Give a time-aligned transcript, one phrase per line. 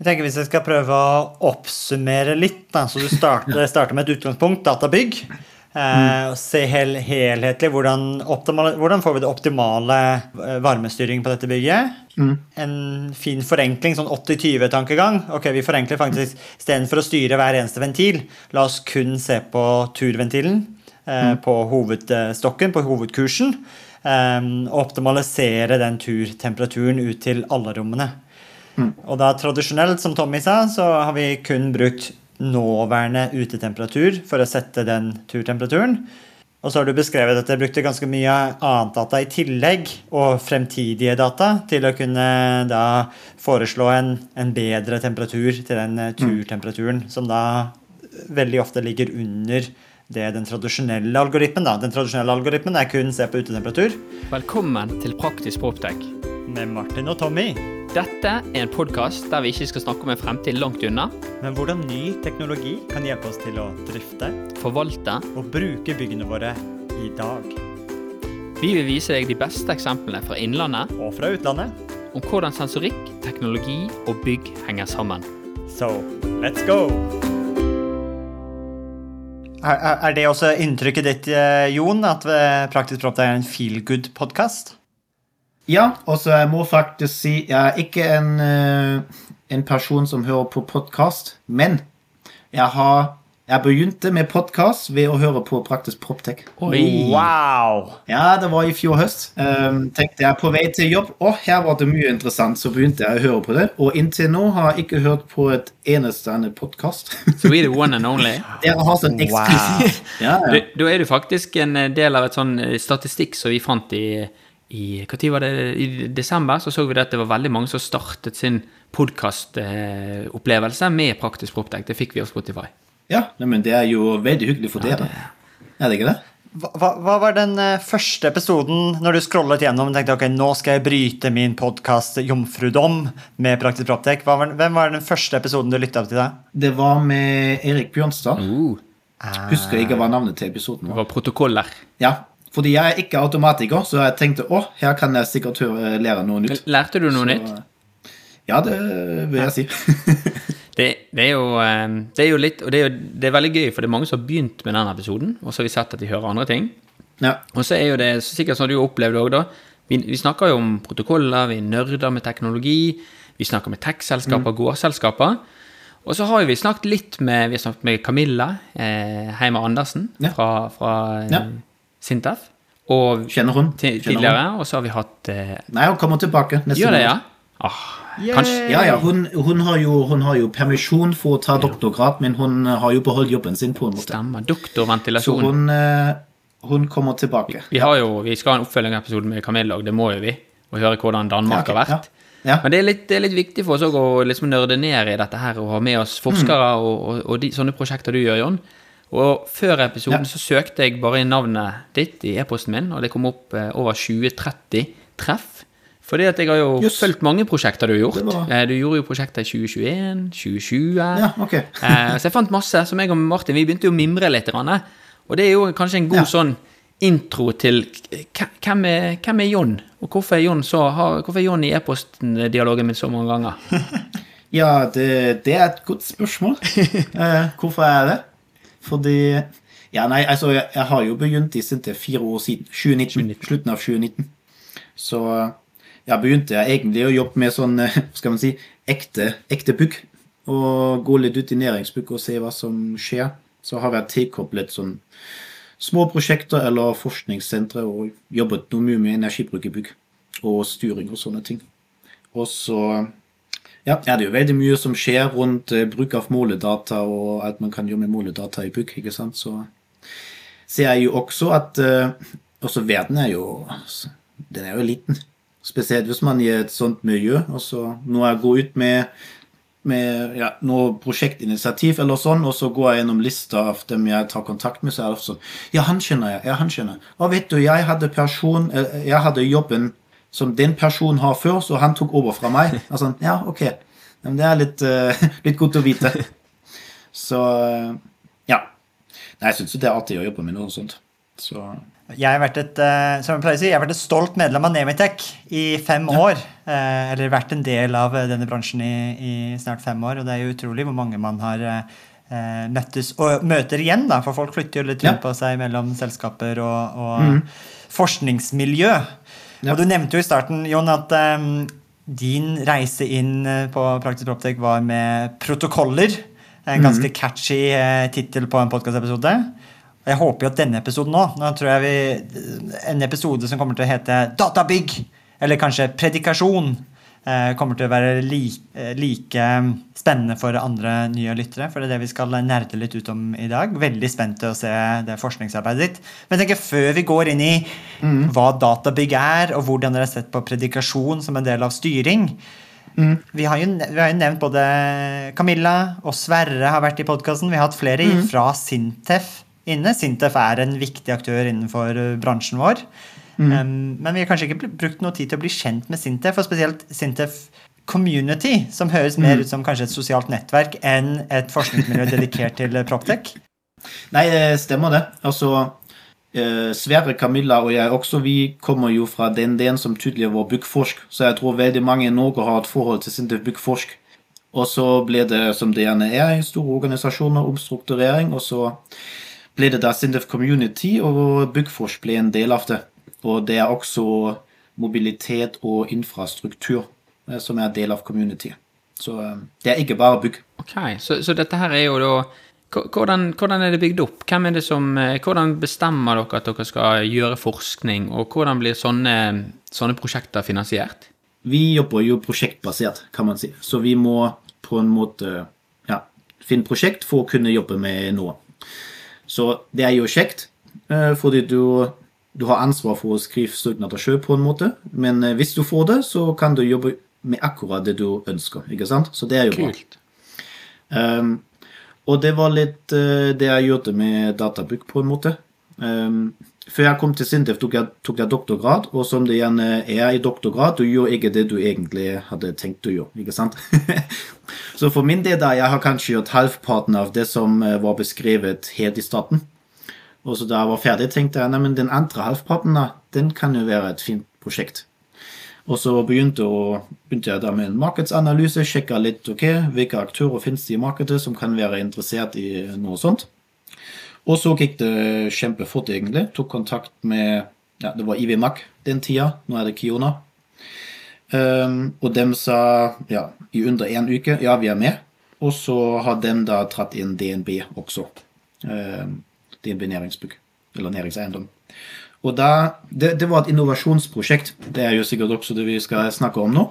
[0.00, 4.08] Jeg tenker Hvis jeg skal prøve å oppsummere litt, da, så du starter, starter med
[4.08, 5.18] et utgangspunkt, databygg.
[5.70, 9.98] Eh, se hel, helhetlig hvordan, optimale, hvordan får vi det optimale
[10.32, 11.98] varmestyringen varmestyring på dette bygget.
[12.16, 12.32] Mm.
[12.64, 12.72] En
[13.12, 15.20] fin forenkling, sånn 80-20-tankegang.
[15.36, 18.22] Ok, Vi forenkler faktisk istedenfor å styre hver eneste ventil.
[18.56, 19.66] La oss kun se på
[20.00, 20.64] turventilen
[21.04, 23.52] eh, på hovedstokken, på hovedkursen.
[24.00, 28.10] Eh, og optimalisere den turtemperaturen ut til alle rommene.
[29.06, 34.48] Og da tradisjonelt, som Tommy sa, så har vi kun brukt nåværende utetemperatur for å
[34.48, 35.98] sette den turtemperaturen.
[36.60, 40.40] Og så har du beskrevet at jeg brukte ganske mye annet data i tillegg, og
[40.44, 42.26] fremtidige data, til å kunne
[42.68, 42.84] da
[43.40, 47.42] foreslå en, en bedre temperatur til den eh, turtemperaturen, som da
[48.28, 49.70] veldig ofte ligger under
[50.10, 51.64] det er den tradisjonelle algoritmen.
[51.64, 51.76] da.
[51.78, 53.94] Den tradisjonelle algoritmen er kun se på utetemperatur.
[54.32, 56.00] Velkommen til Praktisk Proptech.
[56.50, 57.52] Med Martin og Tommy.
[57.94, 61.08] Dette er en podkast der vi ikke skal snakke om en fremtid langt unna.
[61.42, 65.20] Men hvordan ny teknologi kan hjelpe oss til å drifte Forvalte.
[65.36, 66.54] og bruke byggene våre
[67.00, 67.46] i dag.
[68.60, 71.70] Vi vil vise deg de beste eksemplene fra innlandet Og fra utlandet.
[72.14, 75.22] om hvordan sensorikk, teknologi og bygg henger sammen.
[75.68, 76.02] So,
[76.42, 76.90] let's go!
[79.62, 83.82] Er, er- det også inntrykket ditt, eh, Jon, at eh, Praktisk Proptech er en feel
[83.84, 84.74] good-podkast?
[85.68, 90.44] Ja, og jeg må faktisk si jeg er ikke en, eh, en person som hører
[90.50, 91.80] på podkast, men
[92.52, 93.18] jeg har
[93.50, 96.44] jeg begynte med podkast ved å høre på Praktisk Proptech.
[96.60, 97.88] Wow!
[98.06, 99.32] Ja, det var i fjor høst.
[99.34, 103.02] Um, tenkte jeg på vei til jobb, og her var det mye interessant, så begynte
[103.02, 103.64] jeg å høre på det.
[103.82, 107.10] Og inntil nå har jeg ikke hørt på et eneste annet podkast.
[107.40, 108.36] Så er det the one and only.
[108.62, 109.82] Dere har sånn wow.
[110.22, 110.64] Ja, Du, ja.
[110.78, 113.90] da er du faktisk en eh, del av et sånn eh, statistikk som vi fant
[113.98, 114.04] i,
[114.70, 115.72] i hva tid var det?
[115.74, 118.62] I desember så så vi det at det var veldig mange som startet sin
[118.94, 121.88] podkastopplevelse med Praktisk Proptech.
[121.90, 122.68] Det fikk vi av Spotify.
[123.10, 125.08] Ja men det er jo veldig hyggelig for dere.
[125.80, 126.18] Er det ikke det?
[126.50, 130.48] Hva, hva- var den eh, første episoden når du scrollet gjennom og tenkte ok, nå
[130.58, 133.04] skal jeg bryte min podkast Jomfrudom
[133.38, 134.24] med Praktisk Proptek?
[134.26, 136.26] Hvem var den første episoden du lytta til da?
[136.50, 138.42] Det var med Erik Bjørnstad.
[138.42, 138.74] Uh,
[139.52, 140.94] Husker ikke hva navnet til episoden var.
[140.94, 141.04] det var.
[141.04, 141.70] var protokoller.
[142.02, 142.12] Ja,
[142.50, 145.60] fordi jeg er ikke automatiker, så jeg tenkte å, her kan jeg sikkert
[146.02, 146.64] lære noe nytt.
[146.66, 147.50] Lærte du noe Så, nytt?
[148.50, 148.74] Ja, det
[149.30, 149.68] vil jeg si.
[150.80, 153.34] Det, det, er jo, eh, det er jo litt Og det er, jo, det er
[153.36, 155.68] veldig gøy, for det er mange som har begynt med den episoden, og så har
[155.68, 156.70] vi sett at de hører andre ting.
[157.20, 157.34] ja.
[157.54, 159.44] Og så er jo det sikkert sånn du har opplevd òg, da.
[159.90, 163.00] Vi, vi snakker jo om protokoller, vi nerder med teknologi,
[163.40, 165.38] vi snakker med tech-selskaper, gårdselskaper.
[166.06, 170.30] Og så har vi snakket litt med snakket med Camilla eh, Heimer Andersen Ja.
[170.36, 170.92] fra, fra
[171.24, 171.42] eh, Ja.
[172.00, 172.46] Sintef.
[172.90, 173.72] Og Kjenner hun?
[173.76, 174.44] Kjenner tidligere.
[174.58, 177.18] Og så har vi hatt eh, Nei, hun kommer tilbake neste Gjør det, ja?
[177.60, 177.80] Ah,
[178.16, 182.20] kanskje Ja, ja, hun, hun, har jo, hun har jo permisjon for å ta doktorgrad,
[182.24, 184.08] men hun har jo beholdt jobben sin på en måte.
[184.08, 184.40] Stemmer.
[184.46, 185.42] Så Doktorventilasjon.
[185.44, 186.14] hun, eh,
[186.70, 187.62] hun kommer tilbake.
[187.70, 190.34] Vi, har jo, vi skal ha en oppfølgingsepisode med Camilla, og det må jo vi.
[190.72, 192.08] Og høre hvordan Danmark Ja, okay, har vært.
[192.44, 192.56] Ja.
[192.62, 195.16] Men det er, litt, det er litt viktig for oss å liksom nørde ned i
[195.20, 196.84] dette her og ha med oss forskere Mm.
[196.86, 198.58] og, og, og de, sånne prosjekter du gjør, Jon.
[199.12, 200.30] Og før episoden Ja.
[200.30, 203.68] så søkte jeg bare inn navnet ditt i e-posten min, og det kom opp eh,
[203.74, 204.86] over 20-30
[205.18, 205.64] treff.
[206.10, 206.96] Fordi at jeg har jo Jøss.
[206.98, 208.24] fulgt mange prosjekter du har gjort.
[208.26, 211.54] Var- Eh, Du gjorde jo prosjekter i 2021, 2020 Ja, ok.
[211.54, 214.48] Eh, Så jeg fant masse, som jeg og Martin vi begynte jo å mimre litt.
[214.52, 216.24] Og det er jo kanskje en god Ja.
[216.24, 216.56] sånn
[217.00, 217.86] intro til
[218.34, 220.90] hvem er, hvem er Jon, og hvorfor er Jon så
[221.24, 223.54] Hvorfor er John i e-postdialogen min så mange ganger?
[224.52, 226.56] Ja, det, det er et godt spørsmål.
[227.14, 228.18] Eh, hvorfor er det?
[228.82, 229.42] Fordi
[229.92, 232.66] Ja, nei, altså, jeg, jeg har jo begynt i Sintef fire år siden.
[232.66, 233.36] 2019.
[233.46, 234.26] Slutten av 2019.
[234.96, 235.52] Så
[236.10, 237.76] ja, begynte jeg egentlig å jobbe med sånn,
[238.18, 238.56] skal man si,
[238.90, 240.00] ekte, ekte bygg.
[240.50, 243.30] Og gå litt ut i næringsbygg og se hva som skjer.
[243.62, 244.96] Så har jeg tilkoblet sånn
[245.80, 249.92] små prosjekter eller forskningssentre og jobbet noe mye med energibruk i bygg.
[250.48, 251.60] Og styring og sånne ting.
[252.34, 252.80] Og så
[253.86, 257.62] ja, er det jo veldig mye som skjer rundt eh, bruk av måledata, og at
[257.62, 258.96] man kan gjøre med måledata i bygg.
[259.00, 259.38] ikke sant?
[259.38, 259.54] Så
[260.66, 262.12] ser jeg jo også at eh,
[262.60, 263.44] også verden er jo
[264.50, 265.18] den er jo liten.
[265.62, 267.42] Spesielt hvis man er i et sånt miljø.
[267.48, 269.04] og så Når jeg går ut med,
[269.82, 274.28] med ja, noe prosjektinitiativ, eller sånn, og så går jeg gjennom lista av dem jeg
[274.32, 275.40] tar kontakt med, så er det sånn
[275.72, 276.42] Ja, han kjenner jeg.
[276.48, 277.14] ja, han kjenner jeg.
[277.18, 279.92] Og vet du, jeg hadde, person, eh, jeg hadde jobben
[280.30, 282.80] som den personen har før, så han tok over fra meg.
[282.90, 283.62] Altså, ja, ok.
[284.22, 286.12] Men det er litt, uh, litt godt å vite.
[287.26, 287.40] Så
[288.48, 288.58] ja.
[289.40, 291.00] Nei, jeg syns det er artig å jobbe med noe sånt.
[291.40, 291.58] Så
[292.18, 294.38] Jeg har vært et eh, som jeg pleier å si, jeg har vært et stolt
[294.40, 295.24] medlem av Nemitech
[295.54, 296.38] i fem år.
[296.66, 300.20] eh, Eller vært en del av eh, denne bransjen i, i snart fem år.
[300.20, 301.66] Og det er jo utrolig hvor mange man har
[302.70, 304.20] møttes og møter igjen, da.
[304.22, 307.40] For folk flytter jo litt rundt på seg mellom selskaper og, og
[307.90, 308.92] forskningsmiljø.
[309.66, 309.72] Ja.
[309.72, 311.64] Og du nevnte jo i starten, Jon, at um,
[312.06, 313.42] din reise inn
[313.74, 316.14] på Praktisk Proptek var med protokoller.
[316.70, 319.34] En ganske catchy uh, tittel på en podkastepisode.
[320.10, 323.78] Jeg håper jo at denne episoden nå Nå tror jeg vi En episode som kommer
[323.78, 324.96] til å hete Databygg,
[325.40, 326.72] eller kanskje Predikasjon,
[327.24, 329.46] eh, kommer til å være eh, like
[329.96, 331.70] spennende for andre nye lyttere.
[331.70, 333.72] For det er det vi skal nerde litt ut om i dag.
[333.76, 334.72] Veldig spent til å se
[335.06, 336.00] det forskningsarbeidet ditt.
[336.28, 337.52] Men jeg tenker før vi går inn i
[338.34, 342.26] hva databygg er, og hvordan dere har sett på predikasjon som en del av styring,
[343.00, 344.62] vi, har jo, vi har jo nevnt både
[345.38, 347.48] Camilla og Sverre har vært i podkasten.
[347.52, 348.26] Vi har hatt flere Mm.
[348.28, 349.94] fra Sintef inne.
[349.96, 352.82] Sintef er en viktig aktør innenfor uh, bransjen vår.
[353.40, 353.50] Mm.
[353.52, 353.74] Um,
[354.04, 356.48] men vi har kanskje ikke brukt noe tid til å bli kjent med Sintef, og
[356.48, 357.46] spesielt Sintef
[357.90, 359.40] Community, som høres mer Mm.
[359.40, 363.34] ut som kanskje et sosialt nettverk enn et forskningsmiljø dedikert til uh, Proptech.
[364.14, 365.02] Nei, det stemmer det.
[365.24, 365.70] Altså,
[366.34, 370.48] eh, Sverre, Camilla og jeg også, vi kommer jo fra den delen som tidligere var
[370.50, 373.96] Byggforsk, så jeg tror veldig mange i Norge har et forhold til Sintef Byggforsk.
[374.52, 378.72] Og så ble det, som det gjerne er i store organisasjoner, omstrukturering, og så
[379.58, 382.82] ble det da Sintef Community, og Byggforsk ble en del av det.
[383.26, 384.04] Og det er også
[384.80, 386.84] mobilitet og infrastruktur
[387.28, 388.52] eh, som er del av community.
[389.00, 390.38] Så eh, det er ikke bare bygg.
[390.62, 392.14] Ok, så, så dette her er jo da
[392.70, 394.20] Hvordan, hvordan er det bygd opp?
[394.54, 399.14] Det som, eh, hvordan bestemmer dere at dere skal gjøre forskning, og hvordan blir sånne,
[399.66, 401.08] sånne prosjekter finansiert?
[401.42, 403.50] Vi jobber jo prosjektbasert, kan man si.
[403.60, 405.48] Så vi må på en måte
[405.88, 405.98] ja,
[406.38, 408.36] finne prosjekt for å kunne jobbe med noe.
[409.30, 410.48] Så det er jo kjekt,
[410.90, 411.86] eh, fordi du,
[412.34, 414.72] du har ansvar for å skrive søknader sjøl på en måte.
[414.90, 418.66] Men eh, hvis du får det, så kan du jobbe med akkurat det du ønsker.
[418.72, 419.12] ikke sant?
[419.14, 419.70] Så det er jo bra.
[420.90, 421.36] Um,
[422.10, 425.36] og det var litt eh, det jeg gjorde med databygg, på en måte.
[425.76, 426.32] Um,
[426.68, 430.16] før jeg kom til Sintef, tok jeg, tok jeg doktorgrad, og som det gjerne er
[430.16, 433.22] i doktorgrad, du gjør ikke det du egentlig hadde tenkt å gjøre.
[433.22, 433.56] ikke sant?
[434.80, 437.96] Så for min del, da, jeg har kanskje gjort halvparten av det som eh, var
[437.98, 439.42] beskrevet helt i starten.
[440.24, 442.86] Og så da jeg var ferdig, tenkte jeg nei, men den andre halvparten da,
[443.16, 444.84] den kan jo være et fint prosjekt.
[445.70, 449.44] Og så begynte, å, begynte jeg da med en markedsanalyse, sjekka litt ok,
[449.76, 453.28] hvilke aktører finnes det i markedet som kan være interessert i noe sånt.
[454.28, 456.28] Og så gikk det kjempefort, egentlig.
[456.36, 457.46] Tok kontakt med
[457.80, 459.30] ja, Det var IVMAC den tida.
[459.48, 460.18] Nå er det Kiona.
[461.30, 464.98] Um, og dem sa ja, i under én uke ja, vi er med.
[465.40, 468.04] Og så har dem da tatt inn DNB også.
[468.66, 469.22] Um,
[469.64, 470.36] DNB næringsbygg.
[470.76, 471.48] Eller næringseiendom.
[472.20, 474.52] Og da, det, det var et innovasjonsprosjekt.
[474.68, 476.66] Det er jo sikkert også det vi skal snakke om nå.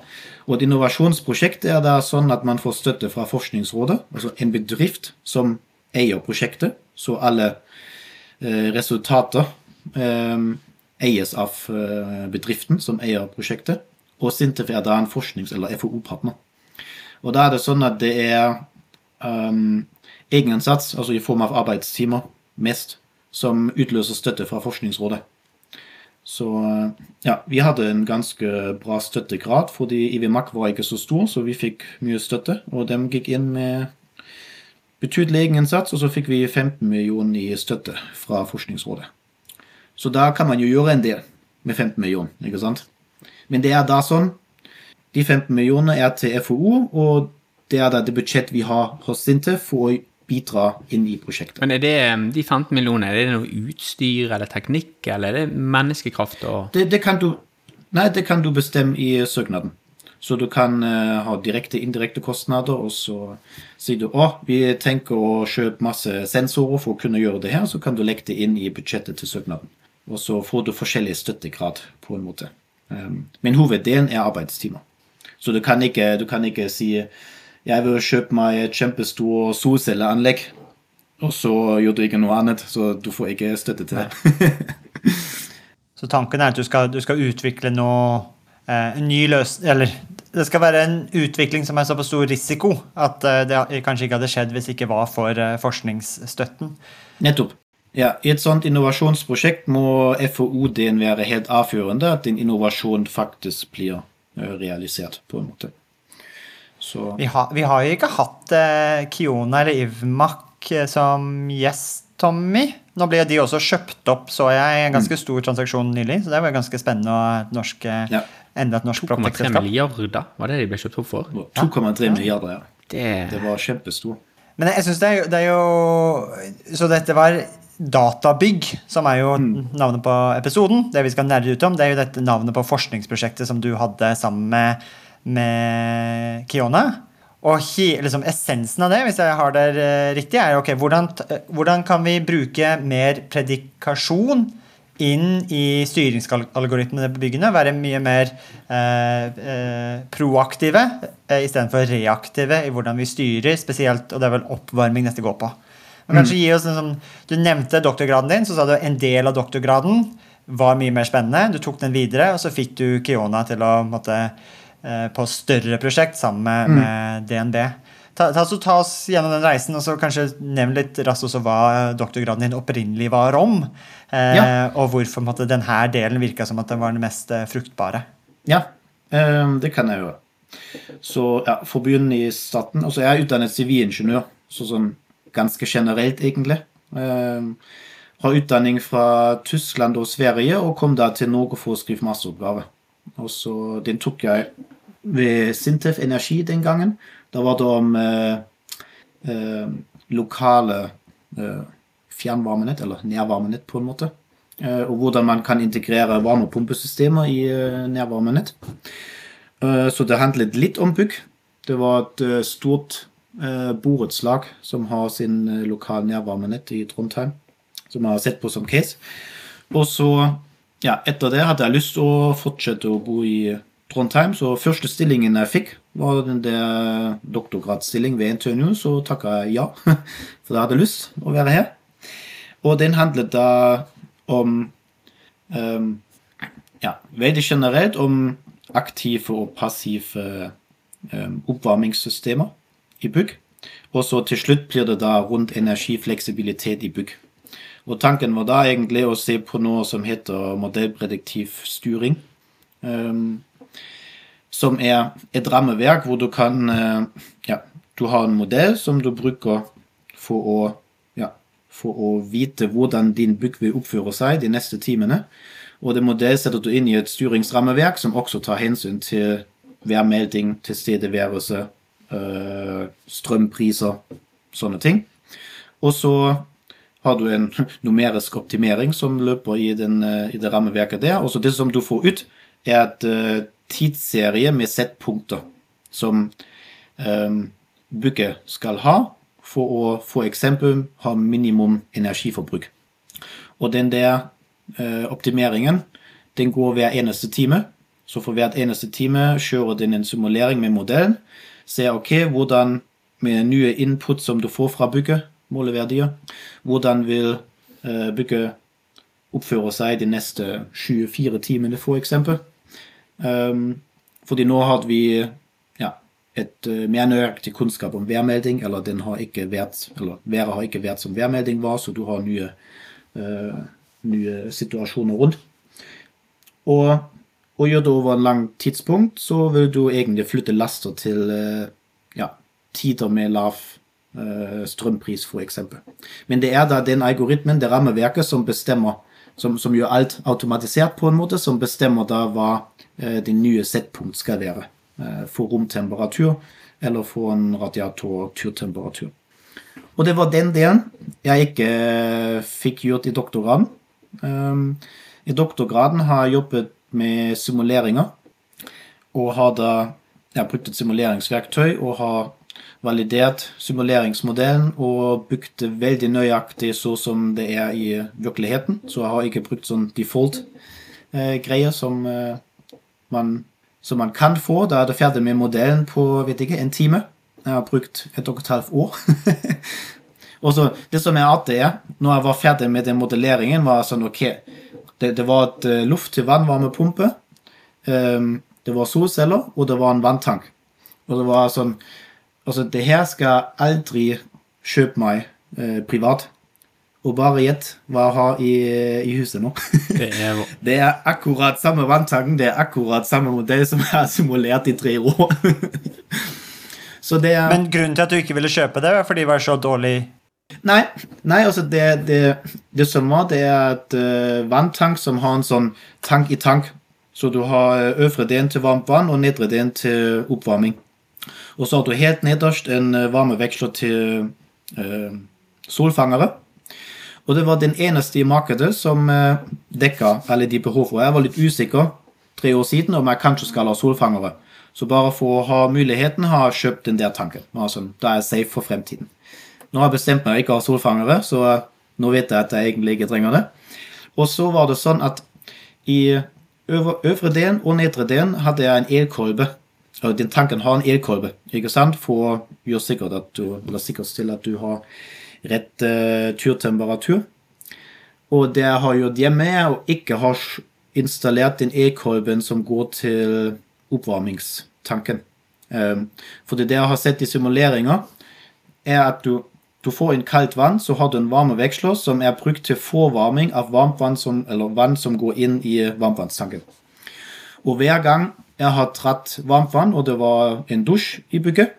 [0.45, 3.97] Og et innovasjonsprosjekt er da sånn at man får støtte fra Forskningsrådet.
[4.13, 5.57] Altså en bedrift som
[5.97, 6.77] eier prosjektet.
[6.99, 7.53] Så alle
[8.43, 9.47] eh, resultater
[9.95, 10.41] eh,
[10.99, 13.85] eies av eh, bedriften som eier prosjektet.
[14.19, 16.35] Og Sintef er da en forsknings- eller FoU-partner.
[17.23, 18.57] Og da er det sånn at det er
[19.23, 19.85] um,
[20.31, 22.25] egeninnsats, altså i form av arbeidstimer,
[22.55, 22.97] mest,
[23.31, 25.19] som utløser støtte fra Forskningsrådet.
[26.23, 26.47] Så
[27.25, 31.55] ja, vi hadde en ganske bra støttegrad, fordi IVMAC var ikke så stor, så vi
[31.57, 32.59] fikk mye støtte.
[32.71, 33.87] Og de gikk inn med
[34.99, 39.07] betydelig egeninnsats, og så fikk vi 15 millioner i støtte fra Forskningsrådet.
[39.99, 41.23] Så da kan man jo gjøre en del
[41.63, 42.85] med 15 millioner, ikke sant?
[43.49, 44.33] Men det er da sånn
[45.09, 47.31] De 15 millionene er til FoU, og
[47.73, 49.95] det er da det budsjett vi har hos Sintef for å
[50.29, 51.57] bidra inn i prosjektet.
[51.63, 51.93] Men er det
[52.35, 56.85] de 15 millionene, er det noe utstyr eller teknikk, eller er det menneskekraft og Det,
[56.91, 57.31] det, kan du,
[57.97, 59.73] nei, det kan du bestemme i søknaden.
[60.19, 63.37] Så du kan uh, ha direkte indirekte kostnader, og så
[63.79, 67.65] sier du å, vi tenker å kjøpe masse sensorer for å kunne gjøre det her,
[67.71, 69.71] så kan du legge det inn i budsjettet til søknaden.
[70.09, 72.49] Og så får du forskjellig støttegrad på en måte.
[72.91, 74.83] Um, men hoveddelen er arbeidstimer.
[75.39, 76.97] Så du kan ikke, du kan ikke si
[77.67, 80.41] jeg vil kjøpe meg et kjempestort solcelleanlegg,
[81.23, 84.09] og så gjør du ikke noe annet, så du får ikke støtte til det.
[85.99, 88.21] Så tanken er at du skal, du skal utvikle noe
[88.69, 89.93] en ny løsning Eller
[90.33, 94.05] det skal være en utvikling som er så på stor risiko at eh, det kanskje
[94.05, 96.75] ikke hadde skjedd hvis det ikke var for eh, forskningsstøtten.
[97.25, 97.55] Nettopp.
[97.97, 104.03] Ja, I et sånt innovasjonsprosjekt må FoU-en være helt avgjørende, at din innovasjon faktisk blir
[104.37, 105.71] eh, realisert, på en måte.
[106.79, 112.05] Så Vi har, vi har jo ikke hatt eh, Kiona eller Ivmak eh, som gjest
[112.19, 112.67] Tommy.
[112.99, 116.21] Nå ble de også kjøpt opp, så jeg, en ganske stor transaksjon nylig.
[116.25, 117.15] Så det var ganske spennende.
[117.41, 118.23] at norske Ja.
[118.61, 119.63] Enda et norsk 2,3 proptech-selskap.
[119.65, 121.31] milliarder var det de ble kjøpt opp for.
[121.59, 122.61] 2,3 milliarder, ja.
[122.89, 124.21] Det, Det var kjempestort.
[124.59, 127.37] Men jeg synes det, det er jo Så dette var
[127.79, 130.89] Databygg, som er jo navnet på episoden.
[130.91, 133.69] Det vi skal nerde ut om, det er jo dette navnet på forskningsprosjektet som du
[133.79, 134.89] hadde sammen med,
[135.23, 137.05] med Kiona.
[137.47, 141.07] Og he, liksom essensen av det, hvis jeg har det eh, riktig, er ok, hvordan,
[141.55, 144.43] hvordan kan vi bruke mer predikasjon
[145.05, 147.51] inn i styringsalgoritmene på byggene?
[147.55, 150.83] Være mye mer eh, eh, proaktive
[151.29, 155.37] eh, istedenfor reaktive i hvordan vi styrer, spesielt, og det er vel oppvarming dette går
[155.39, 155.51] på.
[156.09, 156.95] Men kanskje gi oss en sånn,
[157.29, 160.07] Du nevnte doktorgraden din, så sa du en del av doktorgraden
[160.59, 161.53] var mye mer spennende.
[161.53, 164.17] Du tok den videre, og så fikk du Kiona til å måtte,
[164.83, 167.59] eh, på større prosjekt sammen med, med DNB.
[168.19, 171.39] Ta, ta, så ta oss gjennom den reisen, og så kanskje nevn litt raskt også
[171.45, 171.59] hva
[171.95, 173.61] doktorgraden din opprinnelig var om.
[174.11, 174.47] Eh, Ja.
[174.75, 178.01] Og hvorfor måtte, denne delen virka som at den var den mest eh, fruktbare.
[178.49, 178.65] Ja,
[179.15, 180.17] ehm, det kan jeg gjøre.
[180.99, 184.89] Så ja, for å begynne i starten altså Jeg er utdannet sivilingeniør, så sånn
[185.31, 186.57] ganske generelt, egentlig.
[186.97, 187.47] Eh,
[188.19, 192.65] har utdanning fra Tyskland og Sverige, og kom da til Norge for å skrive masteroppgave.
[193.15, 193.53] Og så,
[193.85, 194.49] Den tok jeg
[195.03, 196.97] ved Sintef Energi den gangen.
[197.31, 198.37] Da var det om eh,
[199.33, 199.67] eh,
[200.07, 200.79] lokale
[201.37, 201.61] eh,
[202.09, 204.09] fjernvarmenett, eller nærvarmenett, på en måte.
[204.59, 207.45] Og hvordan man kan integrere varmepumpesystemer i
[207.87, 208.49] nærvarmenett.
[209.95, 211.15] Så det handlet litt om bygg.
[211.63, 213.05] Det var et stort
[213.79, 217.31] borettslag som har sin lokale nærvarmenett i Trondheim,
[217.87, 218.99] som jeg har sett på som case.
[219.71, 220.09] Og så,
[220.83, 223.55] ja, etter det hadde jeg lyst til å fortsette å bo i
[223.87, 229.53] Trondheim, så første stillingen jeg fikk, var den der doktorgradsstilling ved NTNU, så takka jeg
[229.57, 229.65] ja,
[230.43, 231.65] for jeg hadde lyst å være her.
[232.63, 233.49] Og den handlet da
[234.27, 234.71] om
[235.55, 235.89] um,
[236.83, 238.37] ja, veldig generelt om
[238.75, 240.51] aktive og passive
[241.13, 242.51] um, oppvarmingssystemer
[243.01, 243.37] i bygg.
[243.93, 247.15] Og så til slutt blir det da rundt energifleksibilitet i bygg.
[247.89, 252.19] Og tanken var da egentlig å se på noe som heter modellprediktiv styring.
[252.83, 253.41] ehm,
[254.49, 257.61] som er et rammeverk hvor du kan eh, Ja,
[257.99, 259.65] du har en modell som du bruker
[260.15, 260.59] for å
[261.19, 261.31] ja,
[261.69, 265.23] for å vite hvordan din bygg vil oppføre seg de neste timene.
[265.81, 269.45] Og det modellet setter du inn i et styringsrammeverk som også tar hensyn til
[269.87, 271.65] værmelding, tilstedeværelse,
[272.11, 273.95] øh, strømpriser,
[274.51, 275.05] sånne ting.
[275.81, 276.13] Og så
[277.05, 277.47] har du en
[277.87, 281.17] numerisk optimering som løper i, den, øh, i det rammeverket der.
[281.17, 282.25] Og så det som du får ut,
[282.69, 285.43] er et øh, tidsserie med settpunkter
[285.91, 286.31] som
[286.99, 287.47] øh,
[288.01, 288.97] bygget skal ha
[289.41, 289.73] for
[290.15, 292.69] å eksempel ha minimum energiforbruk.
[293.59, 294.29] Og den der
[294.77, 295.81] eh, optimeringen
[296.37, 297.63] den går hver eneste time.
[298.05, 301.17] Så for hvert eneste time kjører den en simulering med modellen.
[301.65, 302.81] Ser ok, hvordan
[303.19, 306.07] med nye input som du får fra bygget, måleverdier,
[306.63, 307.35] hvordan vil
[307.83, 308.51] eh, bygget
[309.33, 311.77] oppføre seg de neste 24 timene.
[311.77, 312.39] Um,
[314.29, 315.01] fordi nå har vi
[315.81, 315.89] ja,
[316.37, 320.67] et uh, mer nøyaktig kunnskap om værmelding, eller den har ikke vært, eller været har
[320.67, 322.51] ikke vært som værmelding var, så du har nye,
[323.17, 323.57] uh,
[324.09, 325.39] nye situasjoner rundt.
[326.69, 326.99] Og,
[327.57, 331.67] og gjør det over en lang tidspunkt, så vil du egentlig flytte laster til uh,
[332.17, 332.33] ja,
[332.73, 333.59] tider med lav
[334.65, 335.77] strømpris, eksempel.
[336.27, 338.97] Men det er da den algoritmen, det rammeverket, som bestemmer
[339.39, 342.49] som, som gjør alt automatisert på en måte, som bestemmer da hva
[342.99, 344.67] eh, det nye settpunkt skal være.
[344.99, 346.35] Eh, for romtemperatur
[346.81, 349.09] eller for en radiator-turtemperatur.
[349.95, 350.85] Og det var den delen
[351.23, 353.67] jeg ikke eh, fikk gjort i doktorgraden.
[354.23, 354.77] Um,
[355.25, 358.09] I doktorgraden har jeg jobbet med simuleringer,
[359.13, 359.71] og har da
[360.33, 362.31] jeg har brukt et simuleringsverktøy og har
[362.85, 368.81] validert simuleringsmodellen og bygd det veldig nøyaktig så som det er i virkeligheten.
[368.87, 372.37] Så jeg har ikke brukt sånn default-greier som, eh,
[373.81, 374.65] som man kan få.
[374.65, 377.03] Da er det ferdig med modellen på vet ikke, en time.
[377.45, 378.95] Jeg har brukt et og et halvt år.
[380.43, 383.83] og så Det som er artig, er når jeg var ferdig med den modelleringen, var
[383.83, 384.21] sånn OK
[384.99, 387.13] Det, det var et eh, luft-til-vannvarmepumpe.
[387.87, 390.43] Um, det var solceller, og det var en vanntank.
[391.07, 391.77] Og det var sånn
[392.49, 394.15] Altså, det her skal aldri
[394.65, 395.27] kjøpe meg
[395.57, 396.25] eh, privat.
[397.05, 398.53] Og bare gjett hva jeg har i,
[399.07, 399.53] i huset nå.
[399.99, 404.09] det er det er akkurat samme vanntanken, det er akkurat samme modell som jeg har
[404.11, 405.31] simulert i tre år.
[407.07, 409.31] så det er Men grunnen til at du ikke ville kjøpe det, var fordi det
[409.31, 410.09] var så dårlig
[410.65, 410.81] Nei,
[411.29, 412.19] nei altså det, det,
[412.73, 415.67] det som var, det er et uh, vanntank som har en sånn
[416.01, 416.71] tank i tank.
[417.13, 420.73] Så du har øvre delen til varmt vann og nedre delen til oppvarming.
[421.59, 424.29] Og så har du helt nederst en varmeveksler til
[424.79, 425.11] uh,
[425.67, 426.31] solfangere.
[427.27, 431.03] Og det var den eneste i markedet som uh, dekka alle de behovene.
[431.03, 431.89] Jeg var litt usikker
[432.39, 434.31] tre år siden om jeg kanskje skal ha solfangere.
[434.73, 437.43] Så bare for å ha muligheten har jeg kjøpt den der tanken.
[437.53, 439.09] Altså, da er jeg safe for fremtiden.
[439.71, 441.43] Nå har jeg bestemt meg ikke å ha solfangere, så
[441.99, 443.43] nå vet jeg at jeg egentlig ikke trenger det.
[444.17, 445.21] Og så var det sånn at
[445.89, 446.19] i
[446.69, 449.49] øvre, øvre delen og nedre delen hadde jeg en elkolbe.
[450.01, 451.97] Den tanken har en elkolbe, ikke sant?
[451.99, 452.35] for å
[452.67, 454.79] gjøre sikkert at du, eller sikkert til at du har
[455.43, 457.25] rett uh, turtemperatur.
[458.31, 460.31] Og det har gjort hjemme, er å ikke ha
[460.95, 463.35] installert den elkolben som går til
[463.91, 465.23] oppvarmingstanken.
[465.69, 466.07] Um,
[466.47, 468.05] for det jeg har sett i simuleringer,
[468.87, 469.41] er at du
[469.85, 473.53] du får inn kaldt vann, så har du en varmeveksler som er brukt til forvarming
[473.55, 476.65] av varmt vann som, eller vann som går inn i varmtvannstanken.
[477.63, 478.25] Og hver gang
[478.59, 481.75] jeg har dratt varmt vann, og det var en dusj i bygget,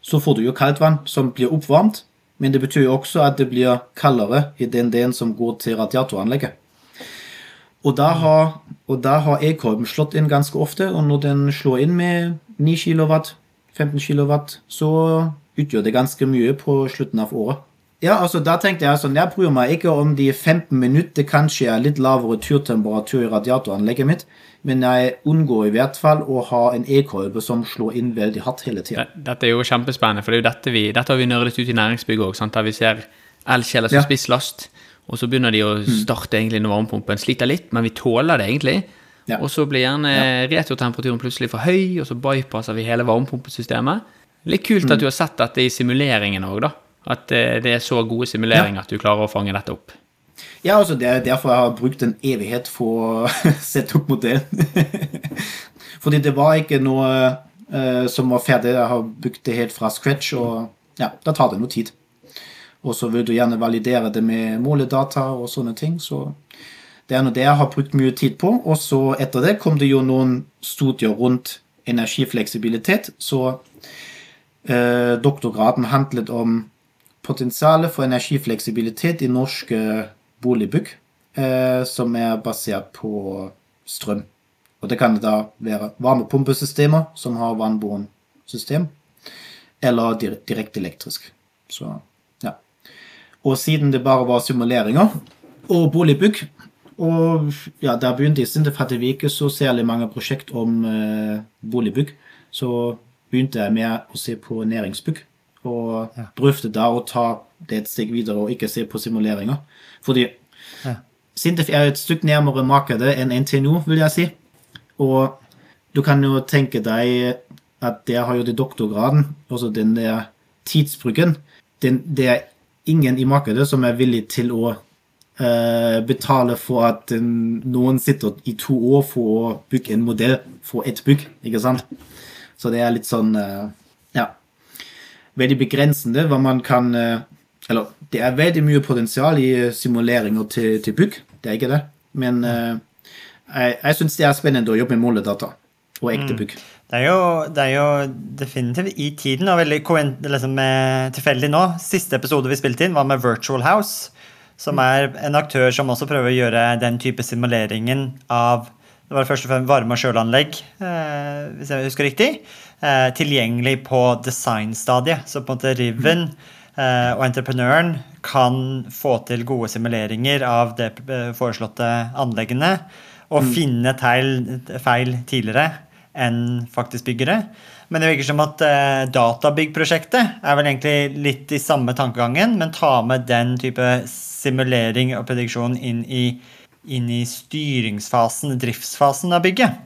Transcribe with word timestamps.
så 0.00 0.18
får 0.18 0.38
du 0.38 0.42
jo 0.46 0.54
kaldt 0.54 0.80
vann 0.80 1.00
som 1.04 1.32
blir 1.34 1.52
oppvarmt, 1.52 2.04
men 2.38 2.52
det 2.52 2.60
betyr 2.60 2.86
jo 2.86 2.96
også 2.96 3.22
at 3.22 3.38
det 3.38 3.48
blir 3.50 3.82
kaldere 3.96 4.52
i 4.58 4.66
den 4.66 4.90
delen 4.92 5.12
som 5.12 5.34
går 5.34 5.58
til 5.62 5.76
radiatoranlegget. 5.76 6.58
Og 7.84 7.96
da 7.96 8.12
har, 8.14 8.62
og 8.86 9.02
da 9.02 9.18
har 9.18 9.42
e-kolben 9.42 9.86
slått 9.86 10.14
inn 10.14 10.30
ganske 10.30 10.58
ofte, 10.58 10.86
og 10.94 11.04
når 11.04 11.22
den 11.22 11.52
slår 11.52 11.82
inn 11.82 11.94
med 11.98 12.38
9 12.58 12.76
kW, 12.78 13.18
15 13.74 13.98
kW, 13.98 14.38
så 14.68 14.90
utgjør 15.58 15.82
det 15.82 15.94
ganske 15.94 16.26
mye 16.26 16.54
på 16.54 16.86
slutten 16.88 17.22
av 17.22 17.34
året. 17.34 17.58
Ja, 18.02 18.16
altså 18.18 18.40
da 18.42 18.56
tenkte 18.58 18.88
Jeg 18.88 18.98
sånn, 18.98 19.14
jeg 19.14 19.30
bryr 19.30 19.52
meg 19.54 19.76
ikke 19.76 19.92
om 19.94 20.16
de 20.18 20.26
15 20.32 20.74
minutter 20.74 21.26
kanskje 21.28 21.68
er 21.70 21.82
litt 21.84 22.00
lavere 22.02 22.40
turtemperatur 22.42 23.28
i 23.28 23.30
radiatoranlegget 23.30 24.08
mitt, 24.08 24.24
men 24.66 24.82
jeg 24.82 25.16
unngår 25.28 25.68
i 25.68 25.74
hvert 25.76 25.98
fall 25.98 26.24
å 26.26 26.42
ha 26.48 26.62
en 26.74 26.86
e-kolbe 26.90 27.42
som 27.42 27.62
slår 27.66 27.98
inn 27.98 28.12
veldig 28.16 28.42
hardt 28.42 28.64
hele 28.66 28.82
tida. 28.86 29.06
Dette 29.14 29.46
er 29.46 29.54
jo 29.54 29.62
kjempespennende, 29.66 30.24
for 30.26 30.34
det 30.34 30.40
er 30.40 30.42
jo 30.42 30.48
dette 30.48 30.74
vi, 30.74 30.84
dette 30.94 31.14
har 31.14 31.20
vi 31.20 31.28
nerdet 31.30 31.54
ut 31.58 31.70
i 31.70 31.78
næringsbygget 31.78 32.26
òg, 32.26 32.52
der 32.56 32.66
vi 32.66 32.74
ser 32.74 33.04
elkjeler 33.54 33.90
som 33.90 34.00
ja. 34.00 34.04
spisslast, 34.06 34.68
og 35.10 35.18
så 35.18 35.30
begynner 35.30 35.54
de 35.54 35.62
å 35.66 35.76
mm. 35.80 35.94
starte 36.02 36.38
egentlig 36.38 36.62
når 36.62 36.74
varmepumpen 36.74 37.22
sliter 37.22 37.50
litt, 37.50 37.70
men 37.74 37.86
vi 37.86 37.94
tåler 37.94 38.38
det 38.38 38.50
egentlig. 38.50 38.76
Ja. 39.30 39.38
Og 39.38 39.50
så 39.50 39.66
blir 39.70 39.84
gjerne 39.84 40.10
ja. 40.10 40.28
returtemperaturen 40.50 41.22
plutselig 41.22 41.50
for 41.54 41.62
høy, 41.62 42.00
og 42.02 42.08
så 42.10 42.18
bypasser 42.18 42.74
vi 42.78 42.86
hele 42.86 43.06
varmepumpesystemet. 43.06 44.18
Litt 44.50 44.66
kult 44.66 44.88
at 44.88 44.96
mm. 44.96 45.02
du 45.02 45.06
har 45.06 45.14
sett 45.14 45.38
dette 45.38 45.62
i 45.62 45.70
simuleringen 45.70 46.46
òg, 46.46 46.64
da. 46.66 46.72
At 47.06 47.32
eh, 47.34 47.58
det 47.62 47.74
er 47.74 47.82
så 47.82 48.02
gode 48.06 48.28
simuleringer 48.30 48.80
ja. 48.80 48.84
at 48.84 48.92
du 48.92 49.00
klarer 49.00 49.26
å 49.26 49.30
fange 49.30 49.54
dette 49.54 49.74
opp. 49.74 49.94
Ja, 50.62 50.78
altså 50.78 50.94
det 50.98 51.08
er 51.08 51.24
derfor 51.24 51.50
jeg 51.50 51.62
har 51.64 51.78
brukt 51.78 52.02
en 52.06 52.14
evighet 52.22 52.68
for 52.70 53.24
å 53.26 53.32
sette 53.72 53.98
opp 53.98 54.10
modellen. 54.12 54.68
Fordi 56.02 56.20
det 56.22 56.34
var 56.34 56.58
ikke 56.58 56.80
noe 56.82 57.08
uh, 57.70 58.06
som 58.10 58.30
var 58.34 58.42
ferdig. 58.42 58.74
Jeg 58.74 58.90
har 58.90 59.02
bygd 59.24 59.42
det 59.46 59.58
helt 59.58 59.74
fra 59.74 59.90
scratch, 59.90 60.32
og 60.34 60.70
ja, 60.98 61.12
da 61.22 61.34
tar 61.34 61.52
det 61.52 61.60
noe 61.60 61.70
tid. 61.70 61.92
Og 62.82 62.96
så 62.98 63.06
vil 63.10 63.26
du 63.26 63.34
gjerne 63.34 63.60
validere 63.60 64.10
det 64.10 64.22
med 64.26 64.58
måledata 64.62 65.28
og 65.34 65.50
sånne 65.50 65.76
ting. 65.78 66.00
Så 66.02 66.32
det 67.06 67.18
er 67.18 67.22
noe 67.22 67.34
det 67.34 67.44
jeg 67.44 67.58
har 67.58 67.70
brukt 67.70 67.94
mye 67.98 68.14
tid 68.18 68.34
på. 68.42 68.50
Og 68.62 68.78
så 68.82 69.12
etter 69.22 69.46
det 69.46 69.60
kom 69.62 69.78
det 69.78 69.90
jo 69.90 70.02
noen 70.06 70.40
studier 70.62 71.14
rundt 71.14 71.60
energifleksibilitet. 71.86 73.12
Så 73.22 73.60
Eh, 74.62 75.18
doktorgraden 75.18 75.84
handlet 75.90 76.30
om 76.30 76.70
potensialet 77.22 77.92
for 77.94 78.04
energifleksibilitet 78.04 79.22
i 79.22 79.30
norske 79.30 79.78
boligbygg 80.42 80.90
eh, 81.38 81.82
som 81.88 82.16
er 82.18 82.40
basert 82.42 82.90
på 82.96 83.48
strøm. 83.86 84.24
Og 84.82 84.90
det 84.90 84.98
kan 84.98 85.14
da 85.22 85.36
være 85.62 85.92
varmepumpesystemer 86.02 87.12
som 87.14 87.38
har 87.38 87.54
vannbåren 87.58 88.08
system, 88.46 88.88
eller 89.82 90.18
direkte 90.18 90.82
elektrisk. 90.82 91.30
Så, 91.70 91.94
ja. 92.42 92.56
Og 93.46 93.58
siden 93.58 93.94
det 93.94 94.02
bare 94.04 94.26
var 94.26 94.42
simuleringer 94.42 95.14
og 95.70 95.92
boligbygg 95.94 96.42
og 97.02 97.52
ja, 97.82 97.96
Der 97.96 98.16
begynte 98.16 98.42
i 98.42 98.46
Sintef 98.46 98.76
hadde 98.76 98.98
vi 99.00 99.14
ikke 99.14 99.28
så 99.32 99.48
særlig 99.48 99.86
mange 99.86 100.08
prosjekt 100.08 100.52
om 100.54 100.84
eh, 100.84 101.40
boligbygg. 101.70 102.12
Så 102.50 102.96
begynte 103.30 103.62
jeg 103.62 103.72
med 103.72 104.12
å 104.12 104.18
se 104.18 104.36
på 104.36 104.62
næringsbygg. 104.68 105.22
Og 105.62 106.10
ja. 106.16 106.26
drøfte 106.38 106.68
det 106.74 106.82
og 106.82 107.04
ta 107.06 107.26
det 107.68 107.82
et 107.82 107.88
steg 107.88 108.12
videre 108.12 108.42
og 108.42 108.50
ikke 108.50 108.68
se 108.68 108.84
på 108.86 108.98
simuleringer. 108.98 109.60
Fordi 110.02 110.26
ja. 110.84 110.96
Sintef 111.38 111.70
er 111.70 111.88
et 111.88 111.98
stykke 111.98 112.26
nærmere 112.26 112.64
markedet 112.66 113.14
enn 113.16 113.32
NTNU, 113.42 113.78
vil 113.86 114.02
jeg 114.02 114.12
si. 114.12 114.26
Og 115.00 115.38
du 115.94 116.02
kan 116.04 116.22
jo 116.24 116.42
tenke 116.48 116.82
deg 116.84 117.38
at 117.82 118.04
der 118.06 118.26
har 118.26 118.38
jo 118.38 118.46
det 118.46 118.58
doktorgraden, 118.58 119.26
altså 119.50 119.70
den 119.74 119.96
der 119.96 120.28
tidsbruken 120.64 121.36
den, 121.82 122.02
Det 122.16 122.28
er 122.28 122.38
ingen 122.86 123.18
i 123.18 123.24
markedet 123.24 123.68
som 123.68 123.84
er 123.84 123.92
villig 123.92 124.28
til 124.28 124.52
å 124.52 124.74
uh, 125.40 125.98
betale 126.06 126.56
for 126.56 126.86
at 126.86 127.10
noen 127.18 127.98
sitter 127.98 128.38
i 128.44 128.54
to 128.58 128.76
år 128.94 129.02
for 129.02 129.22
å 129.22 129.52
bygge 129.70 129.94
en 129.94 130.06
modell 130.06 130.38
for 130.62 130.86
ett 130.86 131.02
bygg, 131.04 131.26
ikke 131.42 131.60
sant? 131.60 131.84
Så 132.56 132.70
det 132.70 132.80
er 132.80 132.94
litt 132.94 133.06
sånn 133.06 133.34
Ja. 133.34 133.70
Veldig 135.40 135.58
begrensende 135.62 136.26
hva 136.28 136.38
man 136.40 136.60
kan 136.64 136.90
eh, 136.98 137.22
Eller 137.72 137.92
det 138.12 138.20
er 138.20 138.36
veldig 138.36 138.64
mye 138.66 138.82
potensial 138.84 139.38
i 139.40 139.70
simuleringer 139.72 140.48
til, 140.52 140.74
til 140.84 140.96
bygg, 140.98 141.14
det 141.40 141.50
er 141.50 141.56
ikke 141.56 141.70
det. 141.70 141.80
Men 142.20 142.42
eh, 142.44 142.74
jeg, 143.48 143.76
jeg 143.78 143.98
syns 143.98 144.18
det 144.18 144.26
er 144.28 144.36
spennende 144.36 144.74
å 144.74 144.76
jobbe 144.76 144.96
med 144.96 145.04
måledata 145.06 145.54
og 146.02 146.10
ekte 146.12 146.34
mm. 146.34 146.40
bygg. 146.42 146.54
Det 146.92 146.98
er, 146.98 147.06
jo, 147.06 147.20
det 147.48 147.62
er 147.62 147.70
jo, 147.72 147.86
definitivt 148.36 148.98
i 149.00 149.06
tiden 149.16 149.48
og 149.48 149.62
veldig 149.62 149.78
liksom, 150.34 150.58
tilfeldig 151.16 151.48
nå. 151.54 151.62
Siste 151.80 152.18
episode 152.18 152.50
vi 152.50 152.58
spilte 152.58 152.84
inn, 152.84 152.98
var 152.98 153.06
med 153.08 153.22
Virtual 153.22 153.64
House, 153.64 154.10
som 154.60 154.76
mm. 154.76 154.82
er 154.84 155.08
en 155.30 155.38
aktør 155.38 155.72
som 155.72 155.88
også 155.94 156.10
prøver 156.10 156.28
å 156.28 156.36
gjøre 156.36 156.66
den 156.82 156.98
type 157.00 157.24
simuleringen 157.24 158.10
av 158.28 158.68
det 159.12 159.18
var 159.18 159.26
først 159.28 159.44
og 159.44 159.50
fremst 159.50 159.68
varme- 159.68 159.92
og 159.92 160.00
kjøleanlegg, 160.00 160.54
eh, 160.80 161.40
hvis 161.58 161.68
jeg 161.68 161.84
husker 161.84 162.06
riktig. 162.08 162.28
Eh, 162.82 163.14
tilgjengelig 163.14 163.84
på 163.86 164.22
designstadiet. 164.24 165.28
Så 165.30 165.40
på 165.40 165.52
en 165.52 165.58
måte 165.58 165.74
Riven 165.78 166.22
eh, 166.74 167.12
og 167.14 167.22
entreprenøren 167.28 167.92
kan 168.26 168.56
få 168.90 169.20
til 169.28 169.44
gode 169.46 169.68
simuleringer 169.70 170.42
av 170.42 170.72
de 170.80 170.88
foreslåtte 171.38 171.86
anleggene. 172.18 172.72
Og 173.30 173.46
mm. 173.46 173.52
finne 173.54 173.92
teil, 174.00 174.32
feil 174.82 175.14
tidligere 175.30 175.68
enn 176.12 176.66
faktisk 176.74 177.06
byggere. 177.06 177.36
Men 177.88 178.02
det 178.02 178.10
virker 178.10 178.28
som 178.32 178.42
at 178.42 178.66
eh, 178.66 179.04
databyggprosjektet 179.14 180.42
er 180.42 180.58
vel 180.58 180.72
egentlig 180.72 181.22
litt 181.22 181.54
i 181.54 181.62
samme 181.62 181.94
tankegangen, 181.94 182.58
men 182.58 182.74
ta 182.74 182.96
med 183.06 183.30
den 183.30 183.54
type 183.62 183.92
simulering 184.10 185.14
og 185.20 185.28
prediksjon 185.30 185.78
inn 185.78 186.02
i 186.10 186.26
inn 186.82 187.06
i 187.14 187.22
styringsfasen, 187.22 188.56
driftsfasen 188.58 189.30
av 189.38 189.44
bygget. 189.44 189.78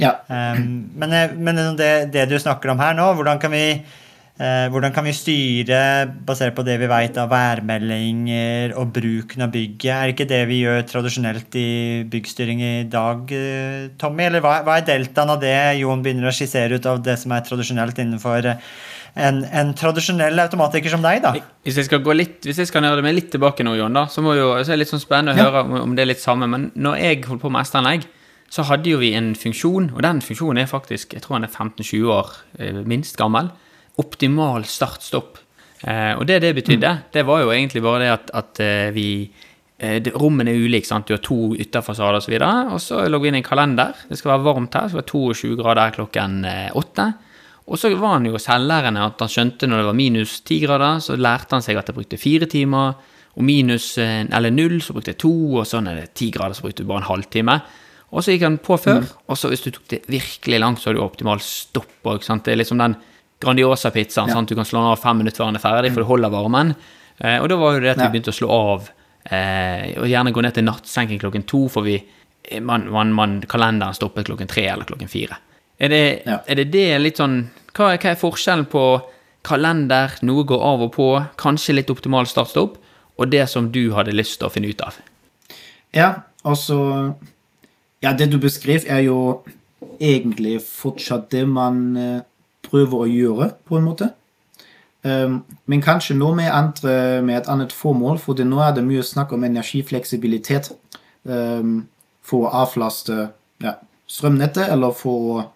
Ja. 0.00 0.16
Um, 0.28 0.90
men, 0.98 1.12
eh, 1.12 1.34
men 1.36 1.60
det, 1.78 1.92
det, 2.14 2.26
du 2.30 2.38
snakker 2.40 2.72
om 2.72 2.80
her 2.82 2.96
nå, 2.98 3.10
hvordan 3.14 3.38
kan 3.42 3.52
vi 3.54 3.66
uh, 3.78 4.66
hvordan 4.72 4.94
kan 4.94 5.06
vi 5.06 5.14
styre 5.14 5.80
basert 6.26 6.56
på 6.56 6.64
det 6.66 6.78
vi 6.82 6.88
vet 6.90 7.18
av 7.22 7.30
værmeldinger 7.30 8.74
og 8.80 8.90
bruken 8.96 9.46
av 9.46 9.52
bygget? 9.54 9.92
Er 9.94 10.08
det 10.08 10.16
ikke 10.16 10.30
det 10.32 10.42
vi 10.50 10.62
gjør 10.64 10.82
tradisjonelt 10.90 11.60
i 11.60 11.68
byggstyring 12.10 12.64
i 12.64 12.74
dag, 12.90 13.22
uh, 13.30 13.92
Tommy? 14.00 14.26
Eller 14.26 14.42
hva, 14.44 14.58
hva, 14.66 14.80
er 14.80 14.88
deltaen 14.90 15.36
av 15.36 15.42
det 15.44 15.54
Jon 15.82 16.02
begynner 16.02 16.30
å 16.30 16.34
skissere 16.34 16.80
ut 16.80 16.90
av 16.90 17.04
det 17.04 17.18
som 17.22 17.36
er 17.36 17.46
tradisjonelt 17.46 18.02
innenfor 18.02 18.54
en, 19.14 19.44
en, 19.46 19.70
tradisjonell 19.78 20.38
automatiker 20.42 20.90
som 20.90 21.02
deg, 21.04 21.20
da. 21.22 21.34
Hvis 21.64 21.78
jeg 21.78 21.86
skal 21.86 22.02
gå 22.02 22.16
litt, 22.16 22.40
hvis 22.42 22.58
jeg 22.58 22.70
skal 22.70 22.82
nerde 22.82 23.04
meg 23.04 23.14
litt 23.14 23.30
tilbake 23.30 23.66
nå, 23.66 23.76
Jon, 23.78 23.94
da, 23.94 24.08
så, 24.10 24.24
må 24.24 24.34
jo, 24.34 24.50
så 24.58 24.72
er 24.72 24.74
det 24.74 24.82
litt 24.82 24.90
sånn 24.90 25.02
spennende 25.02 25.36
å 25.36 25.38
ja. 25.38 25.46
høre 25.46 25.82
om, 25.84 25.94
det 25.94 26.02
er 26.02 26.10
litt 26.10 26.22
samme. 26.22 26.48
Men 26.50 26.68
når 26.74 26.98
jeg 26.98 27.20
holdt 27.28 27.44
på 27.44 27.52
med 27.54 27.68
ST-anlegg, 27.68 28.08
så 28.52 28.64
hadde 28.68 28.92
jo 28.92 29.00
vi 29.00 29.12
en 29.16 29.32
funksjon, 29.38 29.90
og 29.96 30.02
den 30.04 30.20
funksjonen 30.22 30.62
er 30.62 30.70
faktisk 30.70 31.16
jeg 31.16 31.24
tror 31.24 31.38
han 31.38 31.46
er 31.48 31.54
15-20 31.54 32.12
år 32.14 32.34
eh, 32.58 32.82
minst 32.86 33.18
gammel. 33.18 33.50
Optimal 34.00 34.66
start-stopp. 34.68 35.40
Eh, 35.82 36.12
og 36.14 36.26
det 36.28 36.40
det 36.44 36.54
betydde, 36.56 36.92
det 37.14 37.24
var 37.26 37.42
jo 37.42 37.50
egentlig 37.54 37.82
bare 37.82 38.04
det 38.04 38.12
at, 38.12 38.30
at 38.42 38.64
eh, 38.64 38.94
vi 38.94 39.08
Rommene 39.84 40.52
er 40.54 40.62
ulike. 40.62 40.86
sant? 40.86 41.04
Du 41.04 41.12
har 41.12 41.20
to 41.20 41.52
ytterfasader 41.60 42.16
osv. 42.16 42.34
Og 42.72 42.78
så 42.80 43.02
logger 43.10 43.26
vi 43.26 43.28
inn 43.32 43.38
en 43.40 43.44
kalender. 43.44 43.90
Det 44.08 44.16
skal 44.16 44.30
være 44.30 44.44
varmt 44.46 44.76
her. 44.78 44.86
Det 44.86 44.92
skal 44.92 45.00
være 45.00 45.10
22 45.10 45.56
grader 45.58 45.96
klokken 45.96 46.36
åtte. 46.78 47.08
Og 47.66 47.76
så 47.76 47.90
var 47.98 48.14
han 48.14 48.28
jo 48.30 48.38
selvlærende 48.40 49.02
at 49.02 49.20
han 49.20 49.32
skjønte 49.34 49.68
når 49.68 49.82
det 49.82 49.88
var 49.90 49.98
minus 49.98 50.38
ti 50.46 50.60
grader, 50.62 51.02
så 51.04 51.18
lærte 51.18 51.58
han 51.58 51.66
seg 51.66 51.76
at 51.76 51.90
jeg 51.90 51.98
brukte 51.98 52.22
fire 52.22 52.48
timer. 52.48 52.94
Og 53.34 53.44
minus 53.44 53.98
eller 53.98 54.54
null, 54.54 54.78
så 54.80 54.94
brukte 54.94 55.12
jeg 55.12 55.20
to. 55.26 55.34
Og 55.58 55.66
så 55.68 55.82
når 55.82 55.98
det 55.98 56.06
er 56.06 56.16
ti 56.22 56.30
grader, 56.32 56.56
så 56.56 56.64
brukte 56.64 56.86
du 56.86 56.88
bare 56.88 57.02
en 57.02 57.10
halvtime. 57.10 57.58
Og 58.14 58.22
så 58.22 58.30
gikk 58.34 58.44
han 58.46 58.58
på 58.62 58.76
før. 58.78 59.04
Og 59.28 59.36
så 59.40 59.48
hvis 59.50 59.64
du 59.64 59.72
tok 59.74 59.88
det 59.90 60.02
virkelig 60.06 60.60
langt, 60.62 60.78
så 60.80 60.90
har 60.90 60.94
du 60.94 61.02
optimal 61.02 61.40
stopp. 61.42 61.90
Ikke 62.14 62.24
sant? 62.28 62.44
Det 62.46 62.52
er 62.54 62.60
liksom 62.62 62.78
den 62.78 62.94
Grandiosa-pizzaen. 63.42 64.30
sant? 64.30 64.48
Du 64.48 64.54
kan 64.54 64.64
slå 64.64 64.78
den 64.80 64.92
av 64.92 65.00
fem 65.02 65.18
minutter 65.18 65.42
før 65.42 65.50
den 65.50 65.58
er 65.58 65.64
ferdig, 65.64 65.90
for 65.92 66.04
det 66.04 66.08
holder 66.08 66.30
varmen. 66.32 66.74
Eh, 67.20 67.40
og 67.42 67.48
da 67.50 67.56
var 67.58 67.74
jo 67.74 67.80
det 67.84 67.90
at 67.96 68.02
vi 68.04 68.10
begynte 68.14 68.32
å 68.32 68.38
slå 68.38 68.48
av, 68.54 68.88
eh, 69.30 69.94
og 69.98 70.06
gjerne 70.10 70.32
gå 70.32 70.42
ned 70.42 70.54
til 70.54 70.64
nattsenking 70.64 71.20
klokken 71.20 71.44
to, 71.46 71.64
for 71.68 71.82
vi, 71.82 71.98
man, 72.60 72.86
man, 72.90 73.12
man, 73.12 73.34
kalenderen 73.50 73.94
stoppet 73.94 74.26
klokken 74.30 74.48
tre 74.50 74.64
eller 74.72 74.84
klokken 74.88 75.08
fire. 75.10 75.36
Er 75.78 75.88
det, 75.88 76.22
Ja. 76.26 76.38
er 76.46 76.54
det 76.54 76.70
det 76.70 77.00
litt 77.02 77.16
sånn 77.18 77.48
hva, 77.74 77.92
er- 77.94 77.98
hva 77.98 78.10
er 78.12 78.16
forskjellen 78.20 78.66
på 78.70 79.02
kalender, 79.44 80.14
noe 80.22 80.44
går 80.44 80.62
av 80.62 80.82
og 80.82 80.92
på, 80.94 81.08
kanskje 81.36 81.74
litt 81.74 81.90
optimal 81.90 82.26
startstopp, 82.26 82.78
og 83.18 83.30
det 83.30 83.48
som 83.50 83.70
du 83.70 83.92
hadde 83.92 84.14
lyst 84.14 84.38
til 84.38 84.48
å 84.48 84.52
finne 84.52 84.70
ut 84.70 84.80
av? 84.80 84.94
Ja, 85.92 86.22
altså 86.44 87.14
Ja, 88.04 88.12
det 88.12 88.26
du 88.32 88.36
beskrev, 88.36 88.84
er 88.86 88.98
jo 89.06 89.40
egentlig 89.96 90.58
fortsatt 90.60 91.30
det 91.32 91.46
man 91.48 91.78
eh, 91.96 92.20
prøver 92.66 93.04
å 93.04 93.08
gjøre, 93.08 93.46
på 93.64 93.78
en 93.78 93.86
måte. 93.86 94.10
Um, 95.04 95.38
men 95.68 95.80
kanskje 95.84 96.16
nå 96.16 96.30
med, 96.36 96.50
andre, 96.52 97.22
med 97.24 97.38
et 97.38 97.48
annet 97.52 97.72
formål, 97.72 98.18
for 98.20 98.36
nå 98.36 98.60
er 98.60 98.76
det 98.76 98.84
mye 98.84 99.04
snakk 99.04 99.32
om 99.36 99.44
energifleksibilitet. 99.48 100.70
Um, 101.24 101.86
for 102.24 102.44
å 102.44 102.52
avlaste 102.64 103.30
ja, 103.64 103.74
strømnettet, 104.08 104.68
eller 104.72 104.92
for, 104.96 105.48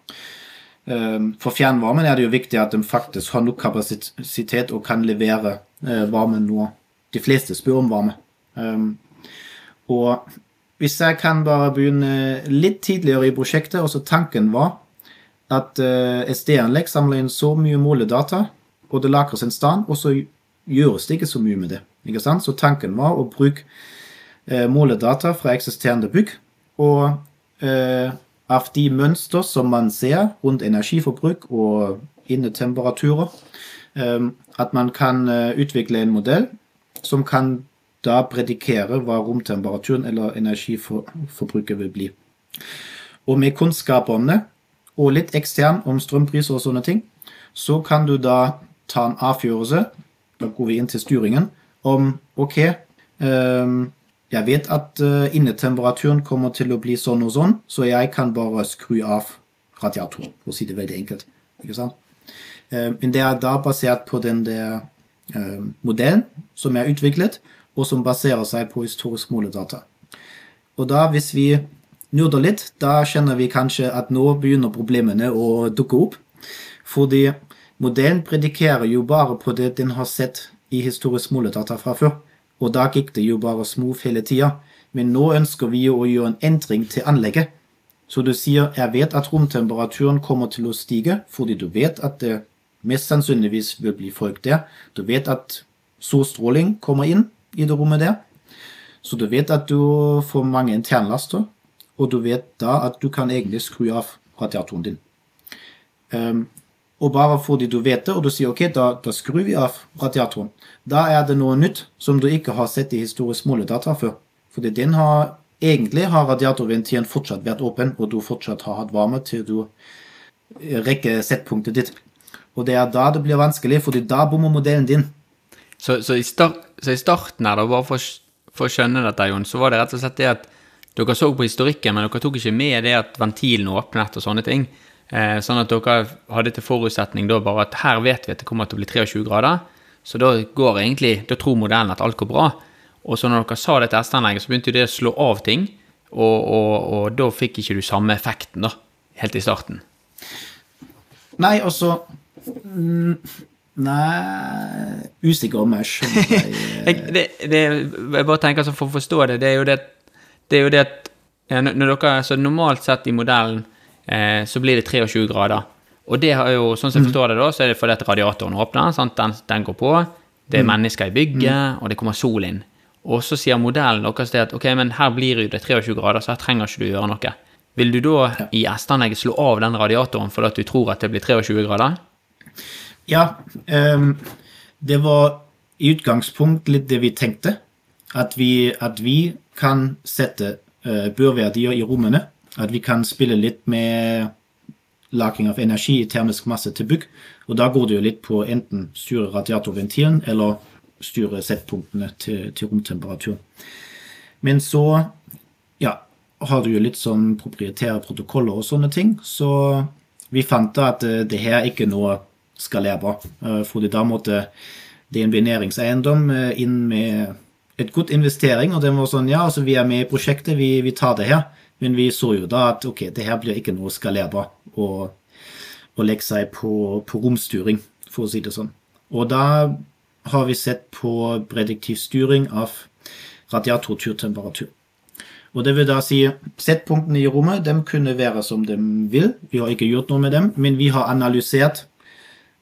um, 0.89 1.31
for 1.41 1.53
fjernvarmen 1.53 2.09
er 2.09 2.17
det 2.17 2.27
jo 2.27 2.33
viktig 2.33 2.61
at 2.61 2.73
de 2.73 2.81
faktisk 2.85 3.37
har 3.37 3.45
nok 3.45 3.61
kapasitet 3.61 4.73
og 4.73 4.85
kan 4.89 5.05
levere 5.05 5.59
varmen 5.81 6.11
varme 6.11 6.41
når 6.43 6.73
de 7.15 7.21
fleste 7.23 7.55
spør 7.55 7.77
om 7.79 7.89
varme. 7.93 8.17
Og 9.89 10.39
hvis 10.79 10.95
jeg 11.01 11.17
kan 11.19 11.43
bare 11.43 11.73
begynne 11.75 12.41
litt 12.47 12.79
tidligere 12.87 13.27
i 13.27 13.35
prosjektet, 13.35 13.81
og 13.83 13.89
så 13.91 13.99
tanken 13.99 14.47
var 14.53 14.77
at 15.51 15.79
uh, 15.81 16.23
SD-anlegg 16.29 16.87
samler 16.87 17.19
inn 17.19 17.31
så 17.31 17.51
mye 17.57 17.79
måledata, 17.81 18.45
og 18.89 19.03
det 19.03 19.11
lagres 19.11 19.43
en 19.43 19.51
stand, 19.53 19.87
og 19.89 19.97
så 19.99 20.13
gjøres 20.69 21.07
det 21.07 21.17
ikke 21.17 21.29
så 21.29 21.41
mye 21.43 21.59
med 21.59 21.73
det. 21.73 21.81
Ikke 22.07 22.21
sant? 22.23 22.45
Så 22.45 22.55
tanken 22.55 22.95
var 22.97 23.17
å 23.17 23.27
bruke 23.27 23.65
uh, 24.51 24.69
måledata 24.71 25.33
fra 25.35 25.51
eksisterende 25.57 26.09
bygg, 26.13 26.31
og 26.79 27.19
uh, 27.65 28.15
av 28.49 28.69
de 28.73 28.85
mønster 28.89 29.43
som 29.45 29.67
man 29.69 29.91
ser 29.93 30.31
rundt 30.45 30.63
energiforbruk 30.65 31.49
og 31.51 31.99
innetemperaturer, 32.29 33.29
at 33.99 34.73
man 34.73 34.91
kan 34.93 35.25
utvikle 35.57 35.99
en 36.01 36.11
modell 36.13 36.45
som 37.03 37.23
kan 37.25 37.49
da 38.05 38.21
predikere 38.31 39.01
hva 39.03 39.19
romtemperaturen 39.19 40.05
eller 40.05 40.37
energiforbruket 40.39 41.79
vil 41.79 41.91
bli. 41.91 42.09
Og 43.27 43.39
med 43.39 43.55
kunnskap 43.57 44.09
om 44.09 44.27
det, 44.27 44.41
og 44.97 45.13
litt 45.15 45.35
ekstern 45.35 45.81
om 45.87 45.99
strømpriser 45.99 46.55
og 46.55 46.63
sånne 46.63 46.83
ting, 46.83 47.03
så 47.53 47.79
kan 47.85 48.07
du 48.07 48.17
da 48.17 48.59
ta 48.89 49.05
en 49.09 49.17
avgjørelse, 49.19 49.85
da 50.39 50.47
går 50.47 50.69
vi 50.69 50.77
inn 50.79 50.87
til 50.87 51.01
styringen, 51.03 51.49
om 51.83 52.13
ok, 52.39 52.57
ehm, 53.19 53.91
jeg 54.31 54.45
vet 54.45 54.67
at 54.71 55.01
eh, 55.01 55.35
innetemperaturen 55.35 56.21
kommer 56.25 56.53
til 56.53 56.73
å 56.73 56.79
bli 56.81 56.97
sånn 56.99 57.23
og 57.25 57.33
sånn, 57.33 57.55
så 57.67 57.87
jeg 57.87 58.11
kan 58.13 58.33
bare 58.33 58.65
skru 58.67 58.99
av 59.01 59.31
radiatoren, 59.83 60.33
for 60.43 60.53
å 60.53 60.55
si 60.55 60.67
det 60.69 60.77
veldig 60.77 60.97
enkelt. 60.99 61.25
Ikke 61.63 61.77
sant? 61.77 61.95
Eh, 62.71 62.91
Men 63.01 63.13
det 63.13 63.21
er 63.21 63.39
da 63.39 63.57
basert 63.57 64.05
på 64.05 64.19
den 64.19 64.43
der 64.45 64.81
eh, 65.35 65.61
modellen 65.81 66.25
som 66.55 66.75
er 66.77 66.91
utviklet, 66.91 67.39
og 67.79 67.87
som 67.87 68.03
baserer 68.03 68.43
seg 68.47 68.67
på 68.73 68.83
historisk 68.83 69.31
måledata. 69.31 69.85
Og 70.79 70.87
da, 70.91 71.05
hvis 71.11 71.31
vi 71.35 71.47
nurder 72.15 72.43
litt, 72.43 72.65
da 72.81 72.99
kjenner 73.07 73.37
vi 73.39 73.49
kanskje 73.51 73.91
at 73.91 74.11
nå 74.11 74.33
begynner 74.41 74.73
problemene 74.73 75.31
å 75.31 75.69
dukke 75.69 75.99
opp. 76.05 76.17
Fordi 76.87 77.29
modellen 77.79 78.23
predikerer 78.27 78.87
jo 78.89 79.03
bare 79.07 79.37
på 79.39 79.55
det 79.55 79.75
den 79.79 79.95
har 79.97 80.09
sett 80.09 80.49
i 80.69 80.81
historisk 80.85 81.31
måledata 81.35 81.77
fra 81.77 81.95
før. 81.95 82.17
Og 82.59 82.73
da 82.75 82.89
gikk 82.91 83.13
det 83.15 83.23
jo 83.23 83.39
bare 83.39 83.65
smooth 83.65 84.03
hele 84.07 84.23
tida. 84.25 84.57
Men 84.91 85.13
nå 85.13 85.31
ønsker 85.37 85.69
vi 85.71 85.85
jo 85.85 86.01
å 86.01 86.09
gjøre 86.09 86.33
en 86.33 86.39
endring 86.51 86.85
til 86.89 87.05
anlegget. 87.07 87.53
Så 88.09 88.23
du 88.25 88.33
sier 88.33 88.73
jeg 88.75 88.93
vet 88.93 89.13
at 89.13 89.29
romtemperaturen 89.29 90.17
kommer 90.25 90.49
til 90.49 90.65
å 90.65 90.73
stige, 90.73 91.21
fordi 91.29 91.53
du 91.53 91.67
vet 91.69 91.99
at 92.01 92.17
det 92.23 92.39
mest 92.81 93.11
sannsynligvis 93.11 93.75
vil 93.83 93.93
bli 93.93 94.09
folk 94.09 94.41
der. 94.43 94.65
Du 94.97 95.03
vet 95.05 95.29
at 95.29 95.61
solstråling 96.01 96.79
kommer 96.81 97.05
inn 97.05 97.27
i 97.59 97.67
det 97.67 97.75
rommet 97.75 98.01
der. 98.01 98.15
Så 99.01 99.19
du 99.19 99.27
vet 99.27 99.51
at 99.51 99.67
du 99.69 100.21
får 100.27 100.47
mange 100.47 100.73
internlaster, 100.75 101.43
og 101.99 102.11
du 102.11 102.19
vet 102.23 102.47
da 102.61 102.79
at 102.87 102.99
du 103.01 103.09
kan 103.11 103.31
egentlig 103.31 103.61
skru 103.65 103.89
av 103.91 104.15
radiatoren 104.39 104.85
din. 104.85 104.97
Um, 106.13 106.47
og 106.99 107.13
bare 107.15 107.37
fordi 107.43 107.67
du 107.67 107.79
vet 107.79 108.05
det, 108.07 108.15
og 108.15 108.23
du 108.23 108.29
sier 108.31 108.51
ok, 108.51 108.65
da, 108.75 108.89
da 109.03 109.11
skrur 109.15 109.43
vi 109.47 109.55
av 109.55 109.77
radiatoren, 110.01 110.49
da 110.83 111.05
er 111.11 111.27
det 111.27 111.37
noe 111.39 111.55
nytt 111.59 111.85
som 112.01 112.19
du 112.19 112.27
ikke 112.27 112.55
har 112.57 112.67
sett 112.71 112.95
i 112.95 113.03
historisk 113.03 113.47
måledata 113.47 113.95
før. 113.99 114.17
Fordi 114.51 114.71
den 114.75 114.95
har 114.97 115.37
egentlig 115.61 116.07
har 116.11 116.27
radiatorventilen 116.27 117.07
fortsatt 117.07 117.45
vært 117.45 117.63
åpen, 117.63 117.93
og 117.97 118.11
du 118.11 118.19
fortsatt 118.23 118.63
har 118.67 118.81
hatt 118.81 118.93
varme 118.95 119.21
til 119.23 119.45
du 119.47 119.57
rekker 120.87 121.21
settpunktet 121.23 121.75
ditt. 121.75 121.93
Og 122.55 122.65
det 122.67 122.75
er 122.75 122.89
da 122.91 123.09
det 123.15 123.23
blir 123.23 123.39
vanskelig, 123.39 123.83
fordi 123.85 124.03
da 124.07 124.25
bommer 124.27 124.51
modellen 124.51 124.87
din. 124.87 125.07
Så, 125.79 126.01
så, 126.03 126.17
i, 126.19 126.23
start, 126.23 126.57
så 126.83 126.93
i 126.93 126.99
starten 126.99 127.47
her, 127.47 127.59
da, 127.59 127.65
bare 127.69 127.87
for, 127.87 128.09
for 128.55 128.69
å 128.69 128.73
skjønne 128.73 129.03
dette, 129.05 129.27
Jon, 129.31 129.47
så 129.47 129.61
var 129.61 129.73
det 129.73 129.81
rett 129.81 129.95
og 129.97 130.03
slett 130.03 130.19
det 130.19 130.29
at 130.29 130.47
dere 130.99 131.15
så 131.15 131.29
på 131.35 131.45
historikken, 131.45 131.95
men 131.95 132.07
dere 132.07 132.21
tok 132.23 132.39
ikke 132.39 132.55
med 132.55 132.85
det 132.87 132.95
at 132.97 133.19
ventilen 133.21 133.69
åpnet 133.71 134.17
og 134.19 134.25
sånne 134.25 134.43
ting. 134.45 134.65
Eh, 135.09 135.37
sånn 135.41 135.61
at 135.61 135.71
dere 135.71 136.03
hadde 136.33 136.53
til 136.53 136.65
forutsetning 136.65 137.29
da 137.29 137.39
bare 137.43 137.65
at 137.65 137.79
her 137.81 138.01
vet 138.05 138.27
vi 138.27 138.35
at 138.35 138.43
det 138.43 138.47
kommer 138.49 138.69
til 138.69 138.77
å 138.77 138.81
bli 138.81 138.89
23 138.89 139.23
grader, 139.27 139.61
så 140.05 140.21
da 140.21 140.33
går 140.41 140.81
egentlig, 140.83 141.13
da 141.29 141.37
tror 141.39 141.57
modellen 141.59 141.93
at 141.93 142.01
alt 142.03 142.17
går 142.19 142.29
bra. 142.29 142.49
Og 143.09 143.19
så 143.19 143.29
når 143.29 143.45
dere 143.45 143.59
sa 143.59 143.79
det 143.81 143.91
til 143.91 144.05
SD-anlegget, 144.05 144.43
så 144.43 144.51
begynte 144.51 144.75
det 144.75 144.85
å 144.85 144.91
slå 144.91 145.13
av 145.29 145.43
ting, 145.45 145.67
og, 146.09 146.37
og, 146.41 146.73
og 146.97 147.17
da 147.17 147.29
fikk 147.33 147.61
ikke 147.61 147.77
du 147.77 147.83
samme 147.85 148.15
effekten 148.15 148.65
da, 148.65 148.73
helt 149.21 149.37
i 149.37 149.43
starten. 149.43 149.83
Nei, 151.39 151.59
altså 151.63 152.01
mm, 152.43 153.15
Nei 153.79 155.07
Usikker 155.23 155.61
om 155.63 155.73
jeg 155.79 155.87
skjønner 155.87 156.29
deg. 156.31 156.59
jeg, 156.85 157.01
det, 157.15 157.23
det, 157.51 157.61
jeg 157.61 158.27
bare 158.27 158.41
tenker 158.43 158.63
altså 158.63 158.75
For 158.75 158.87
å 158.87 158.95
forstå 158.97 159.19
det, 159.31 159.39
det 159.43 159.49
er 159.49 159.57
jo 159.59 159.65
det, 159.67 159.77
det, 160.47 160.59
er 160.59 160.65
jo 160.65 160.71
det 160.73 160.81
at 160.85 161.09
når 161.49 161.95
dere, 161.95 162.13
så 162.23 162.37
Normalt 162.37 162.85
sett 162.85 163.07
i 163.09 163.13
modellen 163.15 163.63
eh, 164.05 164.45
så 164.45 164.61
blir 164.61 164.77
det 164.77 164.85
23 164.85 165.25
grader. 165.31 165.65
Og 166.09 166.21
det 166.21 166.35
har 166.37 166.51
jo, 166.53 166.75
sånn 166.77 166.93
som 166.93 167.01
jeg 167.01 167.09
forstår 167.09 167.31
det, 167.31 167.37
da, 167.39 167.47
så 167.53 167.63
er 167.65 167.71
det 167.71 167.77
fordi 167.79 167.95
at 167.95 168.03
radiatoren 168.05 168.57
åpner. 168.57 168.93
Sant? 168.93 169.15
Den, 169.17 169.33
den 169.49 169.65
går 169.65 169.77
på. 169.77 169.93
Det 170.49 170.61
er 170.61 170.67
mennesker 170.67 171.09
i 171.09 171.13
bygget, 171.13 171.81
og 171.81 171.89
det 171.89 171.97
kommer 171.97 172.17
sol 172.17 172.45
inn. 172.45 172.63
Og 173.09 173.21
så 173.25 173.37
sier 173.39 173.57
modellen 173.61 174.05
deres 174.05 174.33
at 174.37 174.53
ok, 174.53 174.65
men 174.77 174.93
her 174.97 175.13
blir 175.15 175.41
det 175.49 175.61
23 175.63 175.95
grader, 175.97 176.21
så 176.21 176.33
her 176.33 176.41
trenger 176.41 176.69
ikke 176.69 176.83
du 176.83 176.89
gjøre 176.89 177.09
noe. 177.11 177.33
Vil 177.79 177.93
du 177.93 177.99
da 178.03 178.47
i 178.55 178.65
S-anlegget 178.67 179.21
slå 179.21 179.35
av 179.39 179.61
den 179.63 179.77
radiatoren 179.77 180.33
fordi 180.33 180.49
at 180.49 180.57
du 180.57 180.67
tror 180.67 180.93
at 180.93 181.05
det 181.05 181.11
blir 181.13 181.23
23 181.23 181.63
grader? 181.67 181.99
Ja, 183.09 183.23
Um, 183.67 184.17
det 184.79 184.97
var 184.97 185.41
i 185.77 185.89
utgangspunkt 185.91 186.67
litt 186.67 186.87
det 186.89 186.99
vi 186.99 187.11
tenkte. 187.11 187.57
At 188.13 188.37
vi, 188.37 188.73
at 188.79 188.99
vi 188.99 189.33
kan 189.57 189.97
sette 190.03 190.57
uh, 190.85 191.09
børverdier 191.13 191.73
i 191.73 191.83
rommene. 191.83 192.27
At 192.57 192.73
vi 192.73 192.79
kan 192.79 193.05
spille 193.05 193.35
litt 193.35 193.65
med 193.69 194.29
lagring 195.09 195.49
av 195.49 195.59
energi 195.59 195.99
i 196.01 196.09
termisk 196.09 196.45
masse 196.45 196.71
til 196.73 196.87
bygg. 196.89 197.05
Og 197.47 197.57
da 197.57 197.69
går 197.73 197.87
det 197.87 197.95
jo 197.95 198.05
litt 198.05 198.21
på 198.25 198.43
enten 198.45 198.89
styre 198.97 199.29
radiatorventilen 199.33 200.23
eller 200.29 200.57
styre 201.01 201.41
settpunktene 201.41 202.11
til, 202.19 202.49
til 202.53 202.69
romtemperatur. 202.69 203.37
Men 204.41 204.59
så 204.61 204.83
ja, 205.79 205.95
har 206.39 206.63
du 206.63 206.73
jo 206.73 206.81
litt 206.81 206.97
sånn 206.99 207.35
proprietære 207.39 208.01
protokoller 208.05 208.59
og 208.61 208.67
sånne 208.67 208.89
ting. 208.93 209.17
Så 209.23 209.49
vi 210.29 210.43
fant 210.45 210.73
da 210.75 210.91
at 210.93 211.05
eh, 211.07 211.23
det 211.25 211.41
her 211.41 211.65
ikke 211.67 211.87
er 211.87 211.93
noe 211.93 212.17
skalerbar. 212.59 213.23
eh, 213.41 213.63
Fordi 213.63 213.89
da 213.91 214.03
måtte 214.03 214.47
det 215.09 215.21
er 215.21 215.91
en 215.91 216.29
eh, 216.29 216.61
inn 216.61 216.87
med 216.87 217.35
et 217.77 217.91
godt 217.91 218.11
investering, 218.11 218.75
og 218.75 218.81
den 218.81 218.97
var 218.97 219.07
sånn 219.07 219.29
ja, 219.29 219.45
altså 219.45 219.63
vi 219.63 219.75
er 219.79 219.87
med 219.87 220.03
i 220.03 220.09
prosjektet, 220.09 220.57
vi, 220.57 220.81
vi 220.81 220.91
tar 220.91 221.15
det 221.15 221.29
her. 221.31 221.47
Men 221.79 221.95
vi 221.95 222.09
så 222.11 222.33
jo 222.35 222.45
da 222.45 222.69
at 222.73 222.85
ok, 222.85 223.07
det 223.15 223.23
her 223.23 223.39
blir 223.39 223.55
ikke 223.55 223.71
noe 223.71 223.89
skalerbar 223.89 224.49
å, 224.75 225.09
å 225.95 226.03
legge 226.03 226.25
seg 226.27 226.51
på, 226.51 227.01
på 227.07 227.21
romstyring, 227.23 227.79
for 228.11 228.27
å 228.27 228.31
si 228.31 228.41
det 228.43 228.51
sånn. 228.51 228.73
Og 229.15 229.29
da 229.31 229.45
har 230.29 230.45
vi 230.45 230.57
sett 230.59 230.89
på 230.91 231.39
prediktiv 231.49 231.95
styring 231.97 232.49
av 232.51 232.75
radiatorturtemperatur. 233.53 234.67
Og 235.57 235.65
det 235.65 235.73
vil 235.77 235.87
da 235.89 235.97
si 236.05 236.19
Settpunktene 236.61 237.23
i 237.23 237.29
rommet 237.31 237.63
de 237.65 237.73
kunne 237.87 238.13
være 238.17 238.43
som 238.45 238.65
de 238.67 238.75
vil. 239.09 239.31
Vi 239.49 239.63
har 239.63 239.71
ikke 239.73 239.87
gjort 239.89 240.11
noe 240.11 240.21
med 240.21 240.35
dem, 240.35 240.51
men 240.59 240.77
vi 240.77 240.91
har 240.93 241.09
analysert 241.09 241.87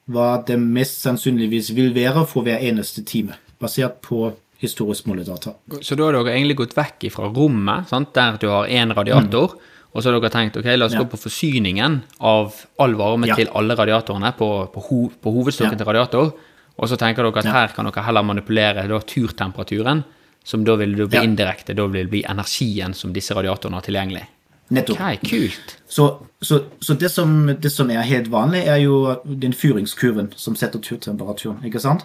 hva 0.08 0.42
det 0.48 0.56
mest 0.58 1.02
sannsynligvis 1.04 1.72
vil 1.76 1.92
være 1.94 2.24
for 2.26 2.42
hver 2.46 2.62
eneste 2.64 3.04
time, 3.04 3.34
basert 3.60 4.00
på 4.02 4.32
historisk 4.62 5.06
måledata. 5.06 5.52
Så 5.84 5.94
da 5.98 6.08
har 6.08 6.16
dere 6.16 6.32
egentlig 6.34 6.56
gått 6.56 6.74
vekk 6.76 7.10
fra 7.14 7.28
rommet, 7.30 7.88
sant? 7.90 8.12
der 8.16 8.38
du 8.40 8.48
har 8.50 8.66
én 8.66 8.90
radiator, 8.96 9.54
og 9.94 10.02
så 10.02 10.10
har 10.10 10.18
dere 10.20 10.30
tenkt 10.34 10.56
ok, 10.58 10.64
la 10.76 10.86
oss 10.86 10.92
Ja. 10.96 11.00
gå 11.04 11.10
på 11.12 11.20
forsyningen 11.28 12.02
av 12.20 12.54
all 12.78 12.94
varme 12.94 13.26
Ja. 13.28 13.34
til 13.36 13.48
alle 13.54 13.76
radiatorene 13.76 14.32
på, 14.36 14.48
på, 14.72 14.80
ho, 14.88 15.08
på 15.22 15.32
hovedstokken 15.32 15.78
Ja. 15.78 15.84
til 15.84 15.86
radiator, 15.86 16.32
og 16.78 16.88
så 16.88 16.96
tenker 16.98 17.22
dere 17.22 17.38
at 17.38 17.44
her 17.52 17.68
kan 17.74 17.84
dere 17.86 18.04
heller 18.04 18.22
manipulere 18.22 18.88
da 18.88 18.98
turtemperaturen, 19.00 20.04
som 20.44 20.64
da 20.64 20.76
vil 20.76 20.94
det 20.96 21.10
bli 21.10 21.18
indirekte, 21.24 21.74
da 21.76 21.86
vil 21.86 22.04
det 22.06 22.10
bli 22.10 22.22
energien 22.24 22.94
som 22.94 23.12
disse 23.12 23.34
radiatorene 23.34 23.74
har 23.74 23.82
tilgjengelig. 23.82 24.26
Nettopp. 24.68 25.00
Okay, 25.00 25.16
kult. 25.30 25.78
Så, 25.88 26.08
så, 26.40 26.60
så 26.80 26.94
det, 26.94 27.08
som, 27.08 27.46
det 27.62 27.72
som 27.72 27.90
er 27.90 28.04
helt 28.04 28.30
vanlig, 28.30 28.66
er 28.68 28.82
jo 28.82 29.16
den 29.24 29.56
fyringskurven 29.56 30.32
som 30.36 30.56
setter 30.56 30.82
turtemperaturen. 30.84 31.64
ikke 31.64 31.80
sant? 31.80 32.04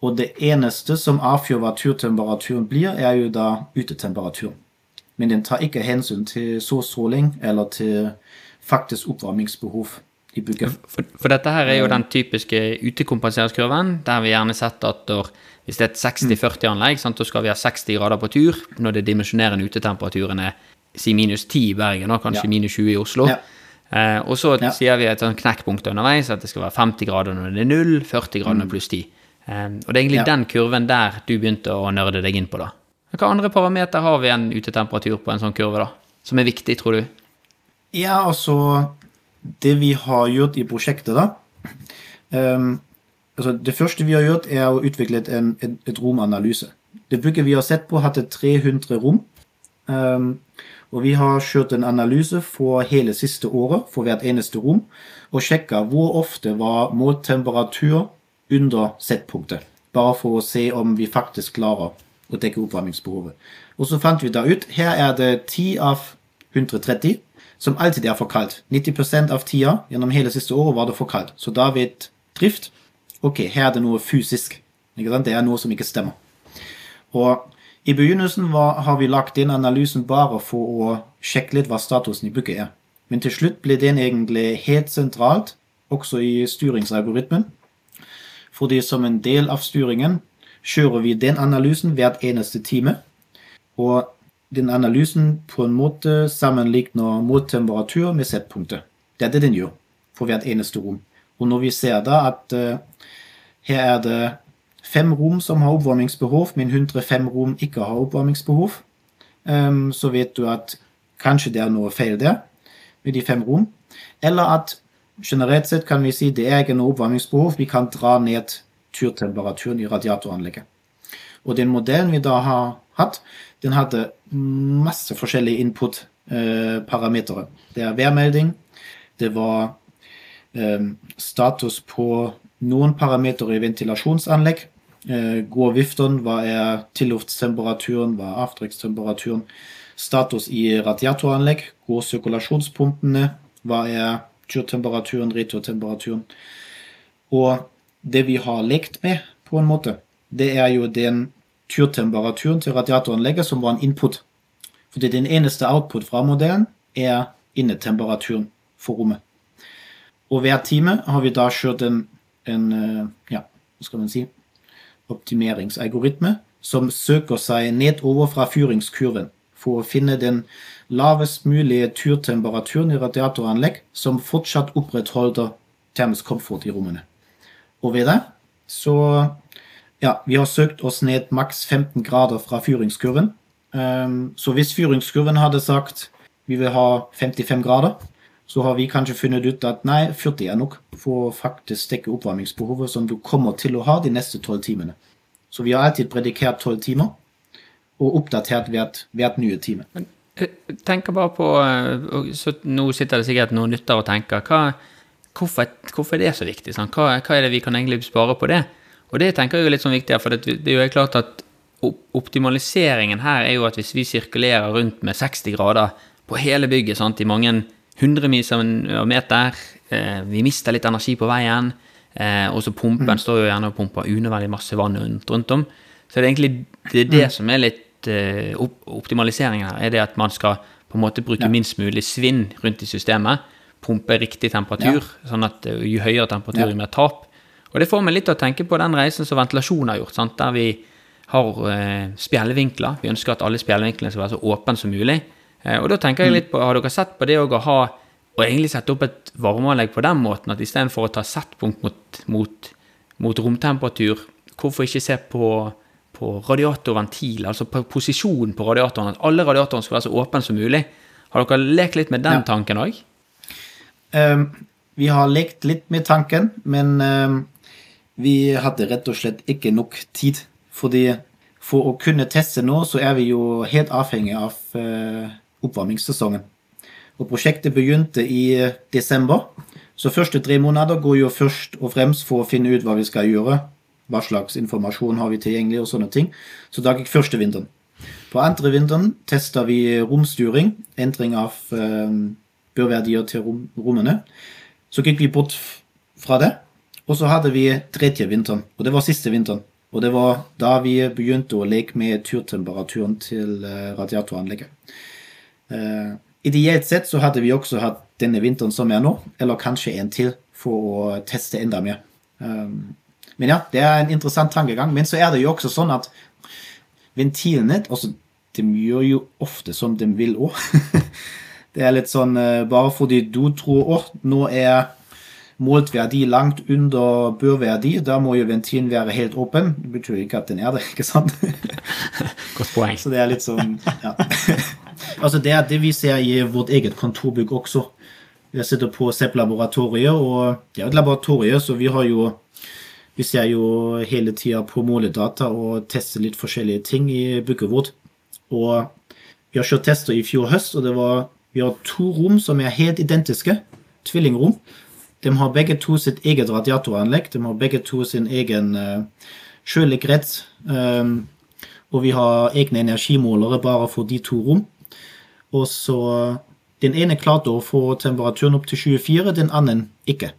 Og 0.00 0.16
det 0.18 0.32
eneste 0.40 0.96
som 0.96 1.20
avgjør 1.20 1.60
hva 1.62 1.74
turtemperaturen 1.76 2.66
blir, 2.68 2.96
er 2.96 3.18
jo 3.20 3.30
da 3.32 3.48
utetemperaturen. 3.76 4.56
Men 5.20 5.30
den 5.30 5.42
tar 5.44 5.60
ikke 5.60 5.84
hensyn 5.84 6.24
til 6.24 6.60
solstråling 6.64 7.34
eller 7.44 7.68
til 7.74 8.14
faktisk 8.64 9.10
oppvarmingsbehov 9.12 9.98
i. 10.38 10.42
For, 10.86 11.04
for 11.18 11.32
dette 11.32 11.52
her 11.52 11.68
er 11.68 11.80
jo 11.80 11.90
den 11.90 12.06
typiske 12.08 12.78
utekompenseringskurven, 12.80 13.98
der 14.06 14.22
vi 14.24 14.32
gjerne 14.32 14.54
setter 14.56 14.94
at 14.94 15.02
der, 15.10 15.28
hvis 15.66 15.76
det 15.76 15.86
er 15.86 15.90
et 15.90 16.00
60-40-anlegg, 16.00 17.02
så 17.02 17.26
skal 17.26 17.44
vi 17.44 17.50
ha 17.52 17.56
60 17.58 17.98
grader 17.98 18.16
på 18.16 18.30
tur, 18.32 18.60
når 18.78 18.96
det 18.96 19.06
dimensjonerende 19.10 19.66
utetemperaturen 19.66 20.38
er 20.38 20.56
si 20.94 21.14
minus 21.14 21.44
10 21.46 21.70
i 21.70 21.74
Bergen, 21.74 22.10
og 22.10 22.22
kanskje 22.22 22.44
Ja. 22.44 22.48
minus 22.48 22.72
20 22.76 22.92
i 22.92 22.96
Oslo. 22.96 23.26
Ja. 23.28 23.36
Eh, 23.92 24.20
og 24.28 24.36
så 24.38 24.60
Ja. 24.60 24.70
sier 24.70 24.96
vi 24.98 25.06
et 25.06 25.18
sånn 25.18 25.34
knekkpunkt 25.36 25.86
underveis, 25.86 26.30
at 26.30 26.40
det 26.40 26.50
skal 26.50 26.62
være 26.62 26.74
50 26.74 27.06
grader 27.06 27.34
når 27.34 27.54
det 27.54 27.60
er 27.60 27.64
null, 27.64 28.00
40 28.00 28.40
grader 28.42 28.54
når 28.54 28.64
er 28.66 28.68
pluss 28.70 28.88
10. 28.88 29.06
Eh, 29.48 29.64
og 29.66 29.86
det 29.92 29.96
er 29.96 30.02
egentlig 30.08 30.24
den 30.24 30.44
kurven 30.46 30.86
der 30.86 31.22
du 31.26 31.38
begynte 31.38 31.70
å 31.70 31.90
nørde 31.92 32.22
deg 32.22 32.36
inn 32.36 32.46
på, 32.46 32.58
da. 32.58 32.70
Hva 33.16 33.30
andre 33.30 33.50
parameter 33.50 34.00
har 34.00 34.18
vi 34.18 34.28
en 34.28 34.52
utetemperatur 34.52 35.18
på 35.18 35.32
en 35.32 35.38
sånn 35.40 35.54
kurve, 35.54 35.78
da? 35.78 35.88
Som 36.22 36.38
er 36.38 36.44
viktig, 36.44 36.76
tror 36.78 36.92
du? 37.00 37.06
Ja, 37.92 38.24
altså 38.24 38.90
Det 39.60 39.78
vi 39.80 39.94
har 39.94 40.26
gjort 40.28 40.58
i 40.58 40.64
prosjektet, 40.64 41.14
da 41.14 41.34
um, 42.32 42.80
altså 43.38 43.52
Det 43.62 43.74
første 43.74 44.04
vi 44.04 44.12
har 44.12 44.22
gjort, 44.22 44.46
er 44.52 44.66
å 44.68 44.82
utvikle 44.84 45.26
en, 45.28 45.56
et, 45.62 45.78
et 45.88 45.98
romanalyse. 45.98 46.68
Det 47.10 47.22
bygget 47.22 47.44
vi 47.46 47.54
har 47.56 47.62
sett 47.62 47.88
på, 47.88 48.00
hadde 48.02 48.28
300 48.28 48.98
rom. 49.00 49.22
Ehm, 49.88 50.38
og 50.90 51.04
vi 51.04 51.14
har 51.14 51.42
kjørt 51.44 51.72
en 51.72 51.86
analyse 51.86 52.40
for 52.42 52.82
hele 52.82 53.14
siste 53.14 53.48
året 53.48 53.86
for 53.92 54.06
hvert 54.06 54.24
eneste 54.26 54.58
rom, 54.58 54.82
og 55.30 55.44
sjekka 55.46 55.84
hvor 55.90 56.16
ofte 56.20 56.56
var 56.58 56.94
måltemperatur 56.94 58.08
under 58.50 58.94
settpunktet. 58.98 59.66
Bare 59.94 60.14
for 60.18 60.38
å 60.38 60.44
se 60.44 60.68
om 60.74 60.96
vi 60.98 61.06
faktisk 61.10 61.58
klarer 61.58 61.94
å 62.30 62.38
dekke 62.38 62.62
oppvarmingsbehovet. 62.62 63.34
Og 63.78 63.88
så 63.90 63.98
fant 64.02 64.22
vi 64.22 64.30
da 64.34 64.44
ut 64.46 64.66
her 64.74 64.98
er 64.98 65.14
det 65.18 65.30
10 65.46 65.78
av 65.82 66.12
130 66.54 67.20
som 67.60 67.76
alltid 67.78 68.06
er 68.06 68.16
for 68.18 68.30
kaldt. 68.30 68.62
90% 68.72 69.30
av 69.34 69.44
tida 69.46 69.80
gjennom 69.90 70.12
hele 70.14 70.30
siste 70.32 70.54
året 70.54 70.76
var 70.76 70.88
det 70.88 70.96
for 70.98 71.10
kaldt. 71.10 71.34
Så 71.36 71.52
da 71.54 71.68
vet 71.74 72.10
drift 72.38 72.70
ok, 73.22 73.44
her 73.52 73.68
er 73.68 73.74
det 73.76 73.84
noe 73.84 74.00
fysisk. 74.00 74.58
Det 74.96 75.32
er 75.32 75.44
noe 75.44 75.58
som 75.58 75.72
ikke 75.72 75.86
stemmer. 75.86 76.16
Og 77.12 77.46
i 77.84 77.94
begynnelsen 77.94 78.52
var, 78.52 78.82
har 78.84 78.98
vi 79.00 79.08
lagt 79.08 79.38
inn 79.38 79.50
analysen 79.50 80.04
bare 80.06 80.40
for 80.44 80.74
å 80.84 80.96
sjekke 81.24 81.56
litt 81.56 81.70
hva 81.70 81.78
statusen 81.80 82.28
i 82.28 82.34
bygget 82.34 82.64
er. 82.66 82.68
Men 83.08 83.22
til 83.24 83.32
slutt 83.34 83.60
ble 83.64 83.76
den 83.80 83.98
egentlig 83.98 84.60
helt 84.66 84.92
sentralt, 84.92 85.54
også 85.90 86.20
i 86.22 86.46
styringsalgoritmen. 86.46 87.48
Fordi 88.52 88.80
som 88.84 89.04
en 89.04 89.18
del 89.24 89.48
av 89.50 89.64
styringen 89.64 90.20
kjører 90.62 91.02
vi 91.06 91.14
den 91.18 91.40
analysen 91.40 91.96
hvert 91.96 92.22
eneste 92.22 92.60
time. 92.62 92.98
Og 93.80 94.04
den 94.54 94.70
analysen 94.70 95.40
på 95.48 95.64
en 95.64 95.74
måte 95.74 96.28
sammenligner 96.28 97.22
måltemperatur 97.24 98.12
med 98.12 98.28
settpunktet. 98.28 98.84
Det 99.18 99.28
er 99.28 99.32
det 99.32 99.42
den 99.46 99.56
gjør 99.56 99.72
for 100.14 100.28
hvert 100.28 100.46
eneste 100.46 100.82
rom. 100.82 101.00
Og 101.40 101.48
når 101.48 101.64
vi 101.64 101.70
ser 101.72 102.02
da 102.04 102.26
at 102.28 102.52
uh, 102.52 102.78
her 103.66 103.82
er 103.94 104.00
det 104.04 104.22
fem 104.90 105.12
rom 105.14 105.40
som 105.40 105.62
har 105.62 105.76
oppvarmingsbehov, 105.78 106.52
men 106.58 106.70
105 106.70 107.28
rom 107.28 107.56
ikke 107.60 107.80
har 107.80 108.00
oppvarmingsbehov, 108.04 108.80
ehm, 109.46 109.92
så 109.92 110.10
vet 110.10 110.36
du 110.36 110.48
at 110.50 110.78
kanskje 111.22 111.52
det 111.54 111.62
er 111.62 111.70
noe 111.70 111.90
feil 111.90 112.18
der 112.20 112.42
med 113.04 113.14
de 113.14 113.22
fem 113.22 113.42
rom. 113.42 113.68
Eller 114.22 114.42
at 114.56 114.80
generelt 115.22 115.68
sett 115.68 115.86
kan 115.86 116.02
vi 116.02 116.12
si 116.12 116.30
det 116.30 116.48
er 116.48 116.64
ikke 116.64 116.74
noe 116.74 116.94
oppvarmingsbehov, 116.94 117.58
vi 117.58 117.64
kan 117.64 117.90
dra 117.92 118.18
ned 118.18 118.60
turtemperaturen 118.92 119.80
i 119.80 119.86
radiatoranlegget. 119.86 120.64
Og 121.44 121.56
den 121.56 121.68
modellen 121.68 122.12
vi 122.12 122.18
da 122.18 122.40
har 122.44 122.78
hatt, 122.98 123.20
den 123.62 123.72
hadde 123.72 124.10
masse 124.30 125.14
forskjellige 125.14 125.58
input-parametere. 125.64 127.46
det 127.74 127.82
er 127.82 127.92
værmelding, 127.92 128.56
det 129.20 129.34
var 129.34 129.74
eh, 130.54 130.80
status 131.18 131.80
på 131.80 132.32
noen 132.60 132.94
parametere 132.94 133.56
i 133.56 133.62
ventilasjonsanlegg. 133.62 134.66
Eh, 135.08 135.40
går 135.48 135.72
vifteren, 135.72 136.18
hva 136.20 136.40
er 136.44 136.82
tilluftstemperaturen, 136.98 138.18
hva 138.18 138.32
er 138.34 138.40
avtrykkstemperaturen. 138.44 139.46
Status 139.96 140.48
i 140.52 140.80
radiatoranlegg, 140.84 141.62
går 141.88 142.02
sirkulasjonspumpene, 142.04 143.30
hva 143.64 143.80
er 143.88 144.18
turtemperaturen, 144.50 145.32
returtemperaturen. 145.32 146.24
Og 147.32 147.68
det 148.02 148.26
vi 148.26 148.36
har 148.36 148.62
lekt 148.62 149.00
med, 149.02 149.24
på 149.48 149.58
en 149.58 149.68
måte, 149.68 149.96
det 150.30 150.52
er 150.58 150.68
jo 150.74 150.86
den 150.86 151.30
turtemperaturen 151.70 152.60
til 152.60 152.74
radiatoranlegget 152.76 153.46
som 153.46 153.62
var 153.62 153.76
en 153.76 153.82
input. 153.82 154.22
Fordi 154.90 155.08
den 155.08 155.26
eneste 155.26 155.68
output 155.68 156.04
fra 156.04 156.22
modellen 156.22 156.66
er 156.96 157.32
innetemperaturen 157.54 158.50
for 158.76 158.94
rommet. 158.94 159.20
Og 160.30 160.40
hver 160.40 160.60
time 160.64 161.00
har 161.06 161.20
vi 161.20 161.32
da 161.34 161.48
kjørt 161.50 161.82
en, 161.82 162.04
en 162.46 162.72
eh, 162.72 163.06
ja, 163.30 163.42
hva 163.78 163.86
skal 163.86 164.02
man 164.02 164.12
si, 164.12 164.26
optimeringsalgoritme 165.10 166.36
som 166.60 166.90
søker 166.92 167.40
seg 167.40 167.70
nedover 167.74 168.28
fra 168.30 168.46
fyringskurven 168.50 169.30
for 169.60 169.80
å 169.80 169.86
finne 169.86 170.16
den 170.20 170.44
lavest 170.88 171.46
mulige 171.48 171.90
turtemperaturen 171.96 172.92
i 172.94 172.98
radiatoranlegg 173.00 173.82
som 173.92 174.20
fortsatt 174.20 174.72
opprettholder 174.78 175.52
termisk 175.96 176.28
komfort 176.30 176.66
i 176.66 176.72
rommene. 176.72 177.04
Og 177.84 177.94
ved 177.94 178.08
det 178.08 178.20
så 178.70 178.96
ja, 180.00 180.14
vi 180.26 180.38
har 180.38 180.48
søkt 180.48 180.84
oss 180.86 181.02
ned 181.02 181.28
maks 181.34 181.64
15 181.66 182.04
grader 182.06 182.38
fra 182.40 182.60
fyringskurven. 182.64 183.32
Um, 183.74 184.32
så 184.36 184.54
hvis 184.56 184.72
fyringskurven 184.74 185.36
hadde 185.36 185.60
sagt 185.60 186.08
vi 186.50 186.56
vil 186.58 186.72
ha 186.74 186.86
55 187.14 187.62
grader, 187.62 187.94
så 188.50 188.62
har 188.66 188.74
vi 188.74 188.88
kanskje 188.90 189.14
funnet 189.14 189.44
ut 189.46 189.64
at 189.68 189.84
nei, 189.86 190.08
40 190.10 190.48
er 190.50 190.56
nok 190.58 190.80
for 190.98 191.28
å 191.28 191.34
faktisk 191.34 191.92
dekke 191.92 192.10
oppvarmingsbehovet 192.10 192.90
som 192.90 193.06
du 193.06 193.14
kommer 193.22 193.54
til 193.54 193.76
å 193.78 193.84
ha 193.86 194.00
de 194.02 194.10
neste 194.10 194.40
12 194.42 194.64
timene. 194.66 194.96
Så 195.54 195.62
vi 195.62 195.74
har 195.76 195.86
alltid 195.86 196.10
predikert 196.10 196.58
12 196.64 196.80
timer, 196.82 197.12
og 198.00 198.16
oppdatert 198.22 198.70
hvert, 198.72 199.04
hvert 199.14 199.38
nye 199.38 199.58
time. 199.62 199.86
Men 199.94 200.08
tenker 200.88 201.14
bare 201.14 201.34
på 201.36 201.46
eh, 201.60 202.52
Nå 202.64 202.86
sitter 202.96 203.20
det 203.20 203.28
sikkert 203.28 203.54
noen 203.54 203.74
lyttere 203.74 204.00
og 204.00 204.06
tenker 204.08 204.42
hva, 204.46 204.60
hvorfor, 205.36 205.70
hvorfor 205.94 206.16
er 206.16 206.24
det 206.24 206.36
så 206.38 206.48
viktig? 206.48 206.74
Sånn? 206.74 206.90
Hva, 206.94 207.20
hva 207.20 207.36
er 207.36 207.46
det 207.46 207.54
vi 207.54 207.62
kan 207.62 207.76
egentlig 207.78 208.02
spare 208.08 208.34
på 208.40 208.50
det? 208.50 208.64
Og 209.10 209.20
det 209.22 209.34
tenker 209.36 209.60
jeg 209.60 209.68
er 209.68 209.74
litt 209.76 209.84
sånn 209.84 209.94
viktig, 209.94 210.18
for 210.22 210.34
det, 210.34 210.58
det 210.64 210.74
er 210.74 210.88
jo 210.88 210.94
klart 210.96 211.18
at 211.18 211.44
optimaliseringen 212.18 213.22
her 213.22 213.46
er 213.46 213.54
jo 213.56 213.66
at 213.68 213.78
hvis 213.78 213.94
vi 213.96 214.04
sirkulerer 214.04 214.74
rundt 214.74 215.04
med 215.06 215.16
60 215.16 215.54
grader 215.54 215.94
på 216.26 216.38
hele 216.38 216.68
bygget 216.70 216.98
sant, 216.98 217.22
i 217.22 217.28
mange 217.28 217.60
hundrevis 218.00 218.52
av 218.52 218.64
meter, 219.08 219.54
eh, 219.90 220.20
vi 220.26 220.42
mister 220.42 220.72
litt 220.72 220.84
energi 220.88 221.16
på 221.16 221.28
veien, 221.28 221.72
eh, 222.14 222.48
og 222.48 222.62
så 222.64 222.72
pumpen 222.72 223.18
står 223.20 223.42
jo 223.42 223.46
gjerne 223.50 223.70
og 223.70 223.76
pumper 223.76 224.08
unødvendig 224.08 224.50
masse 224.50 224.76
vann 224.76 224.96
rundt, 224.96 225.30
rundt 225.30 225.50
om. 225.50 225.66
Så 226.08 226.14
det 226.20 226.24
er 226.24 226.30
egentlig 226.32 226.52
det, 226.92 227.00
er 227.06 227.10
det 227.10 227.32
som 227.32 227.50
er 227.50 227.58
litt 227.58 228.08
eh, 228.08 228.54
optimaliseringen 228.86 229.68
her, 229.68 229.80
er 229.86 229.90
det 229.90 230.00
at 230.00 230.16
man 230.16 230.30
skal 230.30 230.56
på 230.90 230.98
en 230.98 231.04
måte 231.04 231.22
bruke 231.22 231.42
Ja. 231.46 231.48
minst 231.48 231.78
mulig 231.78 232.02
svinn 232.02 232.48
rundt 232.64 232.82
i 232.82 232.86
systemet, 232.86 233.40
pumpe 233.80 234.18
riktig 234.18 234.50
temperatur, 234.52 235.04
sånn 235.28 235.44
at 235.44 235.64
jo 235.64 236.00
høyere 236.00 236.26
temperatur, 236.28 236.66
Ja. 236.66 236.68
jo 236.68 236.76
mer 236.76 236.86
tap. 236.90 237.26
Og 237.72 237.78
det 237.78 237.88
får 237.88 238.02
meg 238.02 238.14
litt 238.14 238.24
til 238.24 238.34
å 238.34 238.38
tenke 238.38 238.66
på 238.66 238.76
den 238.78 238.92
reisen 238.92 239.24
som 239.24 239.38
ventilasjon 239.38 239.88
har 239.88 239.98
gjort, 239.98 240.14
sant? 240.14 240.36
der 240.36 240.50
vi 240.52 240.78
har 241.28 241.70
eh, 241.70 242.08
spjælvinkler. 242.16 242.98
Vi 243.02 243.08
ønsker 243.08 243.32
at 243.32 243.42
alle 243.42 243.58
spjælvinklene 243.58 244.10
skal 244.10 244.24
være 244.24 244.34
så 244.34 244.40
åpne 244.42 244.76
som 244.76 244.90
mulig. 244.90 245.22
Eh, 245.64 245.78
og 245.80 245.88
da 245.92 245.98
tenker 246.00 246.24
jeg 246.26 246.32
litt 246.36 246.50
på, 246.52 246.60
har 246.62 246.78
dere 246.78 246.92
sett 246.92 247.18
på 247.18 247.28
det 247.28 247.38
å 247.40 247.48
ha 247.66 247.80
og 248.38 248.46
egentlig 248.46 248.70
sette 248.72 248.94
opp 248.94 249.02
et 249.04 249.32
varmeanlegg 249.42 249.90
på 249.92 250.02
den 250.04 250.20
måten 250.22 250.52
at 250.54 250.60
istedenfor 250.62 251.08
å 251.08 251.12
ta 251.12 251.24
settpunkt 251.26 251.82
mot, 251.84 252.20
mot, 252.30 252.70
mot 253.20 253.42
romtemperatur, 253.42 254.22
hvorfor 254.60 254.86
ikke 254.86 255.02
se 255.02 255.16
på, 255.32 255.50
på 256.16 256.30
radiatorventil, 256.46 257.44
altså 257.50 257.66
på 257.68 257.82
posisjonen 257.90 258.54
på 258.56 258.64
radiatoren? 258.70 259.12
At 259.12 259.20
alle 259.26 259.44
radiatorene 259.44 259.84
skal 259.84 259.98
være 259.98 260.06
så 260.06 260.14
åpne 260.22 260.42
som 260.46 260.56
mulig. 260.56 260.84
Har 261.34 261.44
dere 261.44 261.74
lekt 261.80 261.98
litt 261.98 262.14
med 262.14 262.24
den 262.24 262.40
Ja. 262.40 262.46
tanken 262.46 262.80
òg? 262.80 263.02
Um, 264.14 264.46
vi 264.96 265.10
har 265.12 265.28
lekt 265.28 265.64
litt 265.68 265.84
med 265.90 266.06
tanken, 266.08 266.50
men 266.64 266.96
um, 267.00 267.36
vi 268.16 268.54
hadde 268.54 268.88
rett 268.90 269.08
og 269.10 269.16
slett 269.20 269.44
ikke 269.50 269.74
nok 269.74 269.98
tid. 270.16 270.40
Fordi 270.72 271.04
for 271.60 271.92
å 271.92 271.98
kunne 272.00 272.26
teste 272.30 272.62
nå, 272.64 272.82
så 272.88 273.02
er 273.04 273.14
vi 273.18 273.28
jo 273.30 273.62
helt 273.68 273.92
avhengig 273.94 274.34
av 274.38 274.56
eh, 274.80 275.28
oppvarmingssesongen. 275.66 276.44
Og 277.20 277.28
prosjektet 277.28 277.74
begynte 277.76 278.24
i 278.24 278.54
eh, 278.56 278.78
desember, 278.92 279.50
så 280.00 280.12
første 280.12 280.40
tre 280.40 280.56
måneder 280.58 281.00
går 281.00 281.18
jo 281.18 281.28
først 281.28 281.76
og 281.80 281.92
fremst 281.92 282.24
for 282.24 282.40
å 282.40 282.48
finne 282.48 282.72
ut 282.72 282.86
hva 282.86 282.94
vi 282.96 283.04
skal 283.04 283.28
gjøre. 283.28 283.58
Hva 284.10 284.22
slags 284.24 284.56
informasjon 284.56 285.20
har 285.20 285.28
vi 285.30 285.38
tilgjengelig 285.42 285.82
og 285.82 285.90
sånne 285.90 286.08
ting. 286.10 286.30
Så 286.72 286.82
da 286.82 286.96
gikk 286.96 287.10
første 287.12 287.38
vinteren. 287.38 287.68
På 288.32 288.40
andre 288.40 288.72
vinteren 288.72 289.10
testa 289.28 289.66
vi 289.68 290.00
romstyring, 290.00 290.72
endring 290.96 291.36
av 291.36 291.58
eh, 291.76 292.16
børverdier 292.78 293.26
til 293.28 293.44
rom, 293.44 293.60
rommene. 293.76 294.22
Så 294.90 295.04
gikk 295.04 295.20
vi 295.20 295.28
bort 295.30 295.54
fra 296.18 296.40
det, 296.40 296.54
og 297.06 297.18
så 297.20 297.28
hadde 297.30 297.52
vi 297.52 297.66
tredje 297.92 298.26
vinteren, 298.30 298.64
og 298.78 298.86
det 298.86 298.94
var 298.94 299.04
siste 299.04 299.32
vinteren. 299.32 299.60
Og 299.90 300.02
det 300.04 300.12
var 300.14 300.44
da 300.62 300.76
vi 300.84 300.96
begynte 301.10 301.58
å 301.58 301.66
leke 301.66 301.98
med 301.98 302.22
turtemperaturen 302.26 303.16
til 303.22 303.64
eh, 303.66 303.90
radiatoranlegget. 303.98 304.70
Eh, 305.70 306.12
ideelt 306.42 306.86
sett 306.86 307.08
så 307.08 307.20
hadde 307.22 307.42
vi 307.44 307.52
også 307.54 307.80
hatt 307.82 308.02
denne 308.20 308.40
vinteren 308.42 308.72
som 308.74 308.90
er 308.92 309.02
nå, 309.02 309.14
eller 309.40 309.60
kanskje 309.60 309.96
en 310.00 310.10
til, 310.12 310.34
for 310.52 310.88
å 310.92 311.04
teste 311.28 311.60
enda 311.60 311.80
mer. 311.84 312.02
Um, 312.40 312.96
men 313.40 313.48
ja, 313.48 313.62
det 313.72 313.80
er 313.80 314.02
en 314.02 314.12
interessant 314.12 314.52
tankegang. 314.52 314.92
Men 314.92 315.08
så 315.08 315.16
er 315.16 315.30
det 315.32 315.40
jo 315.40 315.54
også 315.54 315.70
sånn 315.72 315.92
at 315.94 316.10
ventilene 317.18 317.84
også, 317.88 318.14
De 318.58 318.64
gjør 318.66 319.04
jo 319.06 319.18
ofte 319.38 319.72
som 319.72 319.92
de 319.96 320.08
vil 320.18 320.34
òg. 320.34 320.56
det 321.76 321.84
er 321.86 321.92
litt 321.94 322.10
sånn 322.10 322.34
eh, 322.36 322.64
Bare 322.68 322.90
fordi 322.90 323.20
du 323.30 323.44
tror 323.54 323.92
at 324.00 324.08
nå 324.26 324.48
er 324.50 324.90
målt 325.60 325.92
verdi 325.94 326.24
langt 326.26 326.64
under 326.72 327.36
børverdi, 327.38 327.98
da 328.04 328.16
må 328.18 328.34
jo 328.38 328.48
ventilen 328.48 328.88
være 328.90 329.14
helt 329.14 329.36
åpen. 329.38 329.74
Det 329.78 329.92
betyr 329.94 330.22
ikke 330.24 330.40
at 330.40 330.50
den 330.50 330.62
er 330.64 330.72
det, 330.74 330.82
ikke 330.90 331.04
sant? 331.06 331.34
Godt 332.56 332.72
poeng. 332.74 332.96
Så 333.00 333.12
det 333.12 333.20
er 333.20 333.30
litt 333.30 333.44
sånn 333.44 333.76
ja. 334.02 334.14
Altså 335.20 335.38
det 335.38 335.52
det 335.68 335.82
vi 335.82 335.92
ser 335.92 336.16
i 336.16 336.40
vårt 336.42 336.70
eget 336.70 336.96
kontorbygg 336.96 337.52
også. 337.52 337.82
Jeg 338.52 338.64
sitter 338.64 338.88
på 338.90 339.12
SEP-laboratoriet, 339.12 340.10
og 340.10 340.56
det 340.74 340.82
er 340.82 340.88
et 340.88 340.94
laboratorium, 340.94 341.60
så 341.60 341.74
vi 341.74 341.86
har 341.86 342.02
jo 342.02 342.30
Vi 343.16 343.22
ser 343.22 343.44
jo 343.44 343.98
hele 343.98 344.32
tida 344.32 344.62
på 344.62 344.82
måledata 344.82 345.44
og 345.44 345.88
tester 345.88 346.20
litt 346.20 346.36
forskjellige 346.36 346.82
ting 346.82 347.10
i 347.10 347.40
bygget 347.40 347.70
vårt. 347.70 347.92
Og 348.50 348.86
vi 349.52 349.58
har 349.58 349.64
kjørt 349.64 349.84
tester 349.84 350.14
i 350.14 350.22
fjor 350.22 350.46
høst, 350.46 350.74
og 350.74 350.82
det 350.82 350.94
var 350.96 351.28
Vi 351.52 351.60
har 351.60 351.74
to 351.84 352.12
rom 352.12 352.38
som 352.40 352.60
er 352.60 352.68
helt 352.68 352.98
identiske. 352.98 353.60
Tvillingrom. 354.04 354.54
De 355.22 355.36
har 355.36 355.52
begge 355.52 355.76
to 355.76 355.96
sitt 355.96 356.24
eget 356.24 356.50
radiatoranlegg. 356.50 357.32
De 357.32 357.42
har 357.42 357.52
begge 357.52 357.78
to 357.78 358.04
sin 358.04 358.26
egen 358.26 358.76
uh, 358.76 359.02
kjølekrets. 359.66 360.46
Um, 360.64 361.28
og 361.90 362.02
vi 362.02 362.10
har 362.10 362.54
egne 362.54 362.80
energimålere 362.80 363.60
bare 363.60 363.88
for 363.88 364.04
de 364.04 364.18
to 364.18 364.40
rom. 364.40 364.66
Og 365.52 365.66
så 365.68 366.38
Den 366.80 366.94
ene 366.96 367.12
klarte 367.20 367.52
å 367.52 367.60
få 367.60 367.92
temperaturen 368.00 368.54
opp 368.56 368.64
til 368.64 368.78
24, 368.96 369.34
den 369.36 369.50
andre 369.52 369.82
ikke. 370.08 370.30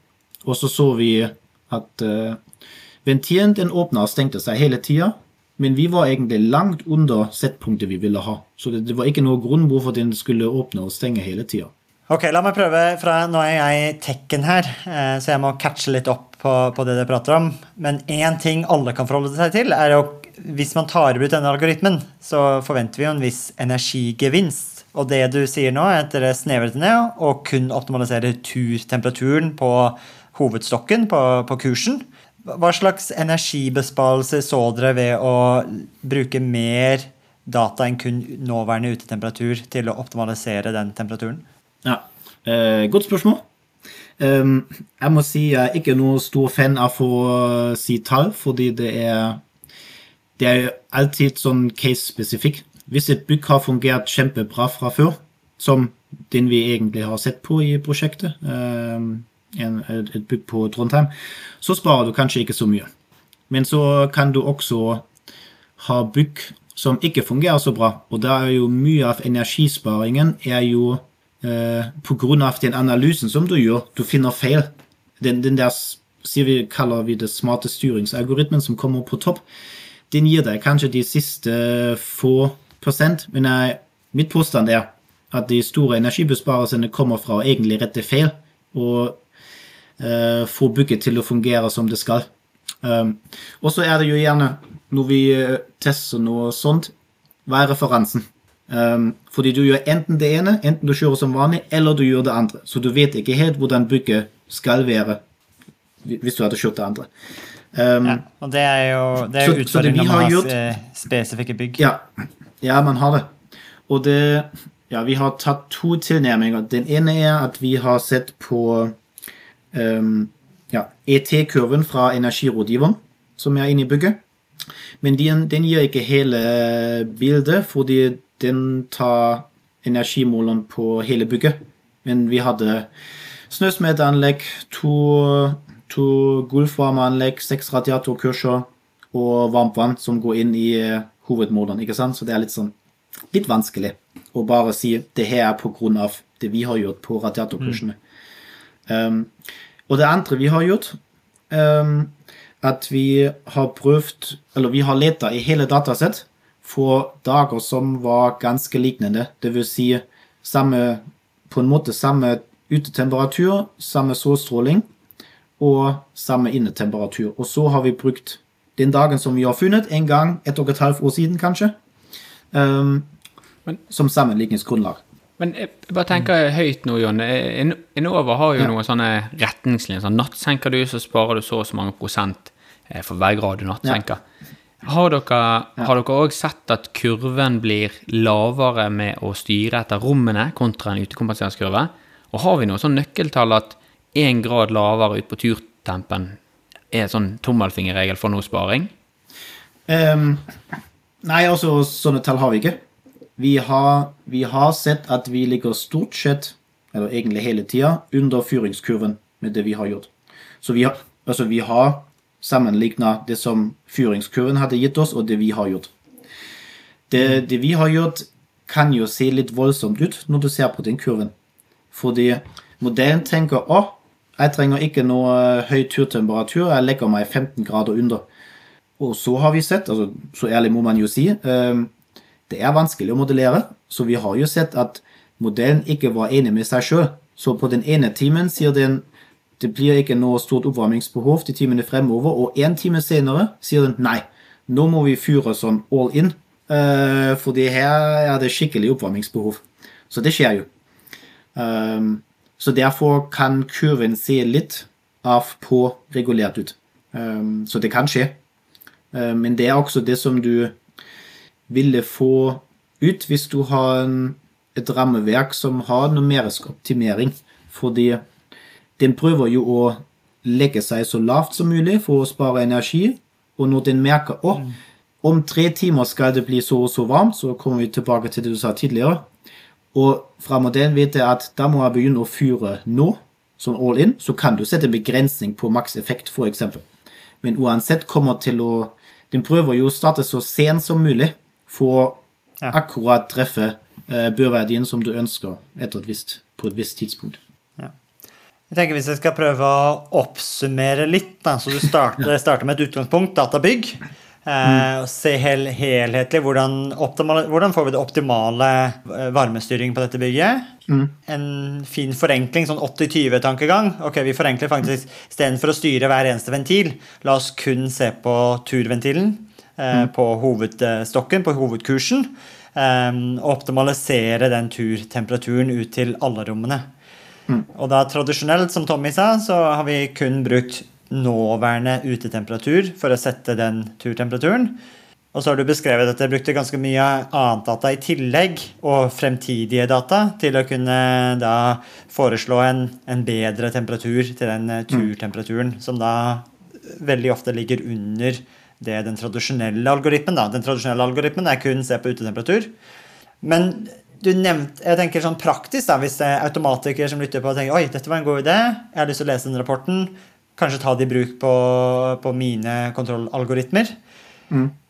Og 0.50 0.56
så 0.58 0.66
så 0.74 0.88
vi 0.98 1.22
at 1.22 2.02
uh, 2.02 2.34
ventilen 3.06 3.54
den 3.54 3.70
åpna 3.70 4.08
og 4.08 4.10
stengte 4.10 4.42
seg 4.42 4.58
hele 4.58 4.80
tida. 4.82 5.12
Men 5.62 5.76
vi 5.78 5.86
var 5.86 6.10
egentlig 6.10 6.40
langt 6.50 6.82
under 6.90 7.30
settpunktet 7.30 7.92
vi 7.92 8.00
ville 8.02 8.24
ha. 8.26 8.40
Så 8.58 8.74
det, 8.74 8.88
det 8.90 8.98
var 8.98 9.06
ikke 9.06 9.22
noe 9.22 9.38
grunn 9.38 9.68
hvorfor 9.70 9.94
den 9.94 10.16
skulle 10.18 10.50
åpne 10.50 10.88
og 10.88 10.96
stenge 10.96 11.22
hele 11.22 11.46
tida. 11.46 11.70
Ok, 12.12 12.26
la 12.34 12.42
meg 12.44 12.58
prøve, 12.58 12.80
fra 13.00 13.22
Nå 13.30 13.40
er 13.46 13.54
jeg 13.54 13.92
tekken 14.04 14.44
her, 14.44 14.66
eh, 14.90 15.14
så 15.22 15.36
jeg 15.36 15.44
må 15.46 15.54
catche 15.62 15.94
litt 15.94 16.10
opp 16.12 16.34
på, 16.42 16.56
på 16.76 16.88
det 16.88 16.98
dere 16.98 17.08
prater 17.08 17.38
om. 17.38 17.52
Men 17.78 18.02
én 18.10 18.42
ting 18.42 18.66
alle 18.66 18.96
kan 18.98 19.08
forholde 19.08 19.32
seg 19.38 19.54
til, 19.54 19.72
er 19.78 19.94
jo 19.94 20.02
hvis 20.42 20.74
man 20.76 20.90
tar 20.90 21.20
bruk 21.20 21.32
denne 21.32 21.50
algoritmen, 21.52 22.00
så 22.24 22.62
forventer 22.66 23.02
vi 23.02 23.06
jo 23.06 23.14
en 23.14 23.24
viss 23.24 23.42
energigevinst. 23.62 24.71
Og 24.98 25.08
det 25.08 25.22
du 25.32 25.44
sier 25.48 25.72
nå, 25.76 25.84
er 25.88 26.04
at 26.04 26.12
dere 26.14 26.34
snevrer 26.36 26.74
det 26.74 26.82
ned 26.82 27.22
og 27.24 27.46
kun 27.48 27.72
optimaliserer 27.72 28.40
turtemperaturen 28.44 29.54
på 29.60 29.72
hovedstokken 30.40 31.08
på, 31.12 31.22
på 31.48 31.58
kursen. 31.66 32.02
Hva 32.44 32.72
slags 32.74 33.12
energibesparelse 33.14 34.42
så 34.44 34.62
dere 34.76 34.96
ved 34.98 35.14
å 35.22 35.36
bruke 36.02 36.42
mer 36.44 37.06
data 37.52 37.86
enn 37.88 38.00
kun 38.02 38.20
nåværende 38.46 38.96
utetemperatur 38.96 39.64
til 39.72 39.90
å 39.90 39.98
optimalisere 40.02 40.74
den 40.76 40.92
temperaturen? 40.98 41.40
Ja, 41.86 42.02
eh, 42.46 42.90
Godt 42.92 43.08
spørsmål. 43.08 43.40
Um, 44.22 44.68
jeg 45.02 45.12
må 45.16 45.24
si 45.26 45.48
jeg 45.50 45.72
er 45.72 45.78
ikke 45.80 45.96
noe 45.98 46.20
stor 46.22 46.52
fan 46.54 46.76
av 46.78 47.00
å 47.02 47.74
si 47.80 47.98
tall, 48.06 48.30
fordi 48.38 48.70
det 48.78 48.92
er 49.02 49.40
det 50.42 50.50
er 50.50 50.72
alltid 50.98 51.38
sånn 51.38 51.68
case-spesifikk. 51.78 52.64
Hvis 52.86 53.10
et 53.10 53.26
bygg 53.28 53.46
har 53.46 53.60
fungert 53.60 54.10
kjempebra 54.10 54.68
fra 54.72 54.90
før, 54.90 55.12
som 55.58 55.92
den 56.34 56.50
vi 56.50 56.74
egentlig 56.74 57.06
har 57.06 57.18
sett 57.18 57.42
på 57.46 57.62
i 57.62 57.78
prosjektet, 57.78 58.34
um, 58.42 59.24
et, 59.60 60.28
bygg 60.28 60.46
på 60.48 60.68
Trondheim, 60.74 61.12
så 61.60 61.76
sparer 61.76 62.08
du 62.08 62.16
kanskje 62.16 62.42
ikke 62.42 62.56
så 62.56 62.66
mye. 62.66 62.88
Men 63.50 63.66
så 63.66 64.10
kan 64.14 64.32
du 64.32 64.42
også 64.42 65.02
ha 65.88 66.04
bygg 66.14 66.40
som 66.76 67.00
ikke 67.02 67.24
fungerer 67.24 67.58
så 67.58 67.72
bra, 67.76 68.02
og 68.10 68.22
da 68.24 68.42
er 68.46 68.56
jo 68.56 68.68
mye 68.72 69.06
av 69.06 69.22
energisparingen 69.28 70.36
er 70.48 70.62
jo 70.66 70.98
eh, 71.44 71.86
av 71.86 72.60
den 72.62 72.74
analysen 72.74 73.30
som 73.30 73.48
du 73.48 73.56
gjør. 73.56 73.86
Du 73.96 74.04
finner 74.04 74.32
feil. 74.32 74.64
Den, 75.20 75.44
den 75.44 75.58
der 75.58 75.70
vi, 76.36 76.66
kaller 76.66 77.04
vi 77.04 77.16
det 77.16 77.30
smarte 77.30 77.70
styringsalgoritmen 77.70 78.62
som 78.62 78.78
kommer 78.78 79.02
på 79.02 79.18
topp, 79.18 79.40
den 80.14 80.28
gir 80.28 80.44
deg 80.44 80.62
kanskje 80.64 80.92
de 80.92 81.04
siste 81.04 81.54
få 81.98 82.52
men 83.32 83.46
jeg, 83.46 83.78
mitt 84.18 84.30
påstand 84.32 84.70
er 84.70 84.90
at 85.32 85.48
de 85.48 85.62
store 85.64 85.98
energibesparelsene 86.02 86.90
kommer 86.92 87.18
fra 87.22 87.40
å 87.40 87.44
egentlig 87.46 87.80
rette 87.82 88.04
feil 88.04 88.32
og 88.76 89.16
uh, 90.04 90.44
få 90.50 90.70
bygget 90.76 91.06
til 91.08 91.20
å 91.22 91.24
fungere 91.26 91.70
som 91.72 91.88
det 91.90 92.00
skal. 92.02 92.26
Um, 92.82 93.18
og 93.62 93.72
så 93.72 93.86
er 93.86 94.02
det 94.02 94.10
jo 94.10 94.18
gjerne, 94.20 94.56
når 94.92 95.08
vi 95.08 95.20
eh, 95.36 95.58
tester 95.80 96.20
noe 96.20 96.50
sånt, 96.52 96.90
hva 97.48 97.62
er 97.64 97.70
referansen? 97.72 98.26
Um, 98.72 99.12
fordi 99.32 99.52
du 99.56 99.62
gjør 99.66 99.84
enten 99.92 100.18
det 100.20 100.30
ene, 100.40 100.58
enten 100.64 100.88
du 100.88 100.94
kjører 100.96 101.20
som 101.20 101.34
vanlig, 101.36 101.62
eller 101.72 101.96
du 101.96 102.04
gjør 102.04 102.26
det 102.28 102.34
andre. 102.34 102.62
Så 102.68 102.82
du 102.84 102.90
vet 102.96 103.16
ikke 103.20 103.38
helt 103.40 103.60
hvordan 103.62 103.88
bygget 103.92 104.32
skal 104.52 104.84
være 104.88 105.20
hvis 106.04 106.36
du 106.36 106.44
hadde 106.44 106.58
kjørt 106.60 106.80
det 106.80 106.86
andre. 106.86 107.08
Um, 107.78 108.08
Ja, 108.10 108.16
og 108.44 108.52
det 108.52 108.62
er 108.68 108.86
jo 108.90 109.04
det 109.32 109.42
er 109.42 109.52
jo 109.52 109.64
utfordringen 109.64 110.08
har 110.08 110.24
med 110.24 110.26
å 110.26 110.26
ha 110.26 110.32
gjort- 110.34 110.98
spesifikke 110.98 111.56
bygg. 111.60 111.80
Ja, 111.80 111.98
ja, 112.62 112.82
man 112.82 112.98
har 113.02 113.18
det. 113.18 113.24
Og 113.90 114.04
det 114.06 114.22
Ja, 114.92 115.06
vi 115.08 115.14
har 115.16 115.38
tatt 115.40 115.70
to 115.72 115.96
tilnærminger. 115.96 116.66
Den 116.68 116.84
ene 116.84 117.14
er 117.24 117.46
at 117.46 117.62
vi 117.62 117.78
har 117.80 118.02
sett 118.04 118.34
på 118.44 118.90
um, 119.72 120.30
ja, 120.74 120.82
ET-kurven 121.08 121.86
fra 121.88 122.10
energirådgiveren 122.12 122.98
som 123.40 123.58
er 123.58 123.72
inne 123.72 123.86
i 123.86 123.88
bygget. 123.88 124.20
Men 125.02 125.16
den, 125.16 125.48
den 125.48 125.64
gir 125.64 125.88
ikke 125.88 126.04
hele 126.04 126.42
bildet, 127.20 127.66
fordi 127.66 128.18
den 128.42 128.88
tar 128.92 129.48
energimåleren 129.88 130.66
på 130.70 131.02
hele 131.08 131.26
bygget. 131.26 131.64
Men 132.04 132.28
vi 132.30 132.44
hadde 132.44 132.86
snøsmedanlegg, 133.50 134.44
to, 134.72 135.56
to 135.90 136.06
gulvvarmeanlegg, 136.52 137.40
seks 137.42 137.72
radiatorkurser 137.74 138.68
og 139.14 139.54
varmt 139.56 139.80
vann 139.80 139.98
som 140.00 140.20
går 140.22 140.44
inn 140.44 140.54
i 140.56 140.70
hovedmåleren. 141.32 141.82
ikke 141.82 141.98
sant? 141.98 142.18
Så 142.18 142.28
det 142.28 142.36
er 142.36 142.44
litt 142.44 142.54
sånn 142.54 142.72
litt 143.36 143.50
vanskelig 143.50 143.96
å 144.38 144.44
bare 144.48 144.74
si 144.76 144.94
det 145.18 145.28
her 145.28 145.50
er 145.50 145.58
på 145.60 145.72
grunn 145.76 146.00
av 146.00 146.16
det 146.42 146.52
vi 146.54 146.64
har 146.68 146.80
gjort 146.80 147.02
på 147.06 147.20
radiatorkursene. 147.24 147.98
Um, 148.90 149.26
og 149.92 150.00
det 150.00 150.08
andre 150.08 150.38
vi 150.40 150.50
har 150.52 150.64
gjort, 150.66 150.94
um, 151.52 152.10
at 152.62 152.88
vi 152.92 153.26
har 153.26 153.72
prøvd 153.74 154.36
Eller 154.56 154.70
vi 154.70 154.82
har 154.86 154.96
leta 154.96 155.32
i 155.34 155.40
hele 155.42 155.66
datasett 155.66 156.26
for 156.62 157.16
dager 157.26 157.60
som 157.60 158.02
var 158.04 158.38
ganske 158.40 158.78
lignende. 158.80 159.28
Det 159.42 159.54
vil 159.54 159.66
si 159.66 159.88
samme, 160.44 161.00
på 161.50 161.60
en 161.60 161.70
måte 161.70 161.94
samme 161.94 162.40
utetemperatur, 162.72 163.66
samme 163.78 164.16
solstråling 164.16 164.84
og 165.60 165.96
samme 166.14 166.52
innetemperatur. 166.52 167.34
Og 167.38 167.46
så 167.46 167.68
har 167.68 167.82
vi 167.82 167.92
brukt 167.92 168.40
den 168.78 168.92
dagen 168.92 169.20
som 169.20 169.36
vi 169.36 169.44
har 169.44 169.54
funnet, 169.54 169.92
en 169.92 170.06
gang 170.08 170.42
et 170.46 170.60
og 170.60 170.70
et 170.70 170.80
halvt 170.80 171.02
år 171.02 171.10
siden, 171.12 171.38
kanskje, 171.40 171.74
um, 172.54 173.04
Men- 173.66 173.78
som 173.90 174.10
sammenligningsgrunnlag. 174.10 174.96
Men 175.40 175.54
jeg 175.54 175.70
bare 175.94 176.06
tenker 176.06 176.50
høyt 176.52 176.86
nå, 176.86 177.00
Jon. 177.02 177.20
En- 177.22 177.76
Enova 177.96 178.38
har 178.38 178.54
jo 178.56 178.62
Ja. 178.62 178.68
noen 178.68 178.84
sånne 178.84 179.30
retningslinjer. 179.40 180.02
Sånn, 180.02 180.16
nattsenker 180.16 180.72
du, 180.72 180.84
så 180.86 181.00
sparer 181.00 181.36
du 181.36 181.42
så 181.42 181.60
og 181.60 181.66
så 181.66 181.74
mange 181.76 181.94
prosent 181.94 182.52
eh, 182.90 183.02
for 183.02 183.16
hver 183.16 183.40
grad 183.40 183.60
du 183.60 183.66
nattsenker. 183.66 184.18
Har 184.84 185.10
dere 185.10 185.20
har 185.78 185.96
dere 185.96 186.04
òg 186.04 186.32
sett 186.32 186.70
at 186.72 186.92
kurven 186.94 187.60
blir 187.62 187.92
lavere 188.10 188.90
med 188.92 189.18
å 189.22 189.34
styre 189.36 189.80
etter 189.82 190.00
rommene 190.00 190.54
kontra 190.54 190.92
en 190.92 191.06
utekompenseringskurve? 191.06 191.90
Og 192.34 192.40
har 192.42 192.58
vi 192.58 192.66
noe 192.66 192.78
sånn 192.78 192.96
nøkkeltall 192.98 193.54
at 193.56 193.76
én 194.16 194.42
grad 194.42 194.70
lavere 194.72 195.18
ut 195.20 195.28
på 195.30 195.38
turtempen 195.38 196.38
er 196.92 197.10
sånn 197.12 197.36
tommelfingerregel 197.46 198.20
for 198.20 198.34
noe 198.34 198.44
sparing? 198.46 198.88
Um, 199.88 200.38
nei, 201.28 201.44
altså, 201.48 201.82
sånne 201.88 202.22
tall 202.26 202.40
har 202.42 202.54
vi 202.54 202.62
ikke. 202.62 202.76
Vi 203.42 203.56
har, 203.64 204.12
vi 204.30 204.44
har 204.48 204.72
sett 204.78 205.10
at 205.12 205.30
vi 205.32 205.46
ligger 205.50 205.74
stort 205.78 206.16
sett, 206.18 206.54
eller 206.94 207.12
egentlig 207.12 207.46
hele 207.46 207.64
tida, 207.64 208.02
under 208.14 208.44
fyringskurven 208.46 209.18
med 209.42 209.56
det 209.56 209.66
vi 209.66 209.74
har 209.80 209.90
gjort. 209.90 210.10
Så 210.62 210.76
vi 210.78 210.86
har, 210.86 211.00
altså, 211.26 211.48
vi 211.50 211.60
har 211.66 212.04
sammenligna 212.42 213.22
det 213.28 213.38
som 213.40 213.72
fyringskurven 213.90 214.60
hadde 214.62 214.80
gitt 214.82 214.98
oss, 215.02 215.14
og 215.14 215.28
det 215.28 215.40
vi 215.40 215.52
har 215.56 215.70
gjort. 215.72 215.90
Det, 217.12 217.50
det 217.50 217.62
vi 217.62 217.74
har 217.74 217.90
gjort, 217.90 218.26
kan 218.72 218.94
jo 218.96 219.08
se 219.10 219.28
litt 219.34 219.52
voldsomt 219.52 220.00
ut 220.00 220.22
når 220.32 220.46
du 220.46 220.50
ser 220.50 220.70
på 220.72 220.84
den 220.86 220.96
kurven. 220.98 221.34
Fordi 221.92 222.30
modellen 222.80 223.24
tenker 223.28 223.68
å, 223.68 223.82
jeg 224.42 224.54
trenger 224.56 224.82
ikke 224.82 225.04
noe 225.06 225.62
høy 225.70 225.84
turtemperatur, 225.92 226.72
jeg 226.72 226.86
legger 226.86 227.12
meg 227.12 227.28
15 227.28 227.66
grader 227.68 227.98
under. 228.02 228.26
Og 229.02 229.16
så 229.18 229.36
har 229.42 229.54
vi 229.54 229.62
sett, 229.66 229.90
altså 229.90 230.10
så 230.38 230.50
ærlig 230.50 230.72
må 230.74 230.82
man 230.86 230.98
jo 230.98 231.08
si, 231.10 231.28
eh, 231.30 231.84
det 232.52 232.60
er 232.62 232.76
vanskelig 232.76 233.14
å 233.14 233.22
modellere. 233.22 233.64
Så 233.90 234.06
vi 234.06 234.18
har 234.20 234.36
jo 234.38 234.48
sett 234.50 234.76
at 234.76 235.02
modellen 235.40 235.84
ikke 235.88 236.14
var 236.14 236.34
enig 236.34 236.54
med 236.54 236.68
seg 236.68 236.86
sjøl. 236.86 237.08
Så 237.36 237.56
på 237.58 237.70
den 237.72 237.84
ene 237.84 238.12
timen 238.14 238.50
sier 238.50 238.74
den 238.76 239.02
det 239.62 239.76
blir 239.78 240.00
ikke 240.02 240.18
noe 240.18 240.40
stort 240.42 240.66
oppvarmingsbehov 240.66 241.44
de 241.46 241.54
timene 241.54 241.84
fremover, 241.86 242.34
og 242.34 242.58
en 242.58 242.76
time 242.76 243.02
senere 243.02 243.52
sier 243.62 243.86
den 243.86 244.00
nei, 244.02 244.24
nå 244.66 244.88
må 244.90 245.04
vi 245.06 245.14
fyre 245.20 245.54
sånn 245.54 245.84
all 245.94 246.10
in, 246.18 246.34
eh, 246.70 247.36
fordi 247.38 247.68
her 247.70 248.26
er 248.26 248.40
det 248.42 248.50
skikkelig 248.50 248.96
oppvarmingsbehov. 248.96 249.60
Så 250.10 250.22
det 250.26 250.34
skjer 250.34 250.62
jo. 250.62 250.66
Um, 251.54 252.24
så 252.62 252.72
derfor 252.72 253.26
kan 253.34 253.64
kurven 253.66 254.14
se 254.16 254.44
litt 254.46 254.84
av 255.26 255.56
på 255.66 255.96
regulert 256.14 256.60
ut. 256.62 256.76
Um, 257.12 257.66
så 257.68 257.82
det 257.82 257.90
kan 257.92 258.10
skje. 258.10 258.28
Um, 259.12 259.42
men 259.42 259.58
det 259.58 259.68
er 259.68 259.80
også 259.80 260.04
det 260.06 260.20
som 260.22 260.38
du 260.42 260.70
ville 261.68 262.04
få 262.06 262.60
ut 263.02 263.26
hvis 263.28 263.48
du 263.50 263.64
har 263.66 264.04
en, 264.04 264.36
et 264.78 264.90
rammeverk 264.94 265.56
som 265.58 265.82
har 265.88 266.14
numerisk 266.14 266.70
optimering. 266.70 267.34
Fordi 267.70 268.14
den 269.02 269.18
prøver 269.18 269.50
jo 269.56 269.66
å 269.66 269.82
legge 270.46 270.84
seg 270.86 271.06
så 271.06 271.20
lavt 271.20 271.58
som 271.58 271.72
mulig 271.74 271.98
for 272.06 272.22
å 272.22 272.30
spare 272.30 272.62
energi. 272.68 273.18
Og 273.58 273.70
når 273.74 273.90
den 273.90 274.06
merker 274.06 274.38
å, 274.46 274.60
om 275.26 275.42
tre 275.50 275.70
timer 275.74 276.06
skal 276.10 276.34
det 276.38 276.46
bli 276.46 276.62
så 276.62 276.84
og 276.86 276.94
så 276.94 277.06
varmt, 277.10 277.38
så 277.38 277.56
kommer 277.58 277.82
vi 277.82 277.92
tilbake 277.94 278.30
til 278.30 278.46
det 278.46 278.54
du 278.54 278.62
sa 278.62 278.74
tidligere. 278.78 279.24
Og 279.98 280.24
fra 280.40 280.60
modellen 280.64 280.96
vet 280.96 281.18
jeg 281.20 281.26
at 281.28 281.50
da 281.60 281.68
må 281.68 281.84
jeg 281.84 281.96
begynne 281.98 282.22
å 282.24 282.30
fyre 282.30 282.78
nå, 282.86 283.12
som 283.62 283.76
all 283.76 284.00
in. 284.02 284.16
Så 284.20 284.34
kan 284.38 284.56
du 284.58 284.64
sette 284.66 284.90
begrensning 284.92 285.54
på 285.58 285.70
maks 285.70 285.98
effekt, 286.00 286.32
f.eks. 286.32 286.64
Men 287.42 287.60
uansett 287.60 288.08
kommer 288.08 288.40
til 288.42 288.62
å 288.62 288.74
Den 289.32 289.46
prøver 289.48 289.78
jo 289.78 289.86
å 289.88 289.92
starte 289.96 290.26
så 290.28 290.42
sent 290.44 290.84
som 290.84 291.00
mulig 291.00 291.30
for 291.66 292.18
Ja. 292.62 292.72
akkurat 292.76 293.30
treffe 293.32 293.78
eh, 294.10 294.30
børverdien 294.30 294.86
som 294.86 295.00
du 295.02 295.14
ønsker 295.14 295.56
etter 295.80 296.00
et 296.00 296.08
visst, 296.08 296.42
på 296.58 296.68
et 296.68 296.76
visst 296.76 296.98
tidspunkt. 297.00 297.38
Jeg 298.72 298.76
tenker 298.76 298.96
Hvis 298.96 299.08
jeg 299.08 299.18
skal 299.18 299.34
prøve 299.36 299.68
å 299.68 300.04
oppsummere 300.22 301.08
litt, 301.08 301.42
da, 301.44 301.58
så 301.60 301.72
du 301.72 301.80
starter, 301.80 302.38
starter 302.40 302.66
med 302.66 302.80
et 302.80 302.88
utgangspunkt, 302.88 303.34
databygg. 303.36 303.90
Og 304.42 305.06
se 305.06 305.36
hel, 305.38 305.68
helhetlig 305.78 306.40
hvordan, 306.42 306.78
optimale, 306.98 307.44
hvordan 307.52 307.74
får 307.76 307.86
vi 307.86 307.92
det 307.94 308.00
optimale 308.00 308.70
eh, 308.90 309.28
varmestyring 309.36 309.94
på 309.94 310.02
dette 310.02 310.22
bygget. 310.22 310.72
En 311.30 311.46
fin 311.86 312.16
forenkling, 312.18 312.66
sånn 312.66 312.82
80-20-tankegang. 312.82 313.92
Ok, 314.08 314.18
Vi 314.26 314.34
forenkler 314.34 314.72
faktisk 314.72 315.12
istedenfor 315.30 315.72
å 315.72 315.78
styre 315.78 316.10
hver 316.10 316.32
eneste 316.32 316.54
ventil, 316.54 316.96
la 317.28 317.38
oss 317.38 317.52
kun 317.54 317.86
se 317.94 318.10
på 318.24 318.34
turventilen 318.66 319.36
eh, 319.78 320.08
på 320.16 320.26
hovedstokken, 320.42 321.46
på 321.46 321.54
hovedkursen. 321.60 322.26
Eh, 322.74 323.22
og 323.38 323.54
optimalisere 323.60 324.50
den 324.50 324.72
turtemperaturen 324.74 325.70
ut 325.70 325.94
til 325.94 326.18
alle 326.26 326.48
rommene. 326.50 326.82
Og 327.52 327.90
da 327.92 328.06
tradisjonelt, 328.08 328.72
som 328.72 328.86
Tommy 328.88 329.12
sa, 329.12 329.34
så 329.42 329.58
har 329.76 329.86
vi 329.88 330.06
kun 330.16 330.42
brukt 330.46 330.84
nåværende 331.12 332.00
utetemperatur 332.08 332.94
for 332.98 333.14
å 333.14 333.20
sette 333.20 333.56
den 333.60 333.84
turtemperaturen. 334.02 334.72
Og 335.32 335.44
så 335.44 335.52
har 335.52 335.60
du 335.60 335.64
beskrevet 335.64 336.10
at 336.12 336.20
jeg 336.20 336.32
brukte 336.32 336.56
ganske 336.56 336.78
mye 336.82 337.04
annet 337.24 337.68
data 337.68 337.92
i 337.94 338.00
tillegg, 338.04 338.60
og 338.84 339.14
fremtidige 339.16 339.86
data, 339.88 340.26
til 340.42 340.58
å 340.60 340.66
kunne 340.68 340.98
da 341.40 341.56
foreslå 342.12 342.58
en, 342.66 342.82
en 343.08 343.24
bedre 343.28 343.70
temperatur 343.72 344.26
til 344.28 344.44
den 344.44 344.68
eh, 344.74 344.84
turtemperaturen, 344.90 345.78
som 345.84 346.02
da 346.02 346.14
veldig 347.00 347.32
ofte 347.32 347.56
ligger 347.56 347.84
under 347.86 348.42
det 348.84 349.00
den 349.06 349.16
tradisjonelle 349.20 349.88
algoritmen. 349.88 350.36
da. 350.36 350.50
Den 350.52 350.66
tradisjonelle 350.66 351.06
algoritmen 351.06 351.48
er 351.48 351.62
kun 351.64 351.86
se 351.86 352.00
på 352.02 352.12
utetemperatur. 352.12 352.68
Men 353.40 353.72
du 354.22 354.34
nevnte, 354.36 354.84
jeg 354.84 355.00
tenker 355.00 355.24
sånn 355.24 355.40
praktisk, 355.40 355.88
da, 355.88 355.98
hvis 356.02 356.20
det 356.20 356.28
er 356.28 356.44
automatikere 356.46 357.08
som 357.10 357.22
lytter 357.24 357.42
på 357.42 357.54
og 357.54 357.58
tenker 357.58 357.78
oi, 357.78 357.88
dette 357.94 358.12
var 358.12 358.20
en 358.20 358.28
god 358.28 358.44
idé, 358.44 358.58
jeg 358.92 359.00
har 359.00 359.10
lyst 359.10 359.24
til 359.24 359.30
å 359.30 359.32
lese 359.32 359.50
den 359.50 359.62
rapporten, 359.62 360.04
kanskje 360.62 360.80
ta 360.84 360.94
det 360.96 361.08
i 361.08 361.12
bruk 361.12 361.34
på, 361.42 361.54
på 362.24 362.34
mine 362.38 362.78
kontrollalgoritmer. 362.98 363.90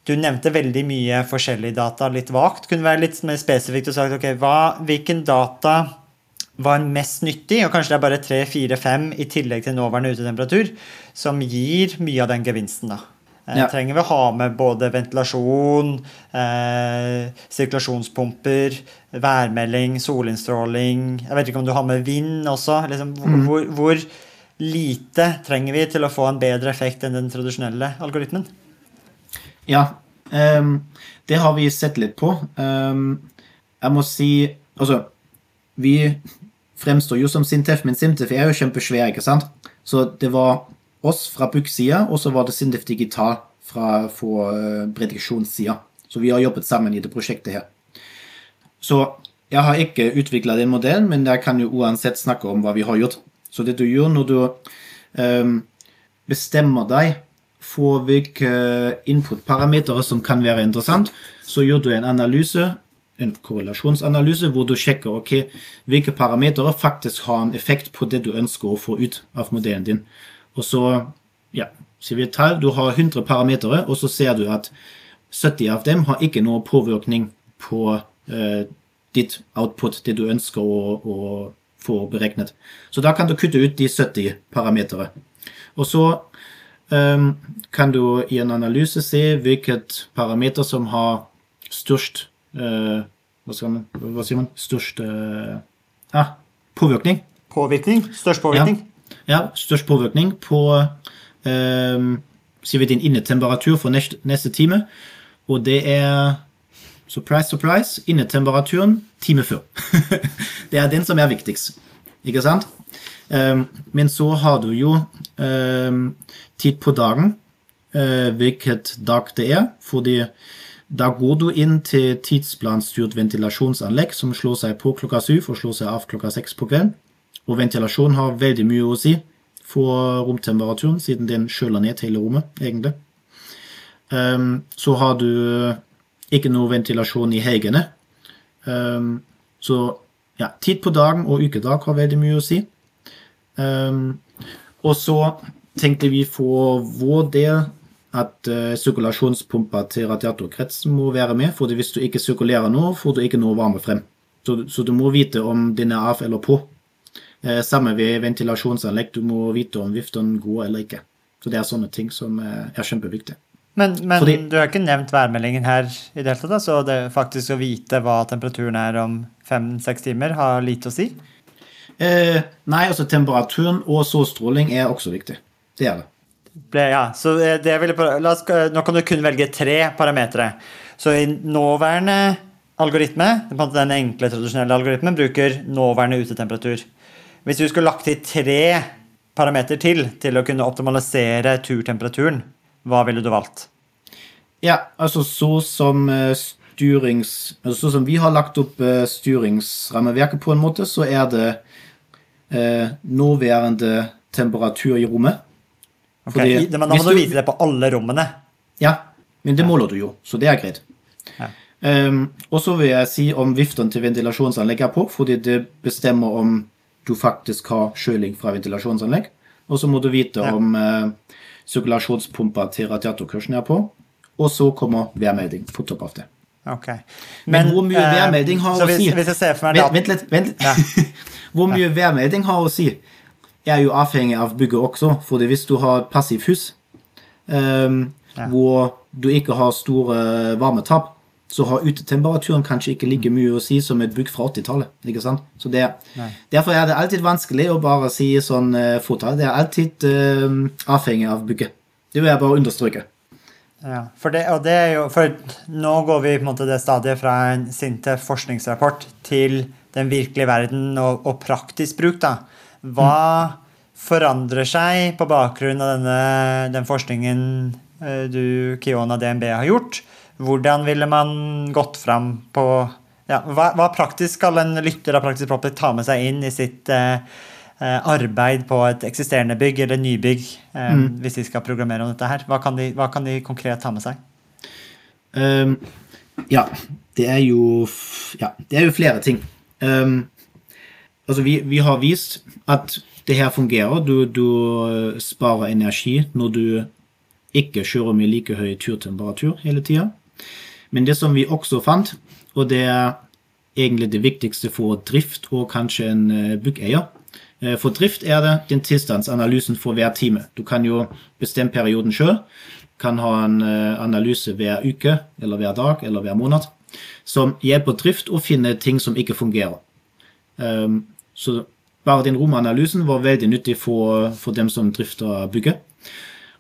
Du 0.08 0.16
nevnte 0.18 0.50
veldig 0.54 0.82
mye 0.90 1.20
forskjellig 1.30 1.76
data 1.78 2.08
litt 2.10 2.32
vagt. 2.34 2.66
Kunne 2.70 2.86
være 2.88 3.04
litt 3.04 3.20
mer 3.28 3.38
spesifikt 3.38 3.92
og 3.92 3.98
sagt 3.98 4.16
ok, 4.18 4.32
hva, 4.42 4.56
hvilken 4.88 5.22
data 5.28 5.76
var 6.62 6.82
mest 6.84 7.24
nyttig, 7.26 7.62
og 7.66 7.72
kanskje 7.74 7.94
det 7.94 7.98
er 7.98 8.04
bare 8.04 8.20
3, 8.22 8.40
4, 8.50 8.78
5 8.78 9.06
i 9.24 9.26
tillegg 9.32 9.64
til 9.66 9.74
nåværende 9.78 10.12
utetemperatur, 10.14 10.74
som 11.18 11.40
gir 11.42 11.96
mye 12.04 12.22
av 12.26 12.30
den 12.34 12.44
gevinsten. 12.46 12.92
da. 12.94 13.00
Eh, 13.48 13.58
Ja. 13.58 13.68
Trenger 13.72 13.96
vi 13.96 14.02
å 14.02 14.10
ha 14.10 14.32
med 14.32 14.58
både 14.58 14.92
ventilasjon, 14.94 15.94
eh, 16.34 17.30
sirkulasjonspumper, 17.50 18.78
værmelding, 19.14 19.98
solinnstråling 20.00 21.22
Jeg 21.28 21.36
vet 21.36 21.48
ikke 21.50 21.60
om 21.60 21.66
du 21.66 21.74
har 21.74 21.84
med 21.84 22.06
vind 22.06 22.46
også. 22.46 22.88
Liksom, 22.90 23.16
hvor, 23.18 23.42
hvor, 23.46 23.66
hvor 23.76 24.06
lite 24.62 25.28
trenger 25.46 25.76
vi 25.76 25.86
til 25.90 26.06
å 26.06 26.12
få 26.12 26.28
en 26.30 26.40
bedre 26.42 26.70
effekt 26.70 27.04
enn 27.04 27.18
den 27.18 27.30
tradisjonelle 27.34 27.96
algoritmen? 28.04 28.46
Ja, 29.70 29.88
um, 30.30 30.76
det 31.30 31.40
har 31.42 31.56
vi 31.58 31.70
sett 31.74 31.98
litt 32.02 32.16
på. 32.20 32.36
Um, 32.58 33.22
jeg 33.82 33.96
må 33.98 34.06
si 34.06 34.32
Altså, 34.82 34.96
vi 35.78 36.08
fremstår 36.80 37.20
jo 37.20 37.28
som 37.30 37.44
Sintef, 37.46 37.84
men 37.86 37.94
Sintef 37.94 38.32
er 38.34 38.48
jo 38.50 38.56
kjempesvær, 38.56 39.12
ikke 39.12 39.22
sant? 39.22 39.44
Så 39.86 40.08
det 40.18 40.32
var 40.34 40.64
oss 41.06 41.28
fra 41.30 41.50
BUK-sida, 41.52 42.08
og 42.10 42.18
så 42.18 42.32
var 42.34 42.48
det 42.48 42.56
Sintef 42.56 42.88
Digital 42.88 43.36
fra 43.62 44.08
for 44.10 44.56
uh, 44.56 44.88
prediksjonssida. 44.96 45.76
Så 46.10 46.24
vi 46.24 46.32
har 46.34 46.42
jobbet 46.42 46.66
sammen 46.66 46.96
i 46.96 47.04
det 47.04 47.12
prosjektet 47.14 47.60
her. 47.60 47.68
Så 48.82 49.04
jeg 49.52 49.62
har 49.68 49.84
ikke 49.84 50.10
utvikla 50.18 50.56
den 50.58 50.72
modellen, 50.72 51.12
men 51.12 51.28
jeg 51.28 51.44
kan 51.44 51.60
jo 51.62 51.70
uansett 51.84 52.18
snakke 52.18 52.50
om 52.50 52.64
hva 52.64 52.74
vi 52.74 52.88
har 52.88 52.98
gjort. 52.98 53.20
Så 53.52 53.66
det 53.68 53.78
du 53.80 53.86
gjør 53.86 54.12
når 54.12 54.30
du 54.30 54.38
um, 55.20 55.58
bestemmer 56.32 56.88
deg 56.88 57.18
for 57.62 58.02
hvilke 58.08 58.52
input-parametere 59.10 60.04
som 60.04 60.24
kan 60.24 60.42
være 60.44 60.64
interessant, 60.66 61.12
så 61.46 61.62
gjør 61.62 61.84
du 61.84 61.92
en 61.94 62.08
analyse, 62.08 62.72
en 63.22 63.36
korrelasjonsanalyse, 63.44 64.50
hvor 64.50 64.66
du 64.66 64.74
sjekker 64.76 65.12
okay, 65.14 65.44
hvilke 65.86 66.12
parametere 66.12 66.74
faktisk 66.74 67.28
har 67.28 67.44
en 67.44 67.54
effekt 67.56 67.92
på 67.94 68.08
det 68.10 68.24
du 68.26 68.32
ønsker 68.34 68.72
å 68.72 68.80
få 68.80 68.98
ut 68.98 69.22
av 69.38 69.52
modellen 69.54 69.86
din. 69.86 70.02
Og 70.58 70.66
så 70.66 70.84
ja, 71.54 71.70
sier 72.02 72.18
vi 72.18 72.26
et 72.26 72.34
tall, 72.34 72.58
du 72.60 72.72
har 72.74 72.96
100 72.96 73.22
parametere, 73.28 73.84
og 73.86 74.00
så 74.00 74.10
ser 74.10 74.34
du 74.40 74.48
at 74.50 74.72
70 75.32 75.70
av 75.72 75.86
dem 75.86 76.06
har 76.10 76.24
ikke 76.24 76.42
noe 76.44 76.64
påvirkning 76.66 77.30
på 77.62 77.94
eh, 77.96 78.64
ditt 79.16 79.42
output, 79.54 80.02
det 80.06 80.18
du 80.18 80.26
ønsker 80.32 80.64
å, 80.64 80.98
å 80.98 81.18
få 81.82 82.06
beregnet. 82.12 82.54
Så 82.90 83.02
da 83.02 83.14
kan 83.18 83.28
du 83.28 83.36
kutte 83.36 83.62
ut 83.62 83.78
de 83.78 83.88
70 83.90 84.36
parametere. 84.54 85.10
Og 85.76 85.86
så 85.88 86.06
um, 86.92 87.38
kan 87.74 87.92
du 87.92 88.24
i 88.30 88.40
en 88.44 88.52
analyse 88.52 89.02
se 89.02 89.38
hvilket 89.42 90.08
parameter 90.16 90.64
som 90.68 90.88
har 90.92 91.26
størst 91.72 92.28
uh, 92.60 93.02
hva, 93.48 93.68
man, 93.68 93.86
hva 93.98 94.26
sier 94.26 94.42
man? 94.42 94.50
Størst 94.56 95.02
uh, 95.02 95.58
ah, 96.14 96.36
påvirkning. 96.76 97.24
Påvirkning? 97.52 98.04
Størst 98.14 98.44
påvirkning? 98.44 98.84
Ja, 99.28 99.48
størst 99.56 99.88
påvirkning 99.88 100.36
på 100.44 100.62
um, 101.46 102.12
sier 102.64 102.84
vi 102.84 102.90
din 102.92 103.02
innetemperatur 103.02 103.78
for 103.82 103.94
neste, 103.94 104.20
neste 104.24 104.52
time. 104.54 104.86
Og 105.50 105.66
det 105.66 105.82
er 105.90 106.38
surprise, 107.12 107.50
surprise, 107.52 108.02
innetemperaturen 108.08 109.02
time 109.22 109.44
før. 109.44 109.66
det 110.72 110.80
er 110.80 110.88
den 110.92 111.04
som 111.08 111.20
er 111.20 111.28
viktigst. 111.32 111.76
Ikke 112.24 112.44
sant? 112.46 112.68
Ehm, 113.32 113.66
men 113.92 114.10
så 114.10 114.30
har 114.40 114.62
du 114.64 114.72
jo 114.76 114.96
ehm, 115.40 116.14
tid 116.62 116.80
på 116.84 116.94
dagen 116.96 117.36
eh, 117.96 118.32
hvilket 118.38 118.96
dag 119.08 119.32
det 119.38 119.52
er. 119.52 119.68
fordi 119.82 120.24
da 120.92 121.08
går 121.16 121.36
du 121.40 121.50
inn 121.56 121.80
til 121.88 122.18
tidsplanstyrt 122.20 123.16
ventilasjonsanlegg 123.16 124.12
som 124.14 124.34
slår 124.36 124.58
seg 124.60 124.74
på 124.80 124.92
klokka 125.00 125.22
syv 125.24 125.48
og 125.54 125.58
slår 125.58 125.78
seg 125.78 125.88
av 125.88 126.08
klokka 126.08 126.32
seks 126.36 126.56
på 126.60 126.68
kvelden. 126.68 126.96
Og 127.48 127.58
ventilasjon 127.58 128.18
har 128.18 128.36
veldig 128.40 128.66
mye 128.68 128.90
å 128.90 128.98
si 129.00 129.16
for 129.64 130.26
romtemperaturen, 130.28 131.00
siden 131.00 131.30
den 131.30 131.48
kjøler 131.48 131.80
ned 131.80 132.04
hele 132.04 132.20
rommet, 132.20 132.50
egentlig. 132.60 132.92
Um, 134.12 134.66
så 134.76 134.98
har 135.00 135.16
du 135.16 135.32
ikke 136.32 136.52
noe 136.52 136.72
ventilasjon 136.72 137.34
i 137.36 137.42
hegene. 137.44 137.86
Um, 138.66 139.20
så 139.62 139.78
ja, 140.40 140.52
tid 140.64 140.82
på 140.84 140.94
dagen 140.96 141.26
og 141.30 141.44
ukedag 141.44 141.84
har 141.86 141.98
veldig 141.98 142.20
mye 142.22 142.40
å 142.40 142.46
si. 142.46 142.62
Um, 143.60 144.20
og 144.82 144.96
så 144.98 145.18
tenkte 145.80 146.10
vi 146.12 146.24
for 146.28 146.82
vår 146.98 147.30
del 147.34 147.60
at 148.18 148.50
uh, 148.52 148.74
sirkulasjonspumpa 148.80 149.86
til 149.92 150.10
radiatorkretsen 150.12 150.92
må 150.96 151.12
være 151.16 151.36
med, 151.38 151.54
for 151.56 151.72
hvis 151.72 151.94
du 151.96 152.02
ikke 152.04 152.20
sirkulerer 152.20 152.72
nå, 152.72 152.92
får 153.00 153.18
du 153.18 153.22
ikke 153.26 153.40
noe 153.40 153.58
varme 153.60 153.80
frem. 153.84 154.02
Så, 154.48 154.64
så 154.72 154.84
du 154.84 154.92
må 154.96 155.12
vite 155.14 155.44
om 155.46 155.70
den 155.78 155.94
er 155.94 156.10
av 156.12 156.24
eller 156.26 156.42
på. 156.44 156.60
Uh, 157.46 157.62
samme 157.66 157.94
ved 158.00 158.20
ventilasjonsanlegg, 158.26 159.14
du 159.16 159.24
må 159.26 159.52
vite 159.56 159.80
om 159.84 159.94
viften 159.94 160.36
går 160.42 160.66
eller 160.68 160.88
ikke. 160.88 161.06
Så 161.42 161.54
det 161.54 161.62
er 161.62 161.68
sånne 161.68 161.90
ting 161.94 162.12
som 162.14 162.42
uh, 162.42 162.68
er 162.74 162.88
kjempeviktig. 162.88 163.38
Men, 163.80 163.96
men 164.04 164.20
Fordi- 164.20 164.50
du 164.50 164.58
har 164.58 164.68
ikke 164.68 164.84
nevnt 164.84 165.12
værmeldingen 165.14 165.64
her 165.64 165.86
i 165.88 166.24
det 166.24 166.34
hele 166.34 166.50
tatt, 166.50 166.64
så 166.64 166.82
det 166.86 167.14
faktisk 167.14 167.54
å 167.56 167.60
vite 167.62 168.02
hva 168.04 168.22
temperaturen 168.28 168.76
er 168.76 168.98
om 169.00 169.22
fem-seks 169.48 170.04
timer, 170.04 170.36
har 170.36 170.62
lite 170.62 170.92
å 170.92 170.96
si? 170.96 171.14
Eh, 172.02 172.42
nei, 172.66 172.86
altså 172.90 173.06
temperaturen 173.08 173.84
og 173.88 174.04
solstråling 174.06 174.74
er 174.74 174.90
også 174.92 175.12
viktig. 175.14 175.38
Det 175.78 175.88
er 175.88 176.02
det. 176.02 176.08
Ble, 176.72 176.90
ja, 176.92 177.04
så 177.16 177.38
det 177.64 177.80
vil 177.80 177.94
jeg 177.94 177.96
på, 177.96 178.08
la 178.20 178.34
oss, 178.34 178.44
Nå 178.74 178.84
kan 178.84 178.98
du 178.98 179.02
kun 179.08 179.24
velge 179.24 179.48
tre 179.54 179.78
parametere. 179.96 180.54
Så 181.00 181.14
i 181.16 181.26
nåværende 181.26 182.38
algoritme, 182.82 183.48
den 183.52 183.94
enkle, 183.96 184.30
tradisjonelle 184.30 184.76
algoritmen, 184.76 185.16
bruker 185.16 185.62
nåværende 185.64 186.20
utetemperatur. 186.20 186.84
Hvis 187.46 187.58
du 187.62 187.68
skulle 187.70 187.88
lagt 187.88 188.04
til 188.06 188.20
tre 188.26 188.84
parameter 189.38 189.80
til 189.80 190.10
til 190.20 190.38
å 190.38 190.44
kunne 190.46 190.66
optimalisere 190.68 191.56
turtemperaturen, 191.64 192.42
hva 192.88 193.04
ville 193.08 193.22
du 193.22 193.30
valgt? 193.30 193.68
Ja, 194.62 194.78
altså 194.98 195.24
så 195.26 195.62
som 195.66 196.08
eh, 196.10 196.34
styrings... 196.38 197.56
Altså 197.64 197.88
så 197.88 197.92
som 197.98 198.06
vi 198.06 198.16
har 198.22 198.32
lagt 198.34 198.58
opp 198.62 198.80
eh, 198.82 199.04
styringsrammeverket 199.10 200.42
på 200.44 200.52
en 200.54 200.62
måte, 200.62 200.86
så 200.90 201.06
er 201.06 201.26
det 201.32 201.48
eh, 202.54 202.92
nåværende 203.02 204.08
temperatur 204.34 204.98
i 205.02 205.06
rommet. 205.06 205.42
Ok, 206.26 206.34
Fordi 206.38 206.52
i- 206.60 206.68
men 206.70 206.80
da 206.80 206.88
må 206.96 207.04
du 207.04 207.10
du- 207.10 207.16
vite 207.18 207.34
det 207.40 207.46
på 207.46 207.56
alle 207.60 207.90
rommene. 207.92 208.28
Ja, 208.80 208.96
men 209.44 209.56
det 209.56 209.66
måler 209.66 209.88
du 209.90 209.96
jo, 209.98 210.16
så 210.24 210.38
det 210.40 210.48
er 210.48 210.58
greit. 210.62 210.82
Ja. 211.40 211.50
Um, 211.84 212.28
og 212.52 212.62
så 212.62 212.76
vil 212.78 212.90
jeg 212.92 213.08
si 213.10 213.24
om 213.34 213.56
viften 213.58 213.90
til 213.90 214.04
ventilasjonsanlegg 214.04 214.82
er 214.86 214.92
på, 214.94 215.08
fordi 215.10 215.40
det 215.42 215.68
bestemmer 215.82 216.30
om 216.38 216.68
du 217.10 217.16
faktisk 217.18 217.68
har 217.74 217.92
kjøling 217.98 218.36
fra 218.38 218.52
ventilasjonsanlegg. 218.54 219.26
Og 219.68 219.80
så 219.82 219.88
må 219.90 220.00
du 220.02 220.10
vite 220.14 220.38
Ja. 220.46 220.54
om 220.54 220.76
uh, 220.76 221.10
sirkulasjonspumpa 221.66 222.68
til 222.76 222.90
radiatorkursen 222.92 223.58
er 223.58 223.66
på. 223.68 223.82
Og 224.42 224.52
så 224.52 224.72
kommer 224.72 225.12
værmelding 225.16 225.66
på 225.74 225.84
topp 225.84 226.04
av 226.08 226.14
det. 226.16 226.26
Okay. 226.66 226.98
Men, 227.46 227.72
hvor 227.74 227.82
mye 227.86 227.98
eh, 227.98 228.16
værmelding 228.16 228.62
har 228.62 228.82
å 228.82 228.86
hvis, 228.86 229.02
si? 229.02 229.10
Hvis 229.10 229.42
Vent, 229.42 229.94
vent 229.96 230.12
litt. 230.12 230.26
Vent. 230.32 230.52
Ja. 230.62 230.76
Hvor 231.58 231.68
mye 231.68 231.90
værmelding 231.92 232.46
har 232.48 232.62
å 232.64 232.70
si, 232.72 232.86
er 233.66 233.82
jo 233.84 233.92
avhengig 233.98 234.38
av 234.40 234.54
bygget 234.58 234.80
også. 234.80 235.16
For 235.26 235.42
hvis 235.44 235.66
du 235.68 235.76
har 235.82 236.04
et 236.04 236.12
passivhus 236.14 236.74
um, 237.48 238.14
Ja. 238.38 238.46
hvor 238.48 238.94
du 239.12 239.28
ikke 239.28 239.58
har 239.60 239.74
store 239.76 240.56
varmetap, 240.56 241.18
så 241.52 241.66
har 241.68 241.84
utetemperaturen 241.84 242.64
kanskje 242.64 242.94
ikke 242.96 243.10
like 243.12 243.32
mye 243.34 243.52
å 243.58 243.62
si 243.64 243.82
som 243.84 244.00
et 244.04 244.14
bygg 244.16 244.32
fra 244.32 244.48
80-tallet. 244.48 244.92
ikke 245.04 245.24
sant? 245.24 245.44
Så 245.60 245.72
det, 245.72 245.84
Derfor 246.54 246.76
er 246.76 246.88
det 246.88 246.96
alltid 246.96 247.26
vanskelig 247.26 247.68
å 247.74 247.80
bare 247.84 248.10
si 248.14 248.32
sånn 248.44 248.72
uh, 248.72 249.00
fåtall. 249.04 249.36
Det 249.40 249.48
er 249.48 249.58
alltid 249.58 250.06
uh, 250.08 250.56
avhengig 250.96 251.28
av 251.28 251.44
bygget. 251.50 251.76
Det 252.12 252.22
vil 252.22 252.32
jeg 252.32 252.42
bare 252.42 252.60
understreke. 252.62 253.04
Ja, 253.82 254.06
for 254.22 254.34
det, 254.34 254.46
og 254.54 254.62
det 254.64 254.74
er 254.78 254.92
jo, 254.94 255.06
for 255.10 255.32
nå 255.74 255.94
går 256.06 256.20
vi 256.24 256.34
på 256.38 256.44
en 256.44 256.50
måte 256.52 256.68
det 256.70 256.78
stadiet 256.84 257.20
fra 257.20 257.34
en 257.56 257.66
SINTEF 257.74 258.22
forskningsrapport 258.28 259.08
til 259.26 259.64
den 259.96 260.12
virkelige 260.12 260.48
verden 260.48 261.00
og, 261.02 261.26
og 261.26 261.40
praktisk 261.42 261.98
bruk. 262.00 262.20
da. 262.22 262.36
Hva 262.86 263.58
forandrer 263.98 264.70
seg 264.70 265.18
på 265.18 265.28
bakgrunn 265.30 265.82
av 265.82 265.96
denne, 265.96 266.20
den 266.74 266.88
forskningen 266.88 267.42
eh, 268.06 268.24
du, 268.32 268.78
Kiona 268.84 269.18
DNB, 269.22 269.50
har 269.50 269.68
gjort? 269.68 270.04
Hvordan 270.42 270.86
ville 270.88 271.08
man 271.10 271.32
gått 271.76 272.00
fram 272.02 272.34
på 272.54 272.66
ja, 273.32 273.40
hva, 273.48 273.72
hva 273.78 273.88
praktisk 273.94 274.40
skal 274.40 274.60
en 274.60 274.76
lytter 274.84 275.16
av 275.16 275.24
Praktisk 275.24 275.50
Proppet 275.52 275.78
ta 275.78 275.94
med 275.96 276.08
seg 276.08 276.26
inn 276.28 276.42
i 276.44 276.52
sitt 276.52 276.90
eh, 276.92 277.22
eh, 277.80 278.10
arbeid 278.12 278.66
på 278.68 278.82
et 278.90 279.06
eksisterende 279.08 279.56
bygg 279.60 279.84
eller 279.86 280.02
nybygg, 280.02 280.44
eh, 280.76 281.04
hvis 281.24 281.40
de 281.40 281.46
skal 281.48 281.64
programmere 281.66 282.04
om 282.04 282.12
dette 282.12 282.28
her? 282.28 282.44
Hva 282.50 282.60
kan 282.64 282.80
de, 282.80 282.90
hva 282.98 283.08
kan 283.14 283.28
de 283.28 283.40
konkret 283.46 283.80
ta 283.84 283.94
med 283.94 284.04
seg? 284.04 284.20
Um, 285.32 285.78
ja, 286.52 286.66
det 287.16 287.30
er 287.32 287.40
jo 287.40 287.88
Ja, 288.42 288.52
det 288.68 288.82
er 288.82 288.90
jo 288.90 288.96
flere 288.96 289.22
ting. 289.24 289.40
Um, 289.80 290.26
altså, 291.28 291.46
vi, 291.46 291.62
vi 291.64 291.80
har 291.80 292.02
vist 292.04 292.42
at 292.68 293.00
det 293.30 293.38
her 293.38 293.54
fungerer. 293.54 294.02
Du, 294.04 294.26
du 294.26 294.48
uh, 294.90 295.20
sparer 295.24 295.72
energi 295.72 296.18
når 296.34 296.58
du 296.58 296.66
ikke 297.56 297.84
kjører 297.88 298.16
med 298.16 298.32
like 298.32 298.56
høy 298.56 298.76
turtemperatur 298.80 299.60
hele 299.64 299.84
tida. 299.84 300.10
Men 300.92 301.08
det 301.08 301.18
som 301.18 301.36
vi 301.36 301.46
også 301.46 301.80
fant, 301.84 302.16
og 302.56 302.70
det 302.70 302.84
er 302.84 303.14
egentlig 303.78 304.12
det 304.12 304.24
viktigste 304.24 304.70
for 304.70 305.00
drift 305.08 305.48
og 305.52 305.70
kanskje 305.72 306.10
en 306.12 306.26
uh, 306.32 306.60
byggeier 306.60 307.08
Eh, 307.62 307.78
For 307.78 307.90
drift 307.90 308.24
er 308.24 308.42
det 308.42 308.60
den 308.70 308.82
tilstandsanalysen 308.82 309.76
for 309.76 309.94
hver 309.94 310.14
time. 310.14 310.46
Du 310.58 310.64
kan 310.64 310.86
jo 310.86 311.06
bestemme 311.40 311.72
perioden 311.72 312.12
sjøl. 312.12 312.38
Kan 313.00 313.18
ha 313.18 313.46
en 313.46 313.62
eh, 313.62 314.04
analyse 314.04 314.54
hver 314.54 314.82
uke, 314.86 315.20
eller 315.42 315.58
hver 315.58 315.74
dag, 315.74 316.04
eller 316.04 316.22
hver 316.22 316.34
måned, 316.34 316.68
som 317.26 317.56
hjelper 317.62 317.94
drift 317.98 318.30
å 318.30 318.40
finne 318.40 318.74
ting 318.76 319.00
som 319.00 319.16
ikke 319.16 319.34
fungerer. 319.34 319.80
Um, 320.58 321.08
så 321.34 321.64
bare 322.06 322.24
den 322.24 322.38
romanalysen 322.38 323.08
var 323.08 323.24
veldig 323.24 323.48
nyttig 323.48 323.78
for, 323.78 324.32
for 324.32 324.54
dem 324.54 324.70
som 324.70 324.92
drifter 324.94 325.48
bygget. 325.48 325.80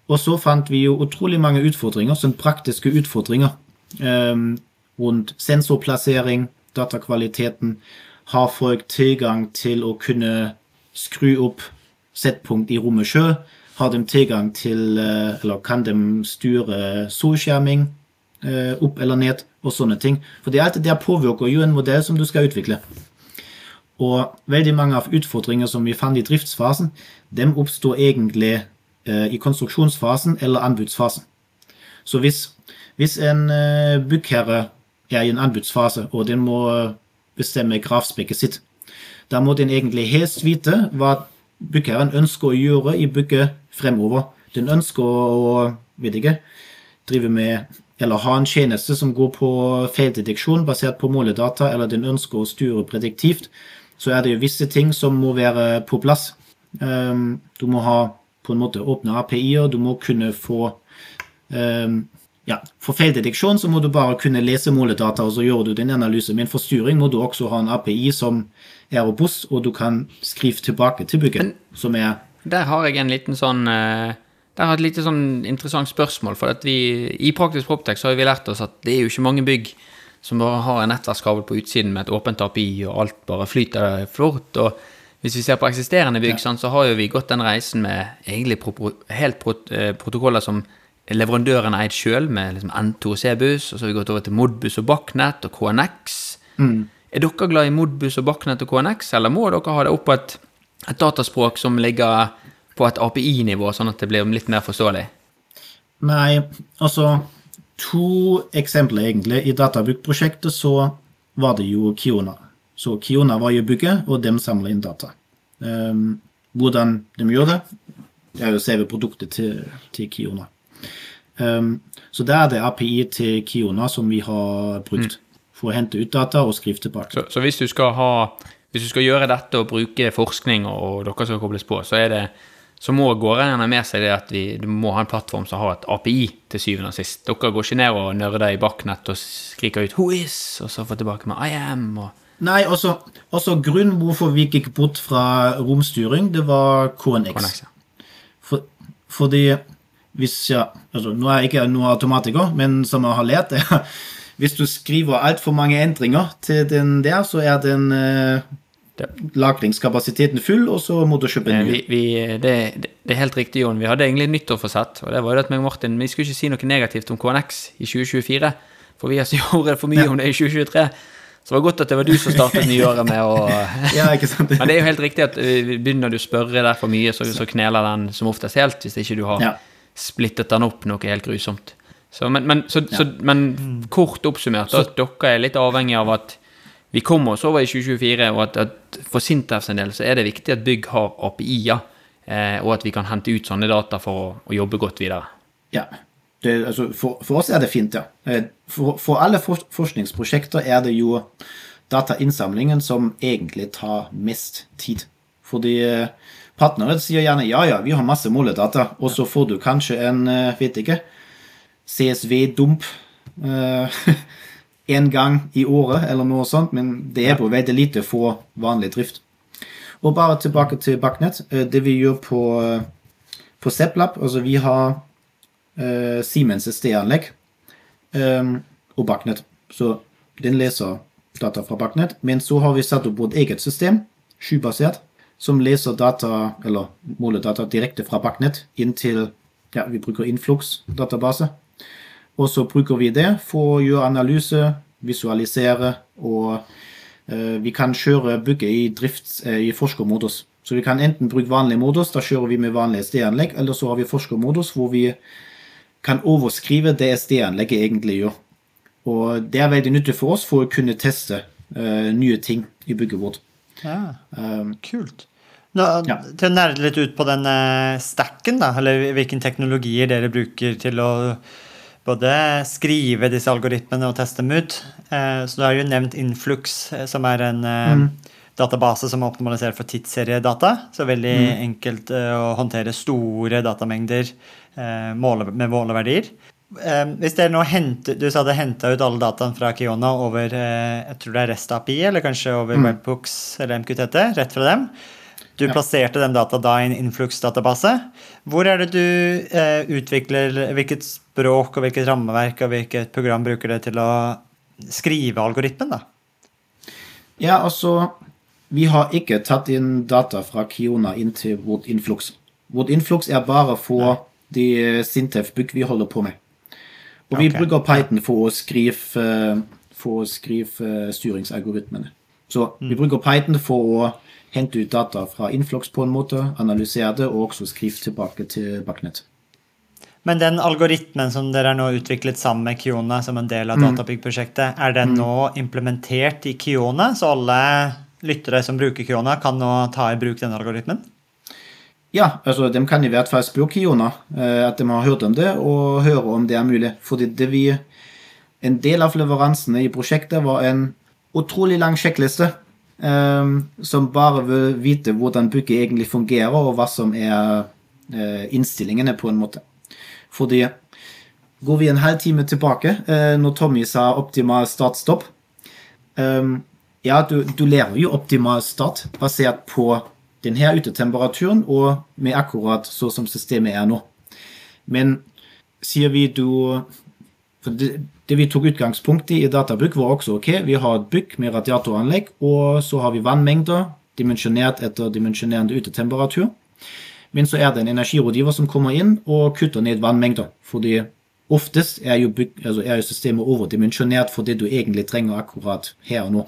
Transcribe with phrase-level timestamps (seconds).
[0.07, 3.51] Og så fant vi jo utrolig mange utfordringer, sånn praktiske utfordringer
[3.99, 4.57] um,
[4.99, 7.77] rundt sensorplassering, datakvaliteten.
[8.31, 10.53] Har folk tilgang til å kunne
[10.93, 11.63] skru opp
[12.13, 13.35] settpunkt i rommet sjøl?
[13.75, 15.93] Har de tilgang til eh, Eller kan de
[16.27, 17.87] styre solskjerming
[18.81, 20.19] opp eller ned, og sånne ting?
[20.41, 22.79] For alt det der påvirker jo en modell som du skal utvikle.
[24.01, 26.89] Og veldig mange av utfordringer som vi fant i driftsfasen,
[27.29, 28.53] dem oppstår egentlig
[29.05, 31.23] eh, i konstruksjonsfasen eller anbudsfasen.
[32.03, 32.49] Så hvis,
[33.01, 34.67] hvis en eh, byggherre
[35.09, 36.91] er i en anbudsfase, og den må eh,
[37.35, 38.59] bestemme gravspekket sitt,
[39.31, 41.23] da må den egentlig helst vite hva
[41.57, 44.27] byggherren ønsker å gjøre i bygget fremover.
[44.53, 45.71] Den ønsker å
[46.01, 46.35] vet ikke,
[47.09, 49.49] drive med eller ha en tjeneste som går på
[49.93, 53.51] feildeteksjon basert på måledata, eller den ønsker å styre prediktivt,
[54.01, 56.31] så er det jo visse ting som må være på plass.
[56.81, 57.99] Um, du må ha
[58.41, 60.71] på en måte åpne API-er, du må kunne få
[61.53, 61.99] um,
[62.49, 65.93] ja, For feildeteksjon så må du bare kunne lese måledata, og så gjør du din
[65.93, 66.33] analyse.
[66.33, 68.47] Men for styring må du også ha en API som
[68.89, 73.13] er robust, og du kan skrive tilbake til bygget, som er Der har jeg en
[73.13, 74.15] liten sånn eh,
[74.57, 76.35] Der har jeg et lite sånn interessant spørsmål.
[76.35, 79.27] For at vi, i Praktisk Proptex har vi lært oss at det er jo ikke
[79.29, 79.75] mange bygg
[80.21, 84.05] som bare har en nettverkskabel på utsiden med et åpent API, og alt bare flyter
[84.09, 84.57] flott.
[84.57, 84.77] Og
[85.21, 88.25] hvis vi ser på eksisterende bygg, sant, så har jo vi gått den reisen med
[88.25, 88.59] egentlig
[89.13, 90.63] helt eh, protokoller som
[91.09, 94.37] leverandøren eid sjøl, med liksom N2 og C-buss, og så har vi gått over til
[94.37, 96.19] Modbus og Bachnet og KNX.
[97.11, 100.05] Er dere glad i Modbus og Bachnet og KNX, eller må dere ha det opp
[100.07, 100.37] på et,
[100.87, 102.31] et dataspråk som ligger
[102.77, 105.07] på et API-nivå, sånn at det blir litt mer forståelig?
[106.07, 106.41] Nei,
[106.81, 107.19] altså
[107.81, 109.41] To eksempler, egentlig.
[109.47, 110.91] I Databruk-prosjektet så
[111.33, 112.35] var det jo Kiona.
[112.75, 115.11] Så Kiona var jo bygget, og de samla inn data.
[115.59, 116.19] Um,
[116.57, 117.59] hvordan de gjør det,
[118.37, 119.63] det er jo selve produktet til,
[119.95, 120.45] til Kiona.
[121.39, 125.19] Um, så der er det API til Kiona som vi har brukt
[125.61, 127.13] for å hente ut data og skrive tilbake.
[127.15, 128.11] Så, så hvis, du ha,
[128.73, 132.09] hvis du skal gjøre dette og bruke forskning, og dere skal kobles på, så, er
[132.13, 132.21] det,
[132.81, 135.77] så må gårdeierne med seg det at vi du må ha en plattform som har
[135.77, 137.23] et API til syvende og sist.
[137.27, 140.85] Dere går ikke ned og nerder i bakknett og skriker ut 'who is', og så
[140.85, 141.99] får tilbake med 'I am'.
[141.99, 142.09] og...
[142.41, 142.95] Nei, også,
[143.29, 147.37] også grunnen hvorfor vi gikk bort fra romstyring, det var KNX.
[147.37, 147.67] KNX, ja.
[148.41, 148.63] For,
[149.05, 149.43] fordi
[150.19, 153.61] hvis ja, altså, Nå er jeg ikke noen automatiker, men som jeg har lært det
[154.41, 158.41] Hvis du skriver altfor mange endringer til den der, så er den eh,
[159.35, 161.71] lagringskapasiteten full, og så må du kjøpe en ny.
[161.71, 162.01] Vi, vi,
[162.41, 162.55] det,
[163.05, 163.79] det er helt riktig, Jon.
[163.81, 165.03] Vi hadde egentlig et nyttårsforsett.
[165.05, 167.11] Og det var jo det at meg og Martin Vi skulle ikke si noe negativt
[167.13, 168.51] om KNX i 2024.
[169.01, 170.09] For vi har gjort for mye Ja.
[170.11, 170.85] om det i 2023.
[171.41, 173.47] Så det var godt at det var du som startet nyåret med å
[173.97, 174.51] Ja, ikke sant?
[174.53, 177.13] Men det er jo helt riktig at eh, begynner du å spørre der for mye,
[177.17, 179.55] så, så kneler den som oftest helt, hvis ikke du har Ja.
[179.97, 181.75] Splittet den opp noe helt grusomt.
[182.11, 186.37] Så, men, men, så, så, men kort oppsummert, at dere er litt avhengig av at
[186.91, 190.19] vi kommer oss over i 2024, og at, at for Sintef sin del så er
[190.19, 191.85] det viktig at bygg har API-er,
[192.27, 195.29] eh, og at vi kan hente ut sånne data for å, å jobbe godt videre.
[195.71, 195.85] Ja.
[196.43, 198.09] Det, altså, for, for oss er det fint, ja.
[198.25, 201.21] Eh, For, for alle for, forskningsprosjekter er det jo
[201.91, 205.05] datainnsamlingen som egentlig tar mest tid.
[205.43, 206.07] Fordi eh,
[206.61, 210.27] partnere sier gjerne ja, ja, vi har masse måledata, og så får du kanskje en,
[210.29, 211.01] eh, vet ikke,
[211.89, 212.85] CSV-dump
[214.97, 218.91] en gang i året, eller noe sånt, men det er på veldig lite for vanlig
[218.95, 219.21] drift.
[220.01, 221.41] Og bare tilbake til Backnet.
[221.51, 222.81] eh, Det vi gjør på, eh,
[223.61, 225.01] på ZepLab, altså vi har
[225.77, 227.31] eh, Siemens SD-anlegg
[228.13, 228.55] eh,
[228.97, 229.43] og Backnet.
[229.69, 229.99] Så
[230.41, 230.99] den leser
[231.41, 232.15] data fra Backnet.
[232.21, 234.01] Men så har vi satt opp vårt eget system,
[234.39, 234.99] skybasert,
[235.41, 239.31] som leser data, eller måler data direkte fra Backnet inn til
[239.73, 241.47] ja, vi bruker Influx-database.
[242.37, 244.61] Og så bruker vi det for å gjøre analyse,
[245.01, 246.59] visualisere, og
[247.25, 250.43] eh, vi kan kjøre bygget i drift eh, i forskermodus.
[250.61, 253.89] Så vi kan enten bruke vanlig modus, da kjører vi med vanlig SD-anlegg, eller så
[253.89, 255.07] har vi forskermodus hvor vi
[256.05, 258.37] kan overskrive det SD-anlegget egentlig gjør.
[259.09, 261.41] Og det er veldig nyttig for oss for å kunne teste
[261.73, 263.41] eh, nye ting i bygget vårt.
[263.81, 265.25] Ja, Um, kult.
[265.77, 266.19] Nå, Ja.
[266.35, 270.75] Til å nerde litt ut på den eh, stacken, da, eller hvilke teknologier dere bruker
[270.79, 271.11] til å
[272.07, 272.33] både
[272.65, 274.77] skrive disse algoritmene og teste dem ut.
[275.09, 278.05] Eh, så du har jo nevnt Influx, eh, som er en mm.
[278.59, 280.73] database som er optimalisert for tidsseriedata.
[280.95, 281.35] Så veldig
[281.67, 284.33] enkelt eh, å håndtere store datamengder
[284.71, 286.29] med måleverdier.
[286.71, 291.17] Hvis dere nå henter, Du sa dere henta ut alle dataene fra Kiona over jeg
[291.19, 294.85] tror det er REST API, eller kanskje over Webhooks eller MQTT, rett fra dem.
[295.59, 297.91] Du plasserte den data da i en Influx-database.
[298.49, 303.75] Hvor er det du eh, utvikler Hvilket språk og hvilket rammeverk og hvilket program bruker
[303.75, 304.09] det til å
[304.89, 305.93] skrive algoritmen?
[305.93, 306.01] da?
[307.41, 308.13] Ja, altså
[308.71, 312.31] Vi har ikke tatt inn data fra Kiona inn til vårt Influx.
[312.71, 316.39] Vårt Influx er bare for de Sintef-bygg vi holder på med.
[317.31, 317.59] Og vi okay.
[317.59, 319.59] bruker Python for å skrive, eh,
[319.95, 322.11] for å skrive eh, styringsalgoritmene.
[322.51, 324.09] Så vi bruker Python for å
[324.51, 328.81] hente ut data fra Influx på en måte, analysere det og også skrive tilbake til
[328.87, 329.23] Backnet.
[330.27, 333.81] Men den algoritmen som dere har nå utviklet sammen med Kiona som en del av
[333.81, 337.57] Databygg-prosjektet, er den nå implementert i Kiona, så alle
[338.27, 341.01] lyttere som bruker Kiona, kan nå ta i bruk den algoritmen?
[342.13, 345.33] Ja, altså de kan i hvert fall spørre Kiona eh, at de har hørt om
[345.33, 346.95] det, og høre om det er mulig.
[347.01, 347.71] Fordi det vi
[348.61, 350.93] En del av leveransene i prosjektet var en
[351.33, 352.51] utrolig lang sjekkliste
[353.01, 357.63] som bare vil vite hvordan bygget egentlig fungerer, og hva som er
[358.13, 359.63] eh, innstillingene, på en måte.
[360.29, 360.67] Fordi
[361.65, 365.25] går vi en halvtime tilbake, eh, når Tommy sa optimal start-stopp
[366.15, 366.63] Ehm,
[367.01, 369.87] ja, du, du lærer jo optimal start basert på
[370.45, 374.01] denne utetemperaturen og med akkurat så som systemet er nå.
[374.85, 375.19] Men
[375.81, 376.81] sier vi du
[377.61, 378.01] for det,
[378.31, 380.47] det vi tok utgangspunkt i i Databook, var også ok.
[380.63, 386.47] Vi har et bygg med radiatoranlegg, og så har vi vannmengder dimensjonert etter dimensjonerende utetemperatur.
[387.35, 390.47] Men så er det en energirådgiver som kommer inn og kutter ned vannmengder.
[390.63, 391.01] Fordi
[391.51, 395.91] oftest er jo, byg, altså er jo systemet overdimensjonert for det du egentlig trenger akkurat
[396.07, 396.45] her og nå.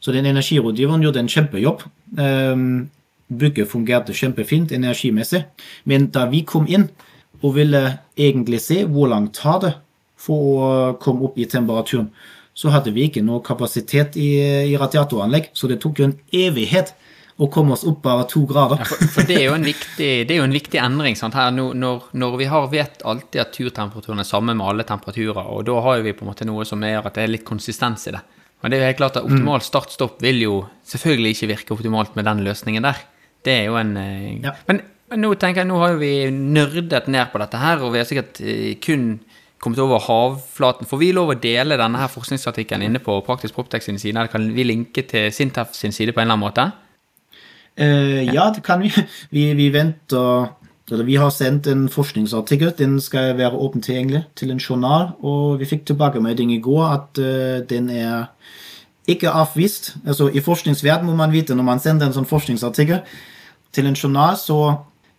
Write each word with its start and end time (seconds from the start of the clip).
Så 0.00 0.12
den 0.12 0.26
energirådgiveren 0.26 1.06
gjorde 1.06 1.22
en 1.22 1.30
kjempejobb. 1.30 1.86
Um, 2.18 2.90
bygget 3.30 3.70
fungerte 3.70 4.12
kjempefint 4.12 4.72
energimessig. 4.72 5.44
Men 5.84 6.10
da 6.10 6.26
vi 6.26 6.42
kom 6.42 6.66
inn 6.66 6.90
og 7.42 7.54
ville 7.54 7.98
egentlig 8.18 8.60
se 8.60 8.82
hvor 8.84 9.06
langt 9.14 9.38
tar 9.38 9.62
det 9.62 9.74
for 10.24 10.64
å 10.64 10.70
komme 11.02 11.28
opp 11.28 11.38
i 11.38 11.48
temperaturen, 11.50 12.10
så 12.54 12.70
hadde 12.70 12.92
vi 12.94 13.08
ikke 13.08 13.24
noe 13.26 13.42
kapasitet 13.44 14.18
i, 14.20 14.28
i 14.70 14.76
radiatoranlegg. 14.78 15.50
Så 15.58 15.70
det 15.70 15.80
tok 15.82 16.00
jo 16.00 16.08
en 16.08 16.18
evighet 16.30 16.94
å 17.34 17.48
komme 17.50 17.74
oss 17.74 17.82
opp 17.88 17.98
bare 18.04 18.26
to 18.30 18.44
grader. 18.46 18.78
Ja, 18.78 18.86
for, 18.86 19.08
for 19.16 19.26
det, 19.26 19.40
er 19.42 19.58
viktig, 19.58 20.10
det, 20.28 20.30
er 20.30 20.38
jo 20.38 20.46
en 20.46 20.54
viktig, 20.54 20.78
endring. 20.78 21.18
Sant? 21.18 21.34
Her, 21.34 21.50
når, 21.54 22.06
når, 22.14 22.36
vi 22.38 22.46
har, 22.50 22.68
vet 22.70 23.02
alltid 23.02 23.42
at 23.42 23.52
turtemperaturen 23.56 24.22
er 24.22 24.28
samme 24.28 24.54
med 24.54 24.66
alle 24.66 24.86
temperaturer, 24.86 25.42
og 25.42 25.66
da 25.66 25.80
har 25.88 26.04
vi 26.06 26.14
på 26.14 26.26
en 26.26 26.30
måte 26.30 26.46
noe 26.46 26.66
som 26.68 26.82
gjør 26.86 27.10
at 27.10 27.18
det 27.18 27.26
er 27.26 27.34
litt 27.34 27.46
konsistens 27.48 28.06
i 28.06 28.14
det. 28.14 28.22
Men 28.62 28.72
det 28.72 28.78
er 28.78 28.84
jo 28.84 28.90
helt 28.92 29.02
klart 29.02 29.18
at 29.18 29.26
optimal 29.26 29.58
mm. 29.60 29.66
start-stopp 29.66 30.22
vil 30.24 30.38
jo 30.40 30.54
selvfølgelig 30.88 31.34
ikke 31.34 31.50
virke 31.50 31.74
optimalt 31.74 32.14
med 32.16 32.28
den 32.30 32.46
løsningen 32.46 32.86
der. 32.86 33.02
Det 33.44 33.58
er 33.58 33.66
jo 33.66 33.76
en 33.76 33.96
eh, 34.00 34.30
ja. 34.46 34.54
men, 34.70 34.80
nå 35.20 35.34
tenker 35.36 35.62
jeg, 35.62 35.68
nå 35.68 35.80
har 35.82 35.92
jo 35.92 36.00
vi 36.00 36.14
nerdet 36.32 37.10
ned 37.12 37.28
på 37.32 37.42
dette 37.42 37.60
her, 37.60 37.82
og 37.84 37.92
vi 37.92 38.00
har 38.00 38.08
sikkert 38.08 38.40
eh, 38.40 38.70
kun 38.80 39.18
kommet 39.64 39.80
over 39.82 40.02
havflaten. 40.04 40.88
Får 40.88 41.00
vi 41.00 41.10
lov 41.16 41.32
å 41.32 41.38
dele 41.40 41.78
denne 41.80 42.00
her 42.00 42.12
forskningsartikkelen 42.12 42.86
inne 42.88 43.02
på 43.02 43.16
Praktisk 43.26 43.56
Proptex 43.56 43.88
sin 43.88 44.00
side, 44.00 44.16
eller 44.16 44.32
kan 44.32 44.46
vi 44.54 44.66
linke 44.68 45.06
til 45.08 45.30
Sintef 45.32 45.72
sin 45.76 45.94
side 45.94 46.12
på 46.12 46.22
en 46.22 46.28
eller 46.28 46.36
annen 46.36 46.46
måte? 46.46 46.68
Uh, 47.80 48.22
ja, 48.28 48.50
det 48.54 48.62
kan 48.66 48.84
vi. 48.84 48.92
Vi, 49.34 49.48
vi 49.58 49.72
venter 49.74 50.52
eller 50.92 51.04
Vi 51.04 51.16
har 51.16 51.30
sendt 51.32 51.66
en 51.66 51.86
forskningsartikkel. 51.88 52.74
Den 52.76 52.98
skal 53.00 53.38
være 53.38 53.56
åpen 53.56 53.82
tilgjengelig 53.82 54.26
til 54.36 54.50
en 54.52 54.60
journal. 54.60 55.14
Og 55.24 55.58
vi 55.58 55.68
fikk 55.68 55.86
tilbakemelding 55.88 56.52
i 56.52 56.60
går 56.60 56.84
at 56.84 57.20
uh, 57.24 57.62
den 57.68 57.88
er 57.90 58.26
ikke 59.08 59.32
avvist. 59.32 59.94
Altså, 60.06 60.28
I 60.28 60.40
forskningsverden 60.44 61.06
må 61.08 61.16
man 61.16 61.32
vite 61.32 61.56
når 61.56 61.64
man 61.64 61.80
sender 61.80 62.06
en 62.06 62.16
sånn 62.16 62.28
forskningsartikkel 62.28 63.00
til 63.74 63.88
en 63.88 63.96
journal, 63.96 64.36
så 64.36 64.58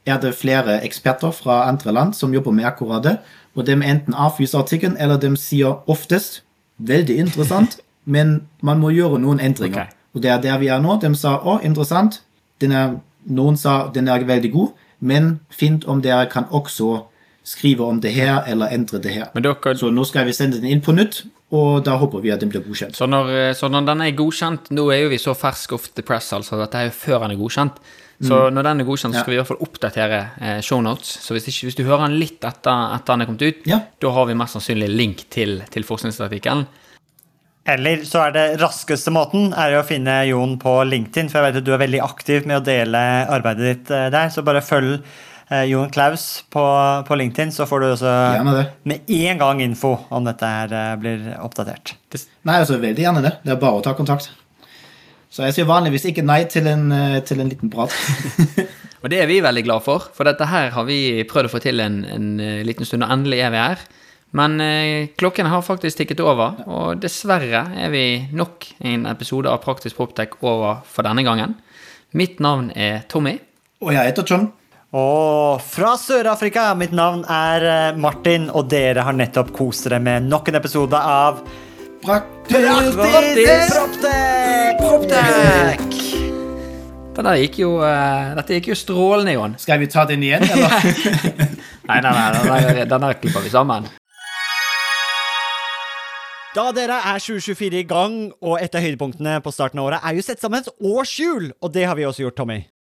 er 0.05 0.21
det 0.21 0.35
flere 0.37 0.79
eksperter 0.85 1.33
fra 1.33 1.63
andre 1.69 1.93
land 1.93 2.13
som 2.13 2.33
jobber 2.33 2.53
med 2.53 2.69
akkurat 2.69 3.03
det. 3.03 3.15
Og 3.55 3.67
de 3.67 3.71
enten 3.71 4.13
avviser 4.13 4.59
artikkelen, 4.59 4.97
eller 4.99 5.17
de 5.17 5.35
sier 5.37 5.89
oftest 5.89 6.43
'veldig 6.77 7.17
interessant', 7.17 7.79
men 8.05 8.47
man 8.61 8.79
må 8.79 8.89
gjøre 8.89 9.19
noen 9.19 9.39
endringer. 9.39 9.81
Okay. 9.81 9.91
Og 10.13 10.23
det 10.23 10.31
er 10.31 10.41
der 10.41 10.57
vi 10.57 10.67
er 10.67 10.79
nå. 10.79 10.99
De 11.01 11.15
sa 11.15 11.37
'å, 11.37 11.59
interessant'. 11.63 12.21
Er, 12.61 12.95
noen 13.25 13.57
sa 13.57 13.91
'den 13.93 14.07
er 14.07 14.23
veldig 14.23 14.51
god' 14.51 14.73
men 14.99 15.39
fint 15.49 15.85
om 15.85 16.01
dere 16.01 16.25
kan 16.31 16.45
også 16.49 17.05
skrive 17.43 17.85
om 17.85 18.01
det 18.01 18.13
her 18.13 18.43
eller 18.47 18.67
endre 18.73 19.01
det 19.01 19.11
her. 19.11 19.25
Dere... 19.35 19.77
Så 19.77 19.89
nå 19.89 20.03
skal 20.03 20.25
vi 20.25 20.33
sende 20.33 20.57
den 20.57 20.69
inn 20.71 20.81
på 20.81 20.95
nytt, 20.95 21.25
og 21.55 21.83
da 21.87 21.97
håper 22.01 22.23
vi 22.23 22.33
at 22.33 22.41
den 22.43 22.51
blir 22.51 22.63
godkjent. 22.65 22.97
Så 22.97 23.07
når, 23.09 23.29
eh, 23.33 23.51
så 23.57 23.69
når 23.71 23.87
den 23.89 24.03
er 24.05 24.17
godkjent 24.17 24.71
Nå 24.75 24.89
er 24.93 25.05
jo 25.05 25.11
vi 25.13 25.21
så 25.21 25.35
fersk 25.37 25.77
off 25.77 25.91
the 25.95 26.03
press, 26.05 26.33
altså 26.35 26.59
dette 26.61 26.81
er 26.81 26.89
jo 26.89 26.97
før 26.97 27.25
den 27.25 27.35
er 27.35 27.41
godkjent. 27.41 27.79
Så 28.23 28.35
mm. 28.35 28.55
når 28.55 28.63
den 28.63 28.79
er 28.79 28.87
godkjent, 28.87 29.15
så 29.15 29.23
skal 29.23 29.33
ja. 29.33 29.33
vi 29.33 29.35
i 29.35 29.41
hvert 29.41 29.51
fall 29.51 29.65
oppdatere 29.65 30.21
eh, 30.39 30.59
shownotes. 30.63 31.17
Så 31.25 31.35
hvis, 31.35 31.49
ikke, 31.51 31.67
hvis, 31.67 31.77
du 31.79 31.83
hører 31.83 32.07
den 32.07 32.17
litt 32.21 32.45
etter, 32.47 32.95
at 32.95 33.03
den 33.09 33.21
er 33.21 33.29
kommet 33.29 33.43
ut, 33.43 33.67
ja. 33.67 33.81
da 34.01 34.15
har 34.15 34.27
vi 34.29 34.37
mest 34.39 34.55
sannsynlig 34.55 34.89
link 34.93 35.25
til, 35.33 35.59
til 35.73 35.87
forskningsartikkelen. 35.87 36.63
Eller 37.75 38.03
så 38.05 38.27
er 38.27 38.35
det 38.35 38.45
raskeste 38.61 39.11
måten 39.13 39.49
er 39.57 39.79
å 39.79 39.85
finne 39.87 40.19
Jon 40.29 40.53
på 40.61 40.77
LinkedIn, 40.85 41.31
for 41.31 41.41
jeg 41.41 41.47
vet 41.47 41.63
at 41.63 41.67
du 41.67 41.71
er 41.73 41.81
veldig 41.81 42.01
aktiv 42.05 42.45
med 42.45 42.59
å 42.59 42.65
dele 42.65 43.01
arbeidet 43.25 43.71
ditt 43.71 43.93
eh, 43.95 44.09
der. 44.13 44.29
Så 44.31 44.45
bare 44.47 44.63
følg 44.63 44.99
Jon 45.69 45.91
Klaus 45.93 46.45
på, 46.49 46.61
på, 47.07 47.17
LinkedIn, 47.19 47.51
så 47.53 47.67
får 47.69 47.83
du 47.83 47.87
også 47.91 48.13
med 48.89 49.11
en 49.13 49.41
gang 49.41 49.61
info 49.61 49.91
om 50.09 50.25
dette 50.25 50.47
her 50.49 50.73
eh, 50.73 50.95
blir 50.97 51.27
oppdatert. 51.37 51.93
Nei, 52.47 52.55
altså 52.63 52.79
veldig 52.81 53.05
gjerne 53.05 53.21
det. 53.25 53.35
Det 53.45 53.53
er 53.53 53.59
bare 53.61 53.77
å 53.77 53.83
ta 53.85 53.93
kontakt. 53.97 54.31
Så 55.29 55.45
jeg 55.45 55.57
sier 55.57 55.69
vanligvis 55.69 56.07
ikke 56.09 56.23
nei 56.25 56.45
til 56.49 56.65
en, 56.71 56.87
til 57.27 57.43
en 57.43 57.51
liten 57.51 57.69
prat. 57.69 57.93
og 59.03 59.11
det 59.11 59.19
er 59.21 59.29
vi 59.29 59.41
veldig 59.43 59.65
glad 59.67 59.85
for, 59.85 60.07
for 60.15 60.25
dette 60.25 60.47
her 60.49 60.71
har 60.73 60.87
vi 60.87 61.27
prøvd 61.29 61.49
å 61.49 61.53
få 61.53 61.61
til 61.61 61.83
en, 61.83 62.01
en 62.07 62.29
liten 62.65 62.87
stund, 62.87 63.05
og 63.05 63.13
endelig 63.13 63.43
er 63.43 63.53
vi 63.53 63.61
her. 63.61 63.85
Men 64.35 64.59
eh, 64.61 65.07
klokken 65.15 65.47
har 65.47 65.63
faktisk 65.63 66.01
tikket 66.01 66.23
over, 66.23 66.57
og 66.67 66.99
dessverre 67.03 67.61
er 67.79 67.91
vi 67.93 68.05
nok 68.35 68.67
en 68.83 69.05
episode 69.07 69.51
av 69.51 69.61
Praktisk 69.63 69.95
Proptech 69.99 70.35
over 70.41 70.81
for 70.89 71.07
denne 71.07 71.23
gangen. 71.23 71.55
Mitt 72.15 72.41
navn 72.43 72.67
er 72.75 73.05
Tommy. 73.11 73.37
Og 73.83 73.93
jeg 73.95 74.11
heter 74.11 74.27
John. 74.27 74.49
Og 74.95 75.59
fra 75.59 75.97
Sør-Afrika, 75.99 76.69
mitt 76.79 76.93
navn 76.95 77.25
er 77.27 77.63
eh, 77.67 77.97
Martin, 77.99 78.45
og 78.47 78.69
dere 78.71 79.03
har 79.03 79.15
nettopp 79.17 79.49
kost 79.57 79.89
dere 79.89 79.97
med 79.99 80.29
nok 80.29 80.47
en 80.47 80.55
episode 80.61 80.95
av 80.95 81.41
Praktisk 82.05 83.01
Proptek! 84.79 85.83
Dette 87.15 87.33
gikk 87.41 87.59
jo, 87.59 87.71
uh, 87.79 88.35
dette 88.37 88.55
gikk 88.57 88.69
jo 88.71 88.77
strålende, 88.79 89.33
Jon. 89.35 89.55
Skal 89.59 89.81
vi 89.83 89.89
ta 89.91 90.05
den 90.07 90.23
igjen, 90.23 90.43
eller? 90.47 90.71
nei, 91.89 91.99
nei, 92.03 92.13
nei, 92.45 92.85
denne 92.87 93.11
klipper 93.19 93.43
vi 93.43 93.51
sammen. 93.51 93.87
Da 96.55 96.69
dere 96.75 97.01
er 97.03 97.19
2024 97.19 97.81
i 97.81 97.87
gang, 97.87 98.15
og 98.39 98.61
et 98.63 98.75
av 98.75 98.83
høydepunktene 98.83 99.41
på 99.43 99.51
starten 99.51 99.83
av 99.83 99.89
året 99.89 100.07
er 100.07 100.15
jo 100.15 100.23
sett 100.23 100.43
sammen 100.43 100.63
et 100.63 100.71
årshjul, 100.79 101.51
og 101.59 101.75
det 101.75 101.83
har 101.87 101.99
vi 101.99 102.07
også 102.07 102.27
gjort, 102.27 102.39
Tommy. 102.39 102.61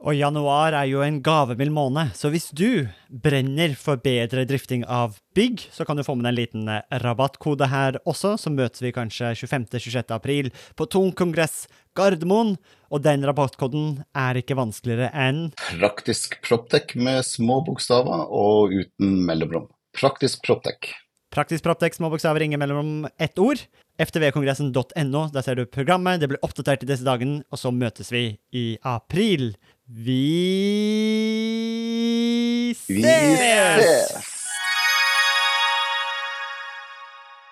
Og 0.00 0.16
januar 0.16 0.72
er 0.72 0.86
jo 0.88 1.02
en 1.04 1.18
gavemild 1.20 1.74
måned, 1.76 2.14
så 2.16 2.30
hvis 2.32 2.46
du 2.56 2.88
brenner 3.12 3.74
for 3.76 4.00
bedre 4.00 4.46
drifting 4.48 4.80
av 4.88 5.18
bygg, 5.36 5.66
så 5.74 5.84
kan 5.84 6.00
du 6.00 6.04
få 6.06 6.14
med 6.16 6.24
deg 6.24 6.30
en 6.32 6.38
liten 6.38 6.70
eh, 6.72 7.00
rabattkode 7.02 7.68
her 7.68 7.98
også, 8.08 8.38
så 8.40 8.52
møtes 8.54 8.80
vi 8.80 8.94
kanskje 8.96 9.34
25.-26. 9.36 10.14
april 10.16 10.48
på 10.80 10.88
Tung 10.88 11.12
kongress 11.12 11.66
Gardermoen. 11.98 12.54
Og 12.88 13.04
den 13.04 13.28
rabattkoden 13.28 14.00
er 14.16 14.40
ikke 14.40 14.56
vanskeligere 14.58 15.12
enn 15.12 15.50
Praktisk 15.68 16.40
Proptek 16.48 16.96
med 16.96 17.20
små 17.28 17.60
bokstaver 17.68 18.24
og 18.32 18.72
uten 18.72 19.20
mellomrom. 19.28 19.68
Praktisk 20.00 20.40
Proptek. 20.48 20.94
Praktisk 21.30 21.62
Proptek, 21.62 21.94
små 21.94 22.08
bokstaver, 22.10 22.42
ingen 22.42 22.58
mellom 22.58 23.04
ett 23.20 23.38
ord. 23.38 23.60
ftvkongressen.no, 24.00 25.20
der 25.30 25.44
ser 25.46 25.60
du 25.60 25.66
programmet. 25.68 26.18
Det 26.18 26.26
blir 26.32 26.40
oppdatert 26.42 26.82
i 26.82 26.88
disse 26.88 27.06
dagene, 27.06 27.44
og 27.52 27.60
så 27.60 27.70
møtes 27.70 28.10
vi 28.10 28.24
i 28.50 28.64
april. 28.82 29.52
Vi 29.92 30.10
Vi 32.88 33.02
ses! 33.02 33.36
ses! 33.36 34.39